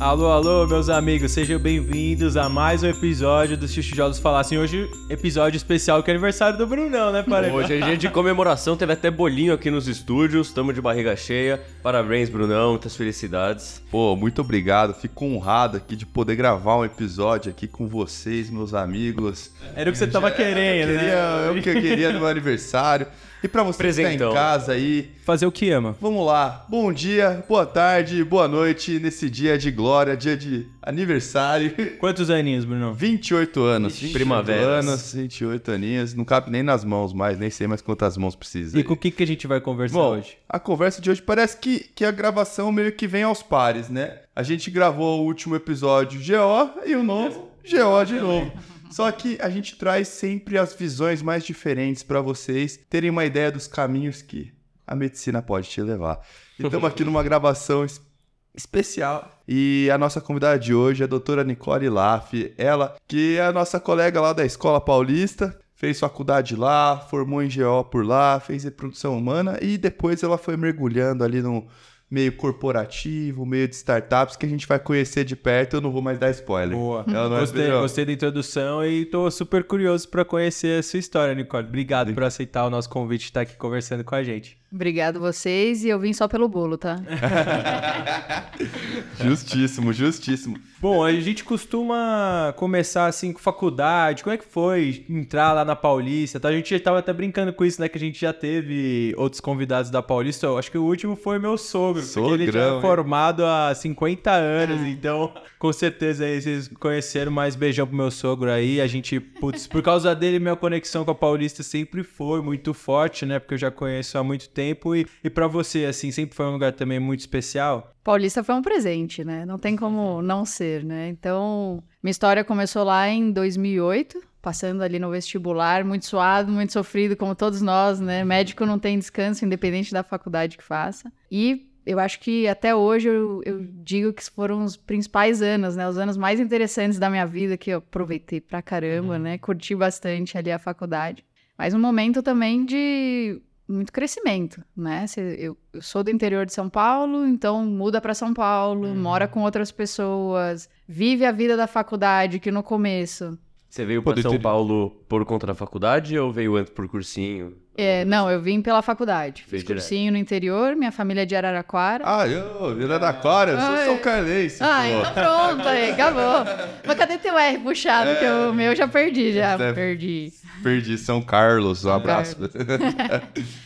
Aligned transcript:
Alô, 0.00 0.28
alô, 0.32 0.66
meus 0.66 0.88
amigos, 0.88 1.30
sejam 1.30 1.58
bem-vindos 1.58 2.34
a 2.34 2.48
mais 2.48 2.82
um 2.82 2.86
episódio 2.86 3.54
do 3.54 3.68
Xuxujolos 3.68 4.18
Falassem. 4.18 4.58
Hoje, 4.58 4.90
episódio 5.10 5.58
especial 5.58 6.02
que 6.02 6.10
é 6.10 6.14
aniversário 6.14 6.56
do 6.56 6.66
Brunão, 6.66 7.12
né, 7.12 7.22
Parede? 7.22 7.54
Hoje 7.54 7.74
é 7.74 7.80
dia 7.84 7.98
de 7.98 8.08
comemoração, 8.08 8.78
teve 8.78 8.94
até 8.94 9.10
bolinho 9.10 9.52
aqui 9.52 9.70
nos 9.70 9.86
estúdios, 9.86 10.46
estamos 10.46 10.74
de 10.74 10.80
barriga 10.80 11.14
cheia. 11.14 11.60
Parabéns, 11.82 12.30
Brunão, 12.30 12.70
muitas 12.70 12.96
felicidades. 12.96 13.82
Pô, 13.90 14.16
muito 14.16 14.40
obrigado, 14.40 14.94
fico 14.94 15.26
honrado 15.26 15.76
aqui 15.76 15.94
de 15.94 16.06
poder 16.06 16.34
gravar 16.34 16.78
um 16.78 16.84
episódio 16.84 17.50
aqui 17.50 17.68
com 17.68 17.86
vocês, 17.86 18.48
meus 18.48 18.72
amigos. 18.72 19.50
Era 19.76 19.90
o 19.90 19.92
que 19.92 19.98
você 19.98 20.06
tava 20.06 20.30
querendo, 20.30 20.98
Queria, 20.98 21.12
né? 21.12 21.46
é 21.46 21.50
o 21.50 21.62
que 21.62 21.68
eu 21.68 21.74
queria 21.74 22.10
no 22.10 22.20
meu 22.20 22.28
aniversário. 22.28 23.06
E 23.42 23.48
pra 23.48 23.62
você 23.62 23.72
que 23.72 23.78
tá 23.78 23.84
Presentão. 23.84 24.30
em 24.30 24.34
casa 24.34 24.72
aí, 24.72 25.10
Fazer 25.24 25.46
o 25.46 25.52
que 25.52 25.70
ama. 25.70 25.96
vamos 25.98 26.26
lá. 26.26 26.66
Bom 26.68 26.92
dia, 26.92 27.42
boa 27.48 27.64
tarde, 27.64 28.22
boa 28.22 28.46
noite 28.46 28.98
nesse 28.98 29.30
dia 29.30 29.56
de 29.56 29.70
glória, 29.70 30.14
dia 30.14 30.36
de 30.36 30.66
aniversário. 30.82 31.74
Quantos 31.98 32.28
aninhos, 32.28 32.66
Brunão? 32.66 32.92
28 32.92 33.60
anos. 33.64 33.94
28 33.94 34.12
primaveras. 34.12 34.86
anos, 34.86 35.12
28 35.14 35.70
aninhos. 35.72 36.12
Não 36.14 36.24
cabe 36.24 36.50
nem 36.50 36.62
nas 36.62 36.84
mãos 36.84 37.14
mais, 37.14 37.38
nem 37.38 37.48
sei 37.48 37.66
mais 37.66 37.80
quantas 37.80 38.18
mãos 38.18 38.36
precisa. 38.36 38.78
E 38.78 38.84
com 38.84 38.92
o 38.92 38.96
que, 38.96 39.10
que 39.10 39.22
a 39.22 39.26
gente 39.26 39.46
vai 39.46 39.58
conversar 39.60 39.94
Bom, 39.96 40.18
hoje? 40.18 40.36
a 40.46 40.58
conversa 40.58 41.00
de 41.00 41.10
hoje 41.10 41.22
parece 41.22 41.56
que, 41.56 41.80
que 41.94 42.04
a 42.04 42.10
gravação 42.10 42.70
meio 42.70 42.92
que 42.92 43.06
vem 43.06 43.22
aos 43.22 43.42
pares, 43.42 43.88
né? 43.88 44.18
A 44.36 44.42
gente 44.42 44.70
gravou 44.70 45.20
o 45.22 45.24
último 45.24 45.56
episódio 45.56 46.20
GO 46.20 46.80
e 46.86 46.94
o 46.94 47.02
novo 47.02 47.48
GO 47.64 48.04
de 48.04 48.14
novo. 48.20 48.52
Só 48.90 49.10
que 49.12 49.38
a 49.40 49.48
gente 49.48 49.76
traz 49.76 50.08
sempre 50.08 50.58
as 50.58 50.74
visões 50.74 51.22
mais 51.22 51.44
diferentes 51.44 52.02
para 52.02 52.20
vocês 52.20 52.78
terem 52.88 53.10
uma 53.10 53.24
ideia 53.24 53.50
dos 53.50 53.66
caminhos 53.66 54.20
que 54.22 54.52
a 54.86 54.94
medicina 54.96 55.40
pode 55.40 55.68
te 55.68 55.80
levar. 55.80 56.20
Estamos 56.58 56.84
aqui 56.88 57.04
numa 57.04 57.22
gravação 57.22 57.84
es- 57.84 58.00
especial. 58.54 59.30
E 59.46 59.88
a 59.92 59.96
nossa 59.96 60.20
convidada 60.20 60.58
de 60.58 60.74
hoje 60.74 61.02
é 61.02 61.04
a 61.04 61.08
doutora 61.08 61.44
Nicole 61.44 61.88
Laff. 61.88 62.52
Ela, 62.58 62.96
que 63.06 63.36
é 63.36 63.42
a 63.46 63.52
nossa 63.52 63.78
colega 63.78 64.20
lá 64.20 64.32
da 64.32 64.44
Escola 64.44 64.80
Paulista, 64.80 65.56
fez 65.74 65.98
faculdade 66.00 66.56
lá, 66.56 66.98
formou 66.98 67.42
em 67.42 67.48
GO 67.48 67.84
por 67.84 68.04
lá, 68.04 68.38
fez 68.40 68.64
reprodução 68.64 69.16
humana 69.16 69.58
e 69.62 69.78
depois 69.78 70.22
ela 70.22 70.36
foi 70.36 70.56
mergulhando 70.56 71.22
ali 71.24 71.40
no 71.40 71.66
meio 72.10 72.32
corporativo, 72.32 73.46
meio 73.46 73.68
de 73.68 73.76
startups 73.76 74.36
que 74.36 74.44
a 74.44 74.48
gente 74.48 74.66
vai 74.66 74.78
conhecer 74.78 75.24
de 75.24 75.36
perto. 75.36 75.76
Eu 75.76 75.80
não 75.80 75.92
vou 75.92 76.02
mais 76.02 76.18
dar 76.18 76.30
spoiler. 76.30 76.76
Boa. 76.76 77.04
É 77.08 77.28
Gostei, 77.40 77.62
melhor. 77.62 77.82
gostei 77.82 78.04
da 78.04 78.12
introdução 78.12 78.84
e 78.84 79.04
tô 79.06 79.30
super 79.30 79.62
curioso 79.64 80.08
pra 80.08 80.24
conhecer 80.24 80.80
a 80.80 80.82
sua 80.82 80.98
história, 80.98 81.34
Nicole. 81.34 81.66
Obrigado 81.66 82.12
por 82.12 82.24
aceitar 82.24 82.66
o 82.66 82.70
nosso 82.70 82.88
convite 82.90 83.20
de 83.20 83.26
estar 83.26 83.42
aqui 83.42 83.56
conversando 83.56 84.02
com 84.02 84.14
a 84.14 84.22
gente. 84.24 84.59
Obrigado 84.72 85.18
vocês 85.18 85.84
e 85.84 85.88
eu 85.88 85.98
vim 85.98 86.12
só 86.12 86.28
pelo 86.28 86.48
bolo, 86.48 86.78
tá? 86.78 86.96
Justíssimo, 89.20 89.92
justíssimo. 89.92 90.56
Bom, 90.80 91.04
a 91.04 91.12
gente 91.12 91.44
costuma 91.44 92.54
começar 92.56 93.06
assim 93.06 93.32
com 93.32 93.38
faculdade. 93.38 94.22
Como 94.22 94.32
é 94.32 94.38
que 94.38 94.44
foi 94.44 95.04
entrar 95.10 95.52
lá 95.52 95.64
na 95.64 95.76
Paulista? 95.76 96.40
Tá? 96.40 96.48
A 96.48 96.52
gente 96.52 96.74
já 96.74 96.82
tava 96.82 97.00
até 97.00 97.12
brincando 97.12 97.52
com 97.52 97.64
isso, 97.64 97.80
né? 97.80 97.88
Que 97.88 97.98
a 97.98 98.00
gente 98.00 98.18
já 98.18 98.32
teve 98.32 99.14
outros 99.16 99.40
convidados 99.40 99.90
da 99.90 100.02
Paulista. 100.02 100.46
Eu 100.46 100.56
acho 100.56 100.70
que 100.70 100.78
o 100.78 100.84
último 100.84 101.16
foi 101.16 101.38
meu 101.38 101.58
sogro, 101.58 102.02
porque 102.02 102.32
ele 102.32 102.46
já 102.46 102.52
Sogrão, 102.52 102.78
é 102.78 102.80
formado 102.80 103.44
há 103.44 103.74
50 103.74 104.30
anos. 104.30 104.80
Ah. 104.80 104.88
Então, 104.88 105.34
com 105.58 105.72
certeza 105.72 106.24
aí 106.24 106.40
vocês 106.40 106.68
conheceram 106.68 107.30
mais 107.30 107.56
beijão 107.56 107.86
pro 107.86 107.96
meu 107.96 108.10
sogro 108.10 108.50
aí. 108.50 108.80
A 108.80 108.86
gente, 108.86 109.20
putz, 109.20 109.66
por 109.66 109.82
causa 109.82 110.14
dele, 110.14 110.38
minha 110.38 110.56
conexão 110.56 111.04
com 111.04 111.10
a 111.10 111.14
Paulista 111.14 111.62
sempre 111.62 112.02
foi 112.02 112.40
muito 112.40 112.72
forte, 112.72 113.26
né? 113.26 113.38
Porque 113.38 113.54
eu 113.54 113.58
já 113.58 113.70
conheço 113.70 114.16
há 114.16 114.24
muito 114.24 114.48
tempo. 114.48 114.59
E, 114.94 115.06
e 115.24 115.30
para 115.30 115.46
você, 115.46 115.84
assim, 115.84 116.10
sempre 116.10 116.34
foi 116.34 116.46
um 116.46 116.52
lugar 116.52 116.72
também 116.72 116.98
muito 116.98 117.20
especial? 117.20 117.92
Paulista 118.02 118.44
foi 118.44 118.54
um 118.54 118.62
presente, 118.62 119.24
né? 119.24 119.44
Não 119.44 119.58
tem 119.58 119.76
como 119.76 120.20
não 120.22 120.44
ser, 120.44 120.84
né? 120.84 121.08
Então, 121.08 121.82
minha 122.02 122.10
história 122.10 122.44
começou 122.44 122.84
lá 122.84 123.08
em 123.08 123.30
2008, 123.30 124.20
passando 124.40 124.82
ali 124.82 124.98
no 124.98 125.10
vestibular, 125.10 125.84
muito 125.84 126.06
suado, 126.06 126.50
muito 126.50 126.72
sofrido, 126.72 127.16
como 127.16 127.34
todos 127.34 127.60
nós, 127.60 128.00
né? 128.00 128.24
Médico 128.24 128.66
não 128.66 128.78
tem 128.78 128.98
descanso, 128.98 129.44
independente 129.44 129.92
da 129.92 130.02
faculdade 130.02 130.56
que 130.56 130.64
faça. 130.64 131.12
E 131.30 131.70
eu 131.84 131.98
acho 131.98 132.20
que 132.20 132.46
até 132.46 132.74
hoje 132.74 133.08
eu, 133.08 133.42
eu 133.44 133.60
digo 133.60 134.12
que 134.12 134.24
foram 134.30 134.64
os 134.64 134.76
principais 134.76 135.42
anos, 135.42 135.76
né? 135.76 135.88
Os 135.88 135.98
anos 135.98 136.16
mais 136.16 136.40
interessantes 136.40 136.98
da 136.98 137.10
minha 137.10 137.26
vida, 137.26 137.56
que 137.56 137.70
eu 137.70 137.78
aproveitei 137.78 138.40
pra 138.40 138.62
caramba, 138.62 139.18
né? 139.18 139.38
Curti 139.38 139.74
bastante 139.74 140.36
ali 140.36 140.52
a 140.52 140.58
faculdade. 140.58 141.24
Mas 141.56 141.74
um 141.74 141.78
momento 141.78 142.22
também 142.22 142.64
de 142.64 143.42
muito 143.70 143.92
crescimento, 143.92 144.62
né? 144.76 145.06
Eu, 145.16 145.56
eu 145.72 145.82
sou 145.82 146.02
do 146.02 146.10
interior 146.10 146.44
de 146.44 146.52
São 146.52 146.68
Paulo, 146.68 147.26
então 147.26 147.64
muda 147.64 148.00
para 148.00 148.14
São 148.14 148.34
Paulo, 148.34 148.94
mora 148.94 149.28
com 149.28 149.42
outras 149.42 149.70
pessoas, 149.70 150.68
vive 150.86 151.24
a 151.24 151.32
vida 151.32 151.56
da 151.56 151.66
faculdade, 151.66 152.40
que 152.40 152.50
no 152.50 152.62
começo. 152.62 153.38
Você 153.68 153.84
veio 153.84 154.02
do 154.02 154.20
São 154.20 154.32
interior. 154.32 154.42
Paulo 154.42 154.90
por 155.08 155.24
conta 155.24 155.46
da 155.46 155.54
faculdade 155.54 156.18
ou 156.18 156.32
veio 156.32 156.56
antes 156.56 156.72
por 156.72 156.88
cursinho? 156.88 157.56
É, 157.80 158.04
não, 158.04 158.30
eu 158.30 158.40
vim 158.40 158.60
pela 158.60 158.82
faculdade. 158.82 159.42
Fez 159.48 159.62
Fiz 159.62 159.66
cursinho 159.66 160.12
no 160.12 160.18
interior, 160.18 160.76
minha 160.76 160.92
família 160.92 161.22
é 161.22 161.24
de 161.24 161.34
Araraquara. 161.34 162.04
Ah, 162.06 162.28
eu, 162.28 162.76
Cora, 163.22 163.52
eu 163.52 163.58
sou 163.58 163.70
Ai. 163.70 163.86
São 163.86 163.98
Carlense. 163.98 164.62
Ah, 164.62 164.82
pô. 164.82 165.00
então 165.00 165.14
pronto, 165.14 165.68
aí, 165.68 165.90
acabou. 165.92 166.44
Mas 166.86 166.98
cadê 166.98 167.16
teu 167.16 167.38
R 167.38 167.58
puxado? 167.58 168.10
Que 168.18 168.26
o 168.26 168.52
meu 168.52 168.76
já 168.76 168.86
perdi, 168.86 169.32
já 169.32 169.56
perdi. 169.56 170.30
Perdi 170.62 170.98
São 170.98 171.22
Carlos, 171.22 171.84
um 171.84 171.90
abraço. 171.90 172.36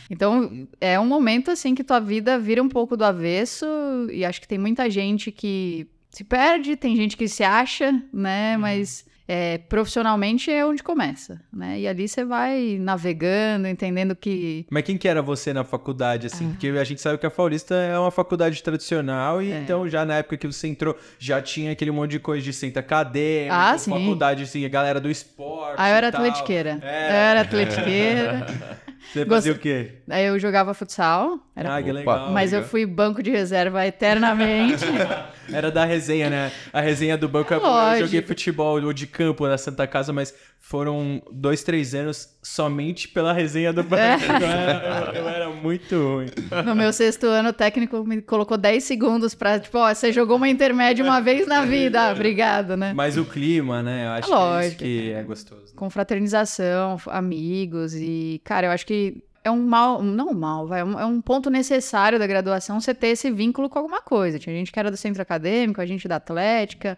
Então, 0.07 0.67
é 0.79 0.99
um 0.99 1.05
momento 1.05 1.49
assim 1.49 1.73
que 1.73 1.83
tua 1.83 1.99
vida 1.99 2.37
vira 2.37 2.61
um 2.61 2.69
pouco 2.69 2.95
do 2.95 3.03
avesso 3.03 3.65
e 4.11 4.23
acho 4.23 4.39
que 4.39 4.47
tem 4.47 4.59
muita 4.59 4.87
gente 4.87 5.31
que 5.31 5.87
se 6.11 6.23
perde, 6.23 6.75
tem 6.75 6.95
gente 6.95 7.17
que 7.17 7.27
se 7.27 7.43
acha, 7.43 7.91
né? 8.13 8.55
Mas 8.55 9.04
é, 9.27 9.57
profissionalmente 9.57 10.51
é 10.51 10.65
onde 10.65 10.83
começa, 10.83 11.41
né? 11.51 11.79
E 11.79 11.87
ali 11.87 12.07
você 12.07 12.23
vai 12.23 12.77
navegando, 12.79 13.67
entendendo 13.67 14.15
que 14.15 14.65
Mas 14.69 14.83
quem 14.83 14.97
que 14.97 15.07
era 15.07 15.21
você 15.21 15.51
na 15.53 15.63
faculdade, 15.63 16.27
assim? 16.27 16.49
Porque 16.49 16.67
a 16.69 16.83
gente 16.83 17.01
sabe 17.01 17.17
que 17.17 17.25
a 17.25 17.31
Paulista 17.31 17.73
é 17.75 17.97
uma 17.97 18.11
faculdade 18.11 18.61
tradicional, 18.61 19.41
e 19.41 19.51
É. 19.51 19.59
então 19.61 19.87
já 19.89 20.05
na 20.05 20.15
época 20.17 20.37
que 20.37 20.47
você 20.47 20.67
entrou, 20.67 20.95
já 21.17 21.41
tinha 21.41 21.71
aquele 21.71 21.91
monte 21.91 22.11
de 22.11 22.19
coisa 22.19 22.43
de 22.43 22.53
centro 22.53 22.79
acadêmico, 22.79 23.55
Ah, 23.55 23.77
sim. 23.77 23.91
faculdade, 23.91 24.43
assim, 24.43 24.63
a 24.65 24.69
galera 24.69 24.99
do 24.99 25.09
esporte 25.09 25.75
ah, 25.77 25.89
eu 25.89 25.95
era 25.95 26.07
atletiqueira. 26.09 26.79
É. 26.83 27.09
Eu 27.09 27.15
era 27.15 27.41
atletiqueira. 27.41 28.45
Você 29.13 29.23
fazia 29.23 29.51
Gost- 29.53 29.59
o 29.59 29.61
quê? 29.61 29.91
Aí 30.09 30.25
eu 30.25 30.39
jogava 30.39 30.73
futsal, 30.73 31.39
era 31.55 31.75
ah, 31.77 31.81
que 31.83 31.91
legal. 31.91 32.31
mas 32.31 32.51
eu 32.51 32.57
legal. 32.59 32.69
fui 32.71 32.85
banco 32.87 33.21
de 33.21 33.29
reserva 33.29 33.85
eternamente. 33.85 34.83
Era 35.51 35.69
da 35.71 35.85
resenha, 35.85 36.29
né? 36.29 36.51
A 36.73 36.81
resenha 36.81 37.17
do 37.17 37.27
banco. 37.29 37.53
Eu 37.53 37.61
Lógico. 37.61 38.05
joguei 38.07 38.21
futebol 38.21 38.81
ou 38.81 38.93
de 38.93 39.05
campo 39.07 39.47
na 39.47 39.57
Santa 39.57 39.85
Casa, 39.87 40.11
mas 40.13 40.33
foram 40.59 41.21
dois, 41.31 41.63
três 41.63 41.93
anos 41.93 42.27
somente 42.41 43.07
pela 43.07 43.31
resenha 43.33 43.71
do 43.71 43.83
banco. 43.83 44.01
É. 44.01 44.15
Eu, 44.35 44.47
era, 44.47 45.11
eu 45.15 45.29
era 45.29 45.49
muito 45.49 45.95
ruim. 45.95 46.27
No 46.65 46.75
meu 46.75 46.91
sexto 46.91 47.25
ano, 47.27 47.49
o 47.49 47.53
técnico 47.53 48.03
me 48.03 48.21
colocou 48.21 48.57
10 48.57 48.83
segundos 48.83 49.35
pra, 49.35 49.59
tipo, 49.59 49.77
ó, 49.77 49.93
você 49.93 50.11
jogou 50.11 50.37
uma 50.37 50.49
intermédia 50.49 51.03
uma 51.05 51.19
vez 51.21 51.47
na 51.47 51.63
vida. 51.65 52.01
Ah, 52.09 52.11
obrigado, 52.11 52.75
né? 52.75 52.93
Mas 52.95 53.17
o 53.17 53.25
clima, 53.25 53.81
né? 53.83 54.05
Eu 54.05 54.09
acho 54.11 54.27
que 54.27 54.33
é 54.33 54.67
isso 54.67 54.77
que 54.77 55.11
é 55.13 55.23
gostoso. 55.23 55.75
confraternização, 55.75 56.97
f- 56.97 57.09
amigos 57.11 57.93
e, 57.93 58.41
cara, 58.43 58.67
eu 58.67 58.71
acho 58.71 58.85
que 58.85 59.23
é 59.45 59.51
um 59.51 59.65
mal, 59.65 60.01
não 60.01 60.29
um 60.29 60.33
mal, 60.33 60.67
vai, 60.67 60.81
é 60.81 60.83
um- 60.83 60.99
é 60.99 61.05
um 61.05 61.21
ponto 61.21 61.49
necessário 61.49 62.19
da 62.19 62.27
graduação 62.27 62.81
você 62.81 62.93
ter 62.93 63.07
esse 63.09 63.31
vínculo 63.31 63.69
com 63.69 63.79
alguma 63.79 64.01
coisa. 64.01 64.37
Tinha 64.39 64.55
gente 64.55 64.71
que 64.71 64.79
era 64.79 64.91
do 64.91 64.97
centro 64.97 65.21
acadêmico, 65.21 65.79
a 65.79 65.85
gente 65.85 66.07
da 66.07 66.17
atlética, 66.17 66.97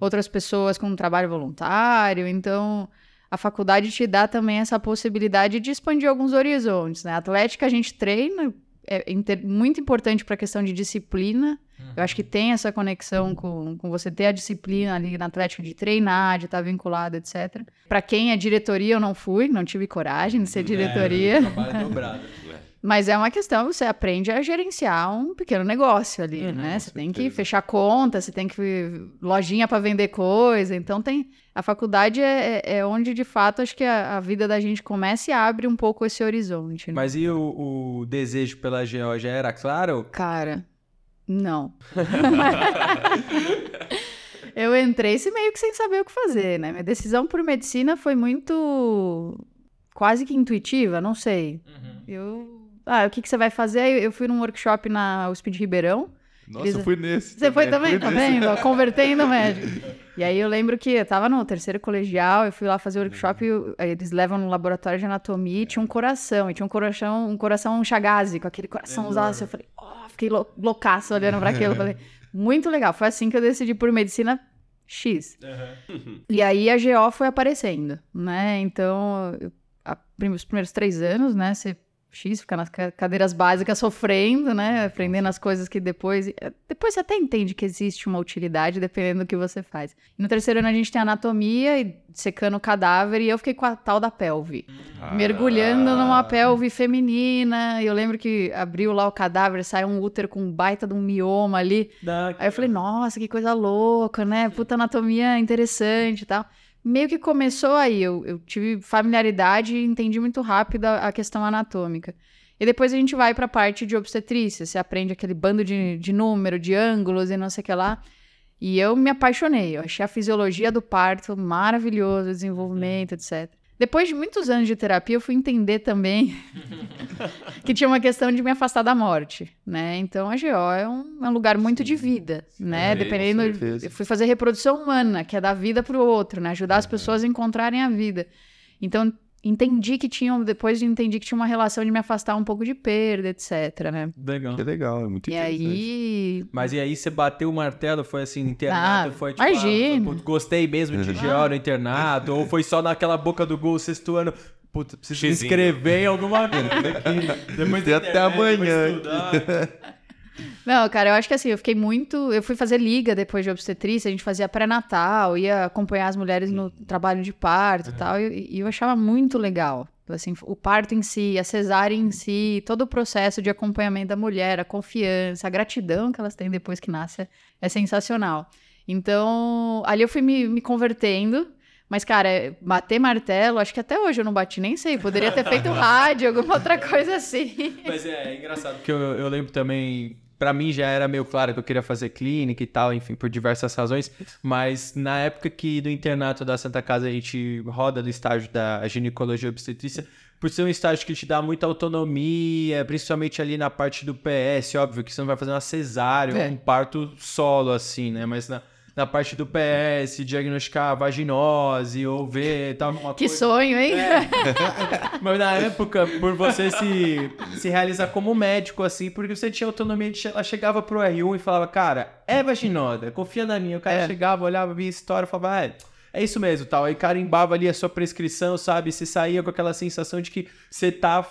outras 0.00 0.26
pessoas 0.28 0.78
com 0.78 0.94
trabalho 0.96 1.28
voluntário, 1.28 2.26
então 2.26 2.88
a 3.30 3.36
faculdade 3.36 3.90
te 3.90 4.06
dá 4.06 4.26
também 4.26 4.58
essa 4.58 4.78
possibilidade 4.80 5.60
de 5.60 5.70
expandir 5.70 6.08
alguns 6.08 6.32
horizontes, 6.32 7.04
né? 7.04 7.12
A 7.12 7.16
atlética 7.18 7.66
a 7.66 7.68
gente 7.68 7.92
treina, 7.94 8.52
é 8.86 9.10
inter- 9.10 9.44
muito 9.46 9.80
importante 9.80 10.24
para 10.24 10.34
a 10.34 10.36
questão 10.36 10.62
de 10.62 10.72
disciplina. 10.72 11.58
Eu 11.96 12.02
acho 12.02 12.14
que 12.14 12.22
tem 12.22 12.52
essa 12.52 12.70
conexão 12.70 13.34
com, 13.34 13.76
com 13.78 13.88
você 13.88 14.10
ter 14.10 14.26
a 14.26 14.32
disciplina 14.32 14.94
ali 14.94 15.16
na 15.16 15.24
atlética 15.26 15.62
de 15.62 15.72
treinar, 15.74 16.38
de 16.38 16.44
estar 16.44 16.60
vinculado, 16.60 17.16
etc. 17.16 17.62
Para 17.88 18.02
quem 18.02 18.32
é 18.32 18.36
diretoria, 18.36 18.94
eu 18.94 19.00
não 19.00 19.14
fui, 19.14 19.48
não 19.48 19.64
tive 19.64 19.86
coragem 19.86 20.42
de 20.42 20.48
ser 20.50 20.62
diretoria. 20.62 21.38
É, 21.38 21.40
trabalho 21.40 21.88
dobrado. 21.88 22.20
Mas 22.82 23.08
é 23.08 23.16
uma 23.16 23.30
questão, 23.30 23.66
você 23.70 23.84
aprende 23.84 24.30
a 24.30 24.40
gerenciar 24.40 25.14
um 25.14 25.34
pequeno 25.34 25.62
negócio 25.64 26.24
ali, 26.24 26.46
Uhum, 26.46 26.52
né? 26.52 26.78
Você 26.78 26.90
tem 26.90 27.12
que 27.12 27.28
fechar 27.28 27.60
conta, 27.60 28.22
você 28.22 28.32
tem 28.32 28.48
que 28.48 28.56
lojinha 29.20 29.68
para 29.68 29.78
vender 29.78 30.08
coisa. 30.08 30.74
Então 30.74 31.02
tem 31.02 31.28
a 31.54 31.62
faculdade 31.62 32.22
é, 32.22 32.62
é- 32.64 32.78
é 32.78 32.86
onde 32.86 33.12
de 33.12 33.22
fato 33.22 33.60
acho 33.60 33.76
que 33.76 33.84
a, 33.84 34.16
a 34.16 34.20
vida 34.20 34.48
da 34.48 34.58
gente 34.60 34.82
começa 34.82 35.30
e 35.30 35.34
abre 35.34 35.66
um 35.66 35.76
pouco 35.76 36.06
esse 36.06 36.24
horizonte. 36.24 36.88
né? 36.88 36.94
Mas 36.94 37.14
e 37.14 37.28
o, 37.28 37.98
o 38.00 38.06
desejo 38.06 38.56
pela 38.58 38.86
já 38.86 39.28
era 39.28 39.52
claro? 39.52 40.06
Cara, 40.10 40.64
não. 41.28 41.74
eu 44.56 44.76
entrei 44.76 45.18
se 45.18 45.30
meio 45.30 45.52
que 45.52 45.58
sem 45.58 45.74
saber 45.74 46.00
o 46.00 46.04
que 46.04 46.12
fazer, 46.12 46.58
né? 46.58 46.72
Minha 46.72 46.84
decisão 46.84 47.26
por 47.26 47.42
medicina 47.42 47.96
foi 47.96 48.14
muito 48.14 49.38
quase 49.94 50.24
que 50.24 50.34
intuitiva, 50.34 51.00
não 51.00 51.14
sei. 51.14 51.60
Eu, 52.08 52.59
ah, 52.86 53.06
o 53.06 53.10
que 53.10 53.22
que 53.22 53.28
você 53.28 53.36
vai 53.36 53.50
fazer? 53.50 54.02
Eu 54.02 54.10
fui 54.12 54.26
num 54.28 54.40
workshop 54.40 54.88
na 54.88 55.28
USP 55.30 55.50
de 55.50 55.58
Ribeirão. 55.58 56.10
Nossa, 56.48 56.64
Eles- 56.66 56.74
eu 56.78 56.82
fui 56.82 56.96
nesse. 56.96 57.38
Você 57.38 57.52
foi 57.52 57.68
também, 57.68 57.98
tá 57.98 58.10
vendo? 58.10 58.56
Convertendo 58.60 59.24
médico. 59.28 59.86
E 60.16 60.24
aí 60.24 60.36
eu 60.36 60.48
lembro 60.48 60.76
que 60.76 60.90
eu 60.90 61.06
tava 61.06 61.28
no 61.28 61.44
terceiro 61.44 61.78
colegial, 61.78 62.44
eu 62.44 62.52
fui 62.52 62.66
lá 62.66 62.76
fazer 62.78 62.98
o 62.98 63.02
workshop 63.02 63.44
eu- 63.44 63.74
aí 63.78 63.90
eles 63.90 64.10
levam 64.10 64.36
no 64.36 64.48
laboratório 64.48 64.98
de 64.98 65.04
anatomia 65.04 65.62
e 65.62 65.66
tinha 65.66 65.82
um 65.82 65.86
coração, 65.86 66.50
e 66.50 66.54
tinha 66.54 66.66
um 66.66 66.68
coração, 66.68 67.30
um 67.30 67.36
coração 67.36 67.82
chagazi, 67.84 68.40
com 68.40 68.48
aquele 68.48 68.66
coraçãozaço. 68.66 69.30
assim, 69.30 69.44
Eu 69.44 69.48
falei, 69.48 69.66
ó, 69.76 70.08
fiquei 70.08 70.28
lou- 70.28 70.52
loucaço 70.58 71.14
olhando 71.14 71.38
pra 71.38 71.50
aquilo. 71.50 71.76
Falei, 71.76 71.96
muito 72.34 72.68
legal. 72.68 72.92
Foi 72.92 73.06
assim 73.06 73.30
que 73.30 73.36
eu 73.36 73.40
decidi 73.40 73.72
por 73.72 73.92
medicina 73.92 74.40
X. 74.88 75.38
E 76.28 76.42
aí 76.42 76.68
a 76.68 76.76
GO 76.76 77.12
foi 77.12 77.28
aparecendo, 77.28 77.96
né? 78.12 78.58
Então, 78.58 79.36
eu- 79.40 79.52
a- 79.84 79.96
os 80.34 80.44
primeiros 80.44 80.72
três 80.72 81.00
anos, 81.00 81.34
né? 81.36 81.54
Você 81.54 81.76
X, 82.12 82.40
fica 82.40 82.56
nas 82.56 82.68
ca- 82.68 82.90
cadeiras 82.90 83.32
básicas 83.32 83.78
sofrendo, 83.78 84.52
né? 84.52 84.86
Aprendendo 84.86 85.28
as 85.28 85.38
coisas 85.38 85.68
que 85.68 85.78
depois. 85.78 86.28
eh, 86.28 86.52
Depois 86.68 86.94
você 86.94 87.00
até 87.00 87.14
entende 87.14 87.54
que 87.54 87.64
existe 87.64 88.08
uma 88.08 88.18
utilidade 88.18 88.80
dependendo 88.80 89.20
do 89.20 89.26
que 89.26 89.36
você 89.36 89.62
faz. 89.62 89.96
No 90.18 90.26
terceiro 90.28 90.58
ano 90.60 90.68
a 90.68 90.72
gente 90.72 90.90
tem 90.90 91.00
anatomia 91.00 91.80
e 91.80 91.94
secando 92.12 92.56
o 92.56 92.60
cadáver, 92.60 93.20
e 93.20 93.28
eu 93.28 93.38
fiquei 93.38 93.54
com 93.54 93.64
a 93.64 93.76
tal 93.76 94.00
da 94.00 94.10
pelve. 94.10 94.66
Mergulhando 95.16 95.90
numa 95.96 96.22
pelve 96.24 96.68
feminina. 96.70 97.82
E 97.82 97.86
eu 97.86 97.94
lembro 97.94 98.18
que 98.18 98.52
abriu 98.54 98.92
lá 98.92 99.06
o 99.06 99.12
cadáver, 99.12 99.64
saiu 99.64 99.88
um 99.88 100.00
útero 100.00 100.28
com 100.28 100.40
um 100.42 100.50
baita 100.52 100.86
de 100.86 100.94
um 100.94 101.00
mioma 101.00 101.58
ali. 101.58 101.90
Aí 102.38 102.48
eu 102.48 102.52
falei, 102.52 102.70
nossa, 102.70 103.18
que 103.20 103.28
coisa 103.28 103.52
louca, 103.52 104.24
né? 104.24 104.48
Puta 104.50 104.74
anatomia 104.74 105.38
interessante 105.38 106.22
e 106.22 106.26
tal. 106.26 106.44
Meio 106.82 107.08
que 107.08 107.18
começou 107.18 107.72
aí, 107.74 108.02
eu, 108.02 108.24
eu 108.24 108.38
tive 108.40 108.80
familiaridade 108.80 109.76
e 109.76 109.84
entendi 109.84 110.18
muito 110.18 110.40
rápido 110.40 110.86
a, 110.86 111.08
a 111.08 111.12
questão 111.12 111.44
anatômica. 111.44 112.14
E 112.58 112.66
depois 112.66 112.92
a 112.92 112.96
gente 112.96 113.14
vai 113.14 113.34
pra 113.34 113.48
parte 113.48 113.86
de 113.86 113.96
obstetrícia, 113.96 114.66
você 114.66 114.78
aprende 114.78 115.12
aquele 115.12 115.34
bando 115.34 115.64
de, 115.64 115.98
de 115.98 116.12
número, 116.12 116.58
de 116.58 116.74
ângulos 116.74 117.30
e 117.30 117.36
não 117.36 117.50
sei 117.50 117.62
o 117.62 117.64
que 117.64 117.74
lá. 117.74 118.02
E 118.60 118.78
eu 118.78 118.94
me 118.94 119.10
apaixonei, 119.10 119.76
eu 119.76 119.82
achei 119.82 120.04
a 120.04 120.08
fisiologia 120.08 120.70
do 120.70 120.82
parto 120.82 121.36
maravilhoso, 121.36 122.28
o 122.28 122.32
desenvolvimento, 122.32 123.12
etc. 123.12 123.50
Depois 123.80 124.06
de 124.06 124.14
muitos 124.14 124.50
anos 124.50 124.68
de 124.68 124.76
terapia, 124.76 125.16
eu 125.16 125.22
fui 125.22 125.34
entender 125.34 125.78
também 125.78 126.36
que 127.64 127.72
tinha 127.72 127.88
uma 127.88 127.98
questão 127.98 128.30
de 128.30 128.42
me 128.42 128.50
afastar 128.50 128.82
da 128.82 128.94
morte, 128.94 129.50
né? 129.64 129.96
Então 129.96 130.28
a 130.30 130.36
GO 130.36 130.46
é 130.46 130.86
um, 130.86 131.24
é 131.24 131.28
um 131.30 131.32
lugar 131.32 131.56
muito 131.56 131.82
de 131.82 131.96
vida, 131.96 132.46
né? 132.58 132.92
Sim, 132.92 132.98
Dependendo, 132.98 133.42
eu 133.82 133.90
fui 133.90 134.04
fazer 134.04 134.26
reprodução 134.26 134.82
humana, 134.82 135.24
que 135.24 135.34
é 135.34 135.40
dar 135.40 135.54
vida 135.54 135.82
pro 135.82 135.98
outro, 135.98 136.42
né? 136.42 136.50
Ajudar 136.50 136.76
as 136.76 136.84
pessoas 136.84 137.24
a 137.24 137.26
encontrarem 137.26 137.80
a 137.80 137.88
vida. 137.88 138.26
Então 138.82 139.10
entendi 139.42 139.96
que 139.98 140.08
tinha, 140.08 140.38
depois 140.44 140.78
de 140.78 140.84
entendi 140.84 141.18
que 141.18 141.26
tinha 141.26 141.36
uma 141.36 141.46
relação 141.46 141.84
de 141.84 141.90
me 141.90 141.98
afastar 141.98 142.36
um 142.36 142.44
pouco 142.44 142.64
de 142.64 142.74
perda, 142.74 143.28
etc, 143.30 143.90
né? 143.92 144.12
Legal. 144.26 144.56
Que 144.56 144.62
legal, 144.62 145.04
é 145.04 145.08
muito 145.08 145.30
E 145.30 145.32
interessante. 145.34 145.66
aí, 145.66 146.44
Mas 146.52 146.72
e 146.72 146.80
aí 146.80 146.94
você 146.94 147.08
bateu 147.10 147.48
o 147.48 147.52
martelo, 147.52 148.04
foi 148.04 148.22
assim, 148.22 148.44
no 148.44 148.50
internato, 148.50 149.10
Ah, 149.10 149.12
foi 149.18 149.32
tipo, 149.32 149.42
imagina. 149.48 150.10
ah, 150.10 150.22
gostei 150.22 150.66
mesmo 150.66 150.96
de 151.02 151.12
GO 151.12 151.48
no 151.48 151.54
internato, 151.54 152.34
ou 152.34 152.46
foi 152.46 152.62
só 152.62 152.82
naquela 152.82 153.16
boca 153.16 153.46
do 153.46 153.56
gol 153.56 153.78
sexto 153.78 154.16
ano, 154.16 154.32
puta, 154.72 154.96
preciso 154.96 155.26
me 155.26 155.32
Xizinho. 155.32 155.46
inscrever 155.48 156.02
em 156.02 156.06
alguma 156.06 156.48
coisa 156.48 156.68
aqui, 156.68 157.52
depois 157.56 157.84
da 157.84 157.96
até 157.96 158.18
amanhã. 158.18 159.00
Não, 160.64 160.88
cara, 160.88 161.10
eu 161.10 161.14
acho 161.14 161.28
que 161.28 161.34
assim, 161.34 161.50
eu 161.50 161.58
fiquei 161.58 161.74
muito. 161.74 162.32
Eu 162.32 162.42
fui 162.42 162.56
fazer 162.56 162.78
liga 162.78 163.14
depois 163.14 163.44
de 163.44 163.50
obstetrícia, 163.50 164.08
a 164.08 164.10
gente 164.10 164.22
fazia 164.22 164.48
pré-natal, 164.48 165.36
ia 165.36 165.64
acompanhar 165.64 166.08
as 166.08 166.16
mulheres 166.16 166.50
no 166.50 166.70
trabalho 166.70 167.22
de 167.22 167.32
parto 167.32 167.90
e 167.90 167.92
tal, 167.92 168.20
e, 168.20 168.48
e 168.50 168.60
eu 168.60 168.66
achava 168.66 168.94
muito 168.94 169.38
legal. 169.38 169.88
Assim, 170.08 170.34
o 170.42 170.56
parto 170.56 170.94
em 170.94 171.02
si, 171.02 171.38
a 171.38 171.44
cesárea 171.44 171.94
em 171.94 172.10
si, 172.10 172.62
todo 172.66 172.82
o 172.82 172.86
processo 172.86 173.40
de 173.40 173.48
acompanhamento 173.48 174.08
da 174.08 174.16
mulher, 174.16 174.58
a 174.58 174.64
confiança, 174.64 175.46
a 175.46 175.50
gratidão 175.50 176.10
que 176.10 176.20
elas 176.20 176.34
têm 176.34 176.50
depois 176.50 176.80
que 176.80 176.90
nasce 176.90 177.22
é, 177.22 177.28
é 177.60 177.68
sensacional. 177.68 178.50
Então, 178.86 179.82
ali 179.86 180.02
eu 180.02 180.08
fui 180.08 180.20
me, 180.20 180.48
me 180.48 180.60
convertendo. 180.60 181.48
Mas, 181.88 182.04
cara, 182.04 182.56
bater 182.60 183.00
martelo, 183.00 183.58
acho 183.58 183.74
que 183.74 183.80
até 183.80 183.98
hoje 183.98 184.20
eu 184.20 184.24
não 184.24 184.32
bati, 184.32 184.60
nem 184.60 184.76
sei. 184.76 184.96
Poderia 184.96 185.32
ter 185.32 185.44
feito 185.44 185.68
rádio, 185.74 186.28
alguma 186.28 186.54
outra 186.54 186.78
coisa 186.78 187.16
assim. 187.16 187.80
Mas 187.84 188.06
é, 188.06 188.32
é 188.32 188.36
engraçado, 188.36 188.76
porque 188.76 188.92
eu, 188.92 188.98
eu 188.98 189.28
lembro 189.28 189.50
também, 189.50 190.16
pra 190.40 190.52
mim 190.54 190.72
já 190.72 190.86
era 190.86 191.06
meio 191.06 191.24
claro 191.24 191.52
que 191.52 191.58
eu 191.58 191.62
queria 191.62 191.82
fazer 191.82 192.08
clínica 192.08 192.62
e 192.64 192.66
tal, 192.66 192.92
enfim, 192.94 193.14
por 193.14 193.28
diversas 193.28 193.74
razões, 193.74 194.10
mas 194.42 194.94
na 194.96 195.18
época 195.20 195.50
que 195.50 195.80
do 195.82 195.90
internato 195.90 196.44
da 196.44 196.56
Santa 196.58 196.80
Casa 196.82 197.06
a 197.06 197.10
gente 197.12 197.60
roda 197.66 198.02
do 198.02 198.08
estágio 198.08 198.50
da 198.50 198.88
ginecologia 198.88 199.48
e 199.48 199.50
obstetrícia, 199.50 200.06
por 200.40 200.48
ser 200.48 200.62
um 200.62 200.68
estágio 200.68 201.06
que 201.06 201.14
te 201.14 201.26
dá 201.26 201.42
muita 201.42 201.66
autonomia, 201.66 202.82
principalmente 202.86 203.42
ali 203.42 203.58
na 203.58 203.68
parte 203.68 204.06
do 204.06 204.14
PS, 204.14 204.74
óbvio 204.76 205.04
que 205.04 205.12
você 205.12 205.20
não 205.20 205.26
vai 205.26 205.36
fazer 205.36 205.50
uma 205.52 205.60
cesárea, 205.60 206.32
É. 206.32 206.48
um 206.48 206.56
parto 206.56 207.12
solo 207.18 207.70
assim, 207.70 208.10
né, 208.10 208.24
mas 208.26 208.48
na... 208.48 208.62
Na 208.96 209.06
parte 209.06 209.36
do 209.36 209.46
PS, 209.46 210.24
diagnosticar 210.24 210.96
vaginose 210.96 212.06
ou 212.06 212.26
ver 212.26 212.76
tal, 212.76 212.90
uma 212.90 213.14
Que 213.14 213.26
coisa. 213.26 213.36
sonho, 213.36 213.78
hein? 213.78 213.94
Mas 215.22 215.38
na 215.38 215.52
época, 215.54 216.06
por 216.18 216.34
você 216.34 216.70
se, 216.70 217.30
se 217.58 217.68
realizar 217.68 218.08
como 218.08 218.34
médico, 218.34 218.82
assim, 218.82 219.10
porque 219.10 219.34
você 219.34 219.50
tinha 219.50 219.66
autonomia 219.66 220.10
de. 220.10 220.26
Ela 220.26 220.42
chegava 220.42 220.82
pro 220.82 221.00
R1 221.00 221.36
e 221.36 221.38
falava, 221.38 221.66
cara, 221.66 222.12
é 222.26 222.42
vaginosa, 222.42 223.10
confia 223.10 223.46
na 223.46 223.58
minha. 223.60 223.78
O 223.78 223.80
cara 223.80 224.00
É. 224.00 224.06
chegava, 224.06 224.44
olhava, 224.44 224.74
via 224.74 224.88
história 224.88 225.26
falava, 225.26 225.54
ah, 225.56 225.64
é, 225.66 225.72
é 226.12 226.22
isso 226.24 226.40
mesmo, 226.40 226.66
tal. 226.66 226.84
Aí 226.84 226.94
carimbava 226.94 227.54
ali 227.54 227.68
a 227.68 227.74
sua 227.74 227.88
prescrição, 227.88 228.58
sabe? 228.58 228.90
Você 228.92 229.06
saía 229.06 229.42
com 229.42 229.50
aquela 229.50 229.72
sensação 229.72 230.20
de 230.20 230.30
que 230.30 230.48
você 230.70 230.90
tá 230.90 231.24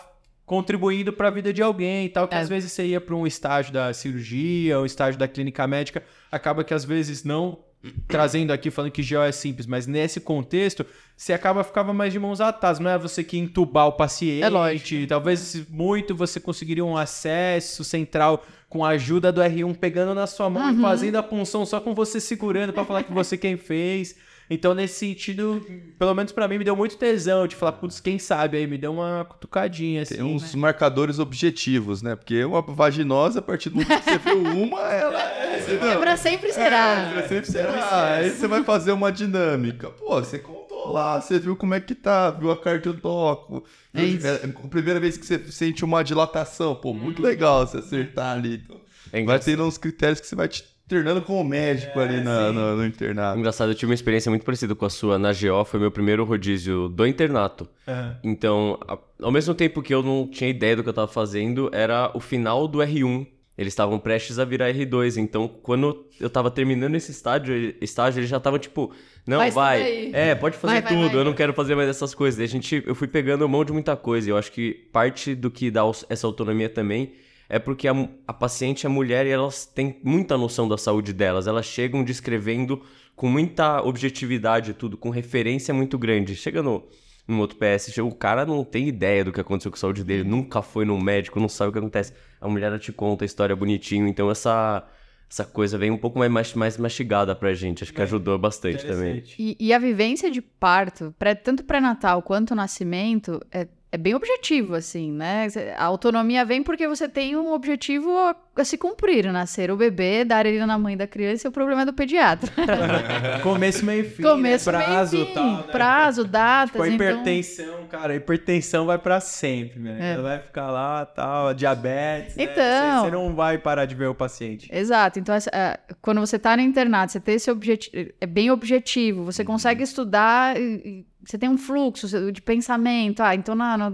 contribuindo 0.49 1.13
para 1.13 1.27
a 1.27 1.31
vida 1.31 1.53
de 1.53 1.61
alguém 1.61 2.07
e 2.07 2.09
tal, 2.09 2.27
que 2.27 2.33
É. 2.33 2.39
às 2.39 2.49
vezes 2.49 2.71
você 2.71 2.83
ia 2.87 2.99
para 2.99 3.13
um 3.15 3.27
estágio 3.27 3.71
da 3.71 3.93
cirurgia, 3.93 4.79
um 4.79 4.85
estágio 4.85 5.19
da 5.19 5.27
clínica 5.27 5.67
médica, 5.67 6.01
acaba 6.31 6.63
que 6.63 6.73
às 6.73 6.83
vezes 6.83 7.23
não 7.23 7.59
trazendo 8.07 8.51
aqui 8.51 8.69
falando 8.71 8.91
que 8.91 9.01
GO 9.03 9.21
é 9.21 9.31
simples, 9.31 9.65
mas 9.67 9.85
nesse 9.87 10.19
contexto, 10.19 10.83
você 11.15 11.33
acaba 11.33 11.63
ficava 11.63 11.93
mais 11.93 12.11
de 12.11 12.17
mãos 12.19 12.41
atadas, 12.41 12.79
não 12.79 12.89
é 12.89 12.97
você 12.97 13.23
que 13.23 13.37
entubar 13.37 13.85
o 13.87 13.91
paciente, 13.93 14.43
É 14.43 14.49
lógico. 14.49 15.07
talvez 15.07 15.65
muito 15.69 16.15
você 16.15 16.39
conseguiria 16.39 16.83
um 16.83 16.97
acesso 16.97 17.83
central 17.83 18.43
com 18.67 18.83
a 18.83 18.89
ajuda 18.89 19.31
do 19.31 19.39
R1 19.39 19.75
pegando 19.77 20.13
na 20.15 20.25
sua 20.27 20.49
mão 20.49 20.63
Uhum. 20.63 20.79
e 20.79 20.81
fazendo 20.81 21.15
a 21.17 21.23
punção 21.23 21.63
só 21.65 21.79
com 21.79 21.93
você 21.93 22.19
segurando 22.19 22.73
para 22.73 22.83
falar 22.83 23.03
que 23.03 23.13
você 23.13 23.37
quem 23.37 23.55
fez. 23.55 24.15
Então, 24.49 24.73
nesse 24.73 24.95
sentido, 24.95 25.63
pelo 25.99 26.13
menos 26.15 26.31
pra 26.31 26.47
mim, 26.47 26.57
me 26.57 26.63
deu 26.63 26.75
muito 26.75 26.97
tesão 26.97 27.45
de 27.45 27.55
falar, 27.55 27.73
putz, 27.73 27.99
quem 27.99 28.17
sabe 28.17 28.57
aí, 28.57 28.65
me 28.65 28.79
deu 28.79 28.91
uma 28.93 29.23
cutucadinha, 29.23 30.01
assim. 30.01 30.15
Tem 30.15 30.23
uns 30.23 30.55
marcadores 30.55 31.19
objetivos, 31.19 32.01
né? 32.01 32.15
Porque 32.15 32.43
uma 32.43 32.61
vaginosa, 32.61 33.39
a 33.39 33.41
partir 33.43 33.69
do 33.69 33.75
momento 33.75 34.03
que 34.03 34.11
você 34.11 34.17
viu 34.17 34.41
uma, 34.41 34.81
ela 34.91 35.21
é. 35.21 35.91
É 35.91 35.97
pra 35.97 36.17
sempre 36.17 36.51
será. 36.51 37.11
Você 37.13 37.27
sempre 37.27 37.51
será. 37.51 38.13
Aí 38.15 38.29
você 38.31 38.47
vai 38.47 38.63
fazer 38.63 38.91
uma 38.91 39.11
dinâmica. 39.11 39.89
Pô, 39.91 40.15
você 40.15 40.39
contou 40.39 40.91
lá, 40.91 41.21
você 41.21 41.37
viu 41.37 41.55
como 41.55 41.75
é 41.75 41.79
que 41.79 41.93
tá, 41.93 42.31
viu 42.31 42.49
a 42.49 42.57
cardiodóco. 42.57 43.63
É 43.93 44.03
isso. 44.03 44.25
É 44.25 44.45
a 44.45 44.67
primeira 44.67 44.99
vez 44.99 45.15
que 45.15 45.25
você 45.27 45.39
sente 45.51 45.85
uma 45.85 46.03
dilatação. 46.03 46.73
Pô, 46.73 46.91
muito 46.93 47.21
legal 47.21 47.67
você 47.67 47.77
acertar 47.77 48.37
ali. 48.37 48.63
Então, 48.63 48.81
É 49.13 49.23
vai 49.23 49.37
tendo 49.39 49.63
uns 49.63 49.77
critérios 49.77 50.19
que 50.19 50.25
você 50.25 50.35
vai 50.35 50.47
te 50.47 50.63
treinando 50.89 51.21
como 51.21 51.43
médico 51.47 51.97
ali 51.99 52.19
na- 52.19 52.51
no, 52.51 52.75
no 52.77 52.85
internato. 52.85 53.39
Engraçado, 53.39 53.69
eu 53.71 53.75
tive 53.75 53.91
uma 53.91 53.95
experiência 53.95 54.29
muito 54.29 54.43
parecida 54.43 54.75
com 54.75 54.85
a 54.85 54.89
sua 54.89 55.17
na 55.17 55.31
GO, 55.31 55.63
foi 55.63 55.79
meu 55.79 55.91
primeiro 55.91 56.25
rodízio 56.25 56.89
do 56.89 57.07
internato. 57.07 57.69
Então, 58.23 58.77
a- 58.87 58.97
ao 59.21 59.31
mesmo 59.31 59.53
tempo 59.53 59.81
que 59.81 59.93
eu 59.93 60.03
não 60.03 60.27
tinha 60.27 60.49
ideia 60.49 60.75
do 60.75 60.83
que 60.83 60.89
eu 60.89 60.93
tava 60.93 61.07
fazendo, 61.07 61.69
era 61.71 62.11
o 62.13 62.19
final 62.19 62.67
do 62.67 62.79
R1. 62.79 63.25
Eles 63.57 63.73
estavam 63.73 63.99
prestes 63.99 64.39
a 64.39 64.45
virar 64.45 64.69
R2, 64.73 65.17
então 65.17 65.45
quando 65.61 66.05
eu 66.17 66.29
tava 66.29 66.49
terminando 66.49 66.95
esse 66.95 67.11
estágio, 67.11 67.75
estágio 67.81 68.19
eles 68.21 68.29
já 68.29 68.37
estavam 68.37 68.57
tipo, 68.57 68.93
não, 69.27 69.51
vai, 69.51 69.81
aí. 69.83 70.11
é, 70.13 70.33
pode 70.33 70.55
fazer 70.55 70.75
Vai, 70.75 70.81
vai, 70.81 70.93
tudo, 70.93 71.09
vai. 71.11 71.19
eu 71.19 71.25
não 71.25 71.33
quero 71.33 71.53
fazer 71.53 71.75
mais 71.75 71.89
essas 71.89 72.15
coisas. 72.15 72.39
E 72.39 72.43
a 72.43 72.47
gente, 72.47 72.81
eu 72.87 72.95
fui 72.95 73.05
pegando 73.07 73.47
mão 73.49 73.65
de 73.65 73.73
muita 73.73 73.97
coisa, 73.97 74.29
e 74.29 74.31
eu 74.31 74.37
acho 74.37 74.49
que 74.53 74.71
parte 74.93 75.35
do 75.35 75.51
que 75.51 75.69
dá 75.69 75.81
essa 76.09 76.25
autonomia 76.25 76.69
também 76.69 77.11
é 77.49 77.57
porque 77.59 77.87
a, 77.87 77.93
a 78.27 78.31
paciente, 78.33 78.85
a 78.85 78.89
mulher, 78.89 79.25
e 79.25 79.29
elas 79.31 79.65
têm 79.65 79.99
muita 80.03 80.37
noção 80.37 80.67
da 80.67 80.77
saúde 80.77 81.11
delas. 81.11 81.47
Elas 81.47 81.65
chegam 81.65 82.03
descrevendo 82.03 82.81
com 83.15 83.27
muita 83.27 83.81
objetividade 83.81 84.73
tudo, 84.73 84.95
com 84.95 85.09
referência 85.09 85.73
muito 85.73 85.97
grande. 85.97 86.35
Chega 86.35 86.61
no, 86.61 86.87
no 87.27 87.39
outro 87.39 87.57
PS, 87.57 87.91
chega- 87.91 88.07
o 88.07 88.13
cara 88.15 88.45
não 88.45 88.63
tem 88.63 88.87
ideia 88.87 89.25
do 89.25 89.31
que 89.33 89.41
aconteceu 89.41 89.71
com 89.71 89.75
a 89.77 89.79
saúde 89.79 90.03
dele, 90.03 90.23
nunca 90.23 90.61
foi 90.61 90.85
no 90.85 90.97
médico, 91.01 91.39
não 91.39 91.49
sabe 91.49 91.69
o 91.69 91.73
que 91.73 91.79
acontece. 91.79 92.13
A 92.39 92.47
mulher 92.47 92.67
ela 92.67 92.79
te 92.79 92.91
conta 92.93 93.23
a 93.23 93.27
história 93.27 93.55
bonitinho, 93.55 94.07
então 94.07 94.29
essa, 94.31 94.87
essa 95.29 95.43
coisa 95.43 95.77
vem 95.77 95.91
um 95.91 95.97
pouco 95.97 96.17
mais, 96.19 96.53
mais 96.53 96.77
mastigada 96.77 97.35
pra 97.35 97.53
gente. 97.53 97.83
Acho 97.83 97.93
que 97.93 98.01
ajudou 98.01 98.37
bastante 98.37 98.85
também. 98.85 99.23
E, 99.37 99.57
e 99.59 99.73
a 99.73 99.79
vivência 99.79 100.29
de 100.31 100.41
parto, 100.41 101.13
pré- 101.19 101.35
tanto 101.35 101.63
pré-natal 101.65 102.21
quanto 102.21 102.53
nascimento, 102.55 103.41
é 103.51 103.67
é 103.91 103.97
bem 103.97 104.13
objetivo, 104.13 104.75
assim, 104.75 105.11
né? 105.11 105.47
A 105.77 105.85
autonomia 105.85 106.45
vem 106.45 106.61
porque 106.61 106.87
você 106.87 107.09
tem 107.09 107.35
um 107.35 107.51
objetivo 107.53 108.15
a, 108.15 108.35
a 108.55 108.63
se 108.63 108.77
cumprir, 108.77 109.25
nascer 109.31 109.71
o 109.71 109.75
bebê, 109.77 110.23
dar 110.23 110.45
ele 110.45 110.63
na 110.63 110.77
mãe 110.77 110.95
da 110.95 111.07
criança 111.07 111.47
e 111.47 111.49
o 111.49 111.51
problema 111.51 111.81
é 111.81 111.85
do 111.85 111.93
pediatra. 111.93 112.51
Começo, 113.41 113.83
meio 113.83 114.03
fim, 114.09 114.21
Começo, 114.21 114.71
né? 114.71 114.77
prazo 114.77 115.15
meio 115.15 115.27
fim, 115.27 115.33
tal, 115.33 115.51
né? 115.53 115.63
prazo, 115.71 116.23
datas, 116.23 116.71
Tipo, 116.71 116.83
a 116.83 116.87
então... 116.89 117.07
hipertensão, 117.09 117.87
cara, 117.89 118.13
a 118.13 118.15
hipertensão 118.15 118.85
vai 118.85 118.97
pra 118.99 119.19
sempre, 119.19 119.79
né? 119.79 119.97
É. 119.99 120.13
Ela 120.13 120.23
vai 120.23 120.39
ficar 120.39 120.69
lá, 120.69 121.05
tal, 121.05 121.53
diabetes, 121.53 122.35
né? 122.35 122.43
Então. 122.43 122.99
Você, 123.03 123.05
você 123.05 123.11
não 123.11 123.33
vai 123.35 123.57
parar 123.57 123.85
de 123.85 123.95
ver 123.95 124.07
o 124.07 124.13
paciente. 124.15 124.69
Exato. 124.71 125.17
Então, 125.19 125.33
essa- 125.33 125.49
ah, 125.51 125.79
quando 126.01 126.19
você 126.19 126.35
está 126.35 126.55
no 126.55 126.61
internato, 126.61 127.11
você 127.11 127.19
tem 127.19 127.35
esse 127.35 127.49
objetivo, 127.49 128.11
é 128.21 128.27
bem 128.27 128.51
objetivo, 128.51 129.23
você 129.23 129.43
consegue 129.43 129.81
estudar, 129.83 130.59
e 130.59 131.05
você 131.23 131.37
tem 131.37 131.49
um 131.49 131.57
fluxo 131.57 132.07
de 132.31 132.41
pensamento. 132.41 133.21
Ah, 133.21 133.35
então 133.35 133.55
na, 133.55 133.77
na- 133.77 133.91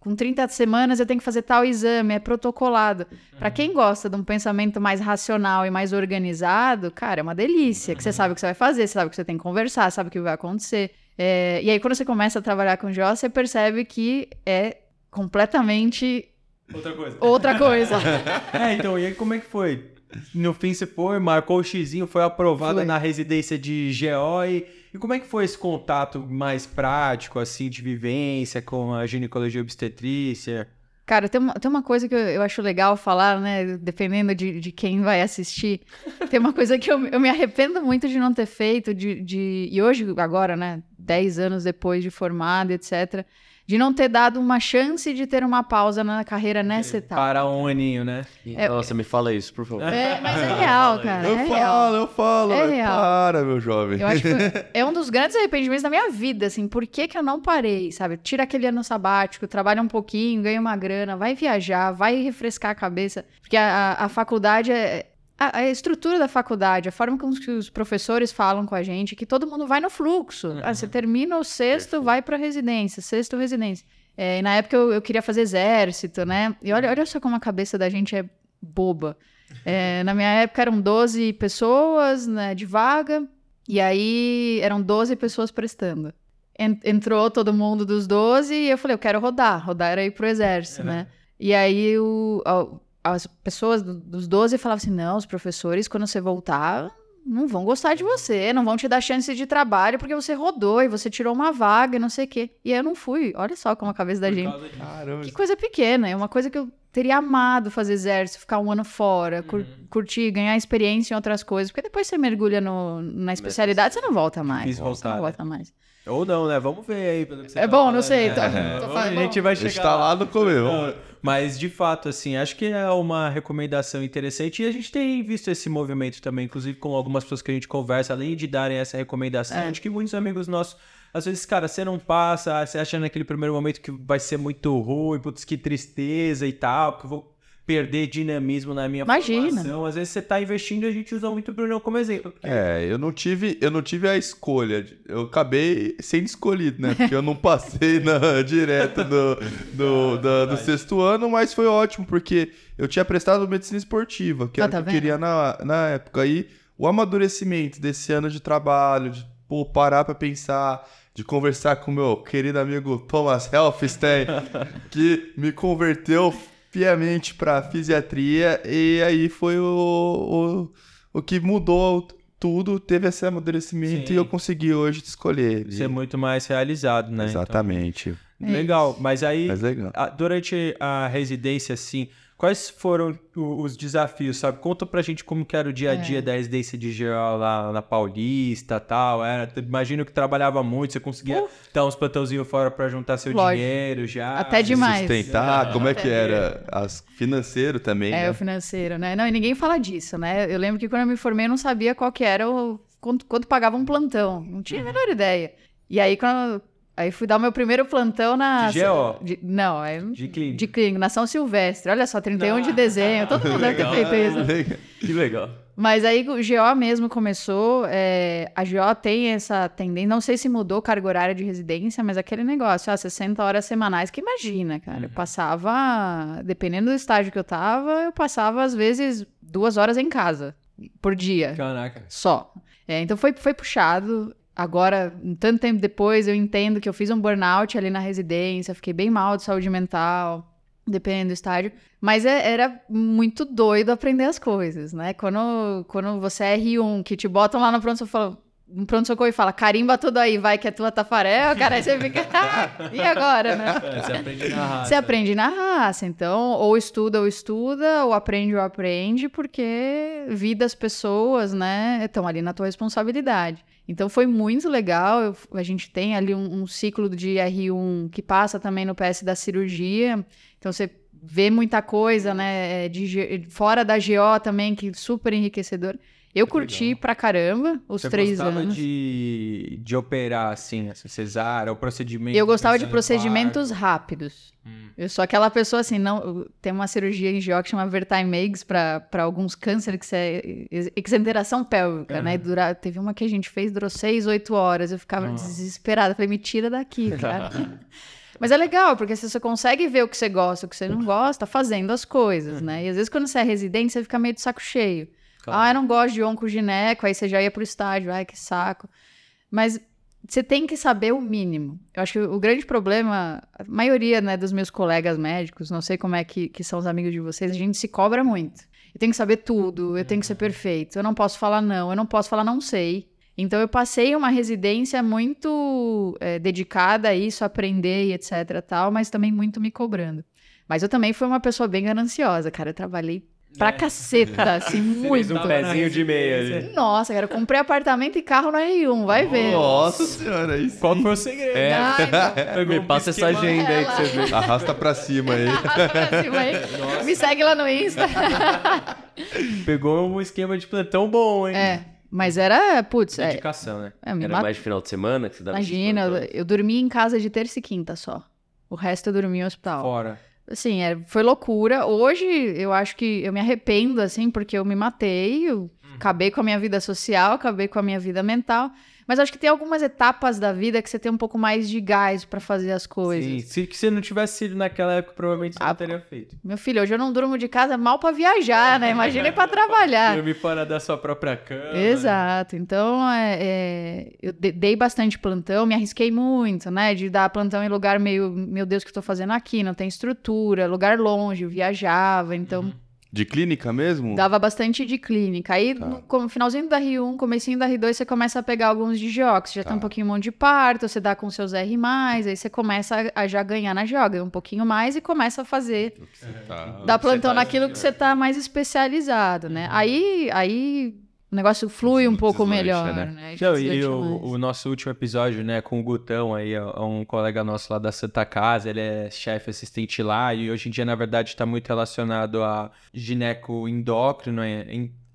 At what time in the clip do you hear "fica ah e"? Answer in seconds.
251.98-253.00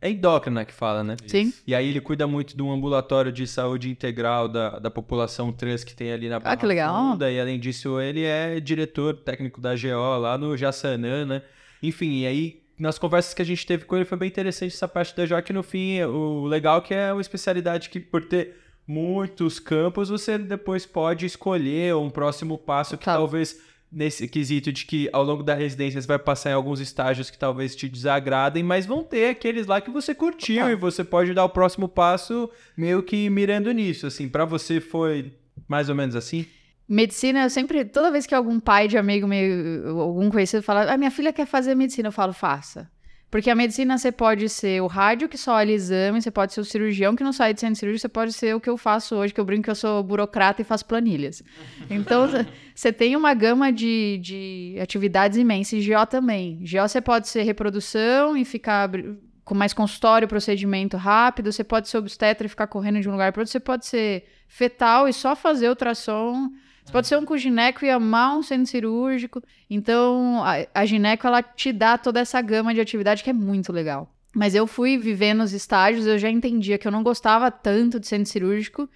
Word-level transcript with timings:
é 0.01 0.09
endócrina 0.11 0.63
que 0.65 0.73
fala, 0.73 1.03
né? 1.03 1.15
Sim. 1.25 1.51
E 1.65 1.73
aí 1.73 1.87
ele 1.87 1.99
cuida 1.99 2.27
muito 2.27 2.55
de 2.55 2.61
um 2.61 2.71
ambulatório 2.71 3.31
de 3.31 3.47
saúde 3.47 3.89
integral 3.89 4.47
da, 4.47 4.77
da 4.77 4.91
população 4.91 5.51
trans 5.51 5.83
que 5.83 5.95
tem 5.95 6.11
ali 6.11 6.29
na 6.29 6.39
Barra 6.39 6.53
Ah, 6.53 6.57
que 6.57 6.65
legal. 6.65 7.11
Funda, 7.11 7.31
e 7.31 7.39
além 7.39 7.59
disso 7.59 7.99
ele 7.99 8.23
é 8.23 8.59
diretor 8.59 9.15
técnico 9.15 9.59
da 9.59 9.73
GO 9.73 10.17
lá 10.19 10.37
no 10.37 10.55
Jaçanã, 10.55 11.25
né? 11.25 11.41
Enfim, 11.81 12.19
e 12.19 12.27
aí 12.27 12.62
nas 12.77 12.97
conversas 12.97 13.33
que 13.33 13.41
a 13.41 13.45
gente 13.45 13.65
teve 13.65 13.85
com 13.85 13.95
ele 13.95 14.05
foi 14.05 14.17
bem 14.17 14.27
interessante 14.27 14.73
essa 14.73 14.87
parte 14.87 15.15
da 15.15 15.25
GO, 15.25 15.41
que 15.43 15.53
no 15.53 15.63
fim 15.63 16.01
o 16.03 16.45
legal 16.45 16.79
é 16.79 16.81
que 16.81 16.93
é 16.93 17.11
uma 17.13 17.21
especialidade 17.21 17.89
que 17.89 17.99
por 17.99 18.23
ter 18.25 18.55
muitos 18.87 19.59
campos 19.59 20.09
você 20.09 20.37
depois 20.37 20.85
pode 20.85 21.25
escolher 21.25 21.95
um 21.95 22.09
próximo 22.09 22.57
passo 22.57 22.97
que 22.97 23.05
Tá. 23.05 23.13
talvez 23.15 23.59
nesse 23.91 24.27
quesito 24.27 24.71
de 24.73 24.85
que 24.85 25.07
ao 25.13 25.23
longo 25.23 25.43
da 25.43 25.53
residência 25.53 26.01
você 26.01 26.07
vai 26.07 26.17
passar 26.17 26.49
em 26.49 26.53
alguns 26.53 26.79
estágios 26.79 27.29
que 27.29 27.37
talvez 27.37 27.75
te 27.75 27.87
desagradem, 27.87 28.63
mas 28.63 28.87
vão 28.87 29.03
ter 29.03 29.29
aqueles 29.29 29.67
lá 29.67 29.79
que 29.79 29.91
você 29.91 30.15
curtiu 30.15 30.63
Tá. 30.63 30.71
e 30.71 30.75
você 30.75 31.03
pode 31.03 31.33
dar 31.33 31.45
o 31.45 31.49
próximo 31.49 31.87
passo 31.87 32.49
meio 32.75 33.03
que 33.03 33.29
mirando 33.29 33.71
nisso, 33.71 34.07
assim. 34.07 34.27
Pra 34.27 34.45
você 34.45 34.81
foi 34.81 35.31
mais 35.67 35.89
ou 35.89 35.95
menos 35.95 36.15
assim? 36.15 36.45
Medicina, 36.87 37.43
eu 37.43 37.49
sempre, 37.49 37.85
toda 37.85 38.11
vez 38.11 38.25
que 38.25 38.35
algum 38.35 38.59
pai 38.59 38.87
de 38.87 38.97
amigo 38.97 39.27
meu, 39.27 39.99
algum 39.99 40.29
conhecido 40.29 40.61
fala, 40.61 40.91
ah, 40.91 40.97
minha 40.97 41.11
filha 41.11 41.31
quer 41.31 41.45
fazer 41.45 41.75
medicina, 41.75 42.09
eu 42.09 42.11
falo, 42.11 42.33
faça. 42.33 42.91
Porque 43.33 43.49
a 43.49 43.55
medicina 43.55 43.97
você 43.97 44.11
pode 44.11 44.47
ser 44.47 44.79
o 44.79 44.85
rádio 44.85 45.27
que 45.27 45.39
só 45.39 45.53
olha 45.55 45.71
exame, 45.71 46.21
você 46.21 46.29
pode 46.29 46.53
ser 46.53 46.61
o 46.61 46.63
cirurgião 46.63 47.15
que 47.15 47.23
não 47.23 47.33
sai 47.33 47.51
de 47.51 47.61
centro 47.61 47.77
cirúrgico, 47.77 48.01
você 48.01 48.07
pode 48.07 48.31
ser 48.31 48.55
o 48.55 48.59
que 48.59 48.69
eu 48.69 48.77
faço 48.77 49.15
hoje, 49.15 49.33
que 49.33 49.39
eu 49.39 49.43
brinco 49.43 49.63
que 49.63 49.71
eu 49.71 49.75
sou 49.75 50.03
burocrata 50.03 50.61
e 50.61 50.63
faço 50.63 50.85
planilhas. 50.85 51.41
Então, 51.89 52.27
você 52.75 52.93
tem 52.93 53.15
uma 53.15 53.33
gama 53.33 53.71
de, 53.71 54.19
de 54.21 54.77
atividades 54.79 55.35
imensa. 55.35 55.75
E 55.75 55.83
GO 55.83 56.05
também. 56.05 56.59
GO 56.59 56.87
você 56.87 57.01
pode 57.01 57.27
ser 57.27 57.41
reprodução 57.41 58.37
e 58.37 58.45
ficar 58.45 58.87
com 59.43 59.55
mais 59.55 59.73
consultório, 59.73 60.27
procedimento 60.27 60.95
rápido. 60.95 61.51
Você 61.51 61.63
pode 61.63 61.89
ser 61.89 61.97
obstetra 61.97 62.45
e 62.45 62.49
ficar 62.49 62.67
correndo 62.67 63.01
de 63.01 63.09
um 63.09 63.13
lugar 63.13 63.31
para 63.31 63.41
outro. 63.41 63.51
Você 63.51 63.59
pode 63.59 63.87
ser 63.87 64.25
fetal 64.47 65.07
e 65.07 65.13
só 65.13 65.35
fazer 65.35 65.69
ultrassom. 65.69 66.51
Você 66.83 66.91
pode 66.91 67.07
ser 67.07 67.17
um 67.17 67.25
com 67.25 67.37
gineco 67.37 67.85
e 67.85 67.89
amar 67.89 68.37
um 68.37 68.43
centro 68.43 68.67
cirúrgico. 68.67 69.41
Então, 69.69 70.43
a, 70.43 70.81
a 70.81 70.85
gineco, 70.85 71.25
ela 71.25 71.41
te 71.41 71.71
dá 71.71 71.97
toda 71.97 72.19
essa 72.19 72.41
gama 72.41 72.73
de 72.73 72.81
atividade 72.81 73.23
que 73.23 73.29
é 73.29 73.33
muito 73.33 73.71
legal. 73.71 74.13
Mas 74.35 74.55
eu 74.55 74.65
fui 74.65 74.97
vivendo 74.97 75.41
os 75.41 75.53
estágios, 75.53 76.07
eu 76.07 76.17
já 76.17 76.29
entendia 76.29 76.77
que 76.77 76.87
eu 76.87 76.91
não 76.91 77.03
gostava 77.03 77.51
tanto 77.51 77.99
de 77.99 78.07
centro 78.07 78.31
cirúrgico, 78.31 78.89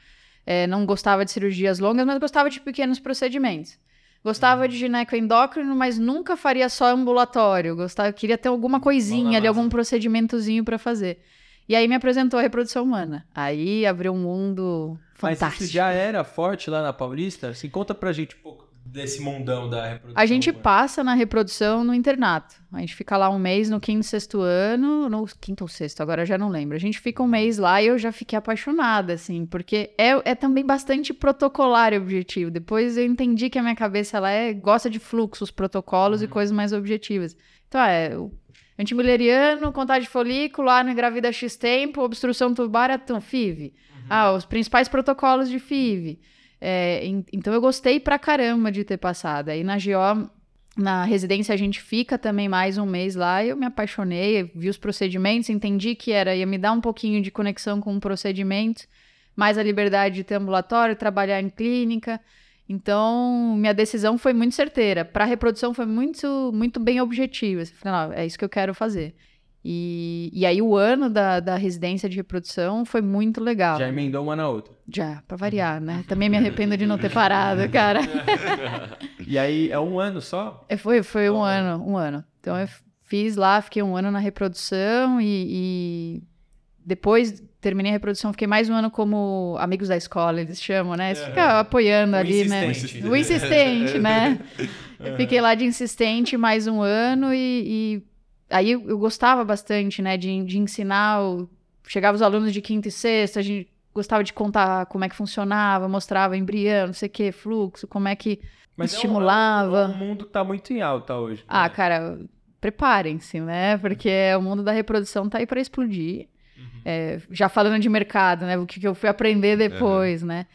eh, 0.46 0.66
não 0.68 0.86
gostava 0.86 1.24
de 1.24 1.32
cirurgias 1.32 1.80
longas, 1.80 2.06
mas 2.06 2.18
gostava 2.18 2.50
de 2.50 2.60
pequenos 2.60 3.00
procedimentos. 3.00 3.78
Gostava 4.24 4.68
de 4.68 4.76
gineco 4.76 5.16
endócrino, 5.16 5.76
mas 5.76 5.98
nunca 5.98 6.36
faria 6.36 6.68
só 6.70 6.88
ambulatório. 6.88 7.76
Gostava, 7.76 8.12
queria 8.12 8.38
ter 8.38 8.50
alguma 8.50 8.80
coisinha 8.80 9.38
ali, 9.38 9.48
algum 9.48 9.70
procedimentozinho 9.70 10.66
para 10.66 10.78
fazer. 10.78 11.20
E 11.68 11.76
aí 11.76 11.88
me 11.88 11.96
apresentou 11.96 12.40
a 12.40 12.42
reprodução 12.42 12.84
humana. 12.84 13.26
Aí 13.36 13.86
abriu 13.86 14.14
um 14.14 14.20
mundo 14.20 14.98
Mas 15.22 15.38
fantástico. 15.38 15.64
isso 15.64 15.74
já 15.74 15.90
era 15.90 16.24
forte 16.24 16.70
lá 16.70 16.82
na 16.82 16.94
Paulista? 16.94 17.50
Assim, 17.50 17.70
conta 17.70 17.94
pra 17.94 18.14
gente 18.14 18.36
um 18.36 18.40
pouco 18.40 18.68
desse 18.88 19.22
mundão 19.22 19.70
da 19.70 19.86
reprodução. 19.86 20.22
A 20.22 20.26
gente 20.26 20.50
humana. 20.50 20.64
passa 20.64 21.04
na 21.04 21.14
reprodução 21.14 21.84
no 21.84 21.94
internato. 21.94 22.56
A 22.72 22.80
gente 22.80 22.96
fica 22.96 23.18
lá 23.18 23.30
um 23.30 23.38
mês 23.38 23.70
no 23.70 23.80
quinto, 23.80 24.06
sexto 24.06 24.40
ano, 24.42 25.10
no 25.10 25.26
quinto 25.40 25.64
ou 25.64 25.68
sexto, 25.68 26.02
agora 26.02 26.26
já 26.26 26.38
não 26.38 26.50
lembro. 26.50 26.76
A 26.76 26.80
gente 26.80 27.00
fica 27.00 27.22
um 27.22 27.28
mês 27.28 27.58
lá 27.58 27.82
e 27.82 27.88
eu 27.88 27.98
já 27.98 28.12
fiquei 28.12 28.38
apaixonada, 28.38 29.14
assim, 29.14 29.46
porque 29.46 29.94
é, 29.98 30.32
é 30.32 30.36
também 30.36 30.66
bastante 30.66 31.14
protocolar 31.14 31.94
e 31.94 31.98
objetivo. 31.98 32.50
Depois 32.50 32.98
eu 32.98 33.06
entendi 33.06 33.50
que 33.50 33.60
a 33.60 33.62
minha 33.62 33.76
cabeça 33.76 34.18
ela 34.18 34.30
é, 34.30 34.54
gosta 34.54 34.90
de 34.90 35.00
fluxos, 35.00 35.52
protocolos 35.52 36.22
e 36.22 36.28
coisas 36.28 36.56
mais 36.56 36.74
objetivas. 36.74 37.36
Então, 37.68 37.82
é, 37.82 38.18
o 38.18 38.32
antimileriano, 38.78 39.72
contagem 39.72 40.04
de 40.04 40.10
folículo, 40.10 40.68
não 40.84 40.90
engravida 40.92 41.32
X 41.32 41.56
tempo, 41.56 42.02
obstrução 42.02 42.54
tubar, 42.54 42.90
então, 42.92 43.20
FIV. 43.22 43.74
Ah, 44.10 44.32
os 44.32 44.46
principais 44.46 44.88
protocolos 44.88 45.50
de 45.50 45.60
FIV. 45.60 46.20
É, 46.62 47.06
en- 47.06 47.26
então 47.34 47.54
eu 47.54 47.60
gostei 47.62 48.00
pra 48.00 48.18
caramba 48.18 48.72
de 48.72 48.84
ter 48.84 48.98
passado. 48.98 49.50
Aí 49.50 49.64
na 49.64 49.76
GO, 49.78 50.30
na 50.78 51.04
residência, 51.04 51.54
a 51.54 51.58
gente 51.58 51.82
fica 51.82 52.18
também 52.18 52.48
mais 52.48 52.78
um 52.78 52.86
mês 52.86 53.16
lá 53.16 53.44
e 53.44 53.50
eu 53.50 53.58
me 53.58 53.66
apaixonei, 53.66 54.50
vi 54.56 54.70
os 54.70 54.78
procedimentos, 54.78 55.50
entendi 55.50 55.94
que 55.96 56.12
era, 56.12 56.36
ia 56.36 56.46
me 56.46 56.58
dar 56.58 56.72
um 56.72 56.80
pouquinho 56.82 57.22
de 57.22 57.30
conexão 57.32 57.82
com 57.82 57.96
o 57.96 58.00
procedimento, 58.00 58.84
mais 59.36 59.58
a 59.58 59.64
liberdade 59.64 60.16
de 60.16 60.24
ter 60.24 60.36
ambulatório, 60.36 60.96
trabalhar 60.96 61.42
em 61.42 61.50
clínica. 61.50 62.20
Então, 62.70 63.56
minha 63.58 63.74
decisão 63.74 64.18
foi 64.18 64.34
muito 64.34 64.54
certeira. 64.54 65.06
Para 65.06 65.24
a 65.24 65.28
reprodução 65.28 65.74
foi 65.74 65.86
muito, 65.86 66.52
muito 66.54 66.80
bem 66.80 67.00
objetiva. 67.00 67.66
Falei, 67.66 68.08
não, 68.10 68.14
é 68.14 68.26
isso 68.26 68.38
que 68.38 68.44
eu 68.44 68.50
quero 68.50 68.74
fazer. 68.74 69.16
E, 69.70 70.30
e 70.34 70.46
aí 70.46 70.62
o 70.62 70.76
ano 70.78 71.10
da, 71.10 71.40
da 71.40 71.56
residência 71.58 72.08
de 72.08 72.16
reprodução 72.16 72.86
foi 72.86 73.02
muito 73.02 73.44
legal. 73.44 73.78
Já 73.78 73.90
emendou 73.90 74.24
uma 74.24 74.36
na 74.36 74.48
outra. 74.48 74.74
Já, 74.88 75.22
pra 75.28 75.36
variar, 75.36 75.82
né? 75.82 76.06
Também 76.08 76.30
me 76.30 76.38
arrependo 76.38 76.78
de 76.78 76.86
não 76.86 76.98
ter 76.98 77.12
parado, 77.12 77.68
cara. 77.70 78.00
E 79.30 79.38
aí 79.38 79.70
é 79.70 79.78
um 79.78 80.00
ano 80.00 80.22
só? 80.22 80.66
É, 80.70 80.78
Foi, 80.78 81.04
foi 81.04 81.30
um 81.30 81.42
ano, 81.42 81.84
um 81.86 81.98
ano. 81.98 82.24
Então 82.40 82.58
eu 82.58 82.66
fiz 83.04 83.36
lá, 83.36 83.62
fiquei 83.62 83.84
um 83.84 83.98
ano 83.98 84.10
na 84.10 84.20
reprodução 84.20 85.20
e, 85.20 85.26
e 85.50 86.24
depois 86.86 87.44
terminei 87.62 87.92
a 87.92 87.94
reprodução, 87.94 88.32
fiquei 88.32 88.48
mais 88.48 88.70
um 88.70 88.74
ano 88.74 88.90
como 88.92 89.56
amigos 89.60 89.88
da 89.88 89.98
escola, 89.98 90.40
eles 90.42 90.62
chamam, 90.62 90.96
né? 90.96 91.14
Você 91.16 91.26
fica 91.26 91.60
apoiando 91.60 92.16
O 92.16 92.20
ali, 92.20 92.46
né? 92.46 92.70
insistente. 92.70 93.08
O 93.08 93.16
insistente, 93.16 94.00
né? 94.00 94.40
Eu 95.04 95.16
fiquei 95.16 95.40
lá 95.40 95.54
de 95.56 95.64
insistente 95.64 96.36
mais 96.38 96.66
um 96.68 96.82
ano 96.82 97.34
e, 97.34 97.64
e 98.00 98.04
aí 98.50 98.72
eu, 98.72 98.90
eu 98.90 98.98
gostava 98.98 99.46
bastante, 99.46 100.02
né? 100.02 100.18
De, 100.18 100.44
de 100.44 100.58
ensinar, 100.58 101.22
o- 101.22 101.48
chegava 101.88 102.16
os 102.16 102.22
alunos 102.22 102.52
de 102.52 102.62
quinta 102.62 102.88
e 102.88 102.92
sexta, 102.92 103.40
a 103.40 103.44
gente 103.44 103.70
gostava 103.94 104.24
de 104.24 104.34
contar 104.34 104.86
como 104.88 105.04
é 105.06 105.10
que 105.10 105.16
funcionava, 105.16 105.88
mostrava 105.88 106.36
embrião, 106.36 106.88
não 106.88 106.94
sei 106.94 107.08
o 107.08 107.12
que, 107.12 107.32
fluxo, 107.32 107.88
como 107.88 108.08
é 108.08 108.16
que 108.16 108.40
Mas 108.76 108.92
é 108.92 108.96
um- 108.96 108.98
estimulava. 108.98 109.82
É 109.84 109.88
um, 109.88 109.98
mundo 109.98 110.26
que 110.26 110.32
tá 110.32 110.44
muito 110.44 110.74
em 110.74 110.82
alta 110.82 111.16
hoje. 111.16 111.44
Ah, 111.48 111.64
né? 111.64 111.70
cara, 111.70 112.20
preparem-se, 112.60 113.40
né? 113.40 113.78
Porque 113.78 114.10
o 114.38 114.42
mundo 114.42 114.64
da 114.64 114.72
reprodução 114.72 115.30
tá 115.30 115.38
aí 115.38 115.46
para 115.46 115.62
explodir. 115.62 116.28
É, 116.86 117.20
já 117.32 117.50
falando 117.50 117.80
de 117.80 117.90
mercado, 117.90 118.46
né? 118.46 118.58
O 118.58 118.66
que, 118.66 118.80
que 118.80 118.88
eu 118.88 118.96
fui 118.96 119.10
aprender 119.10 119.58
depois, 119.58 120.24
né? 120.24 120.46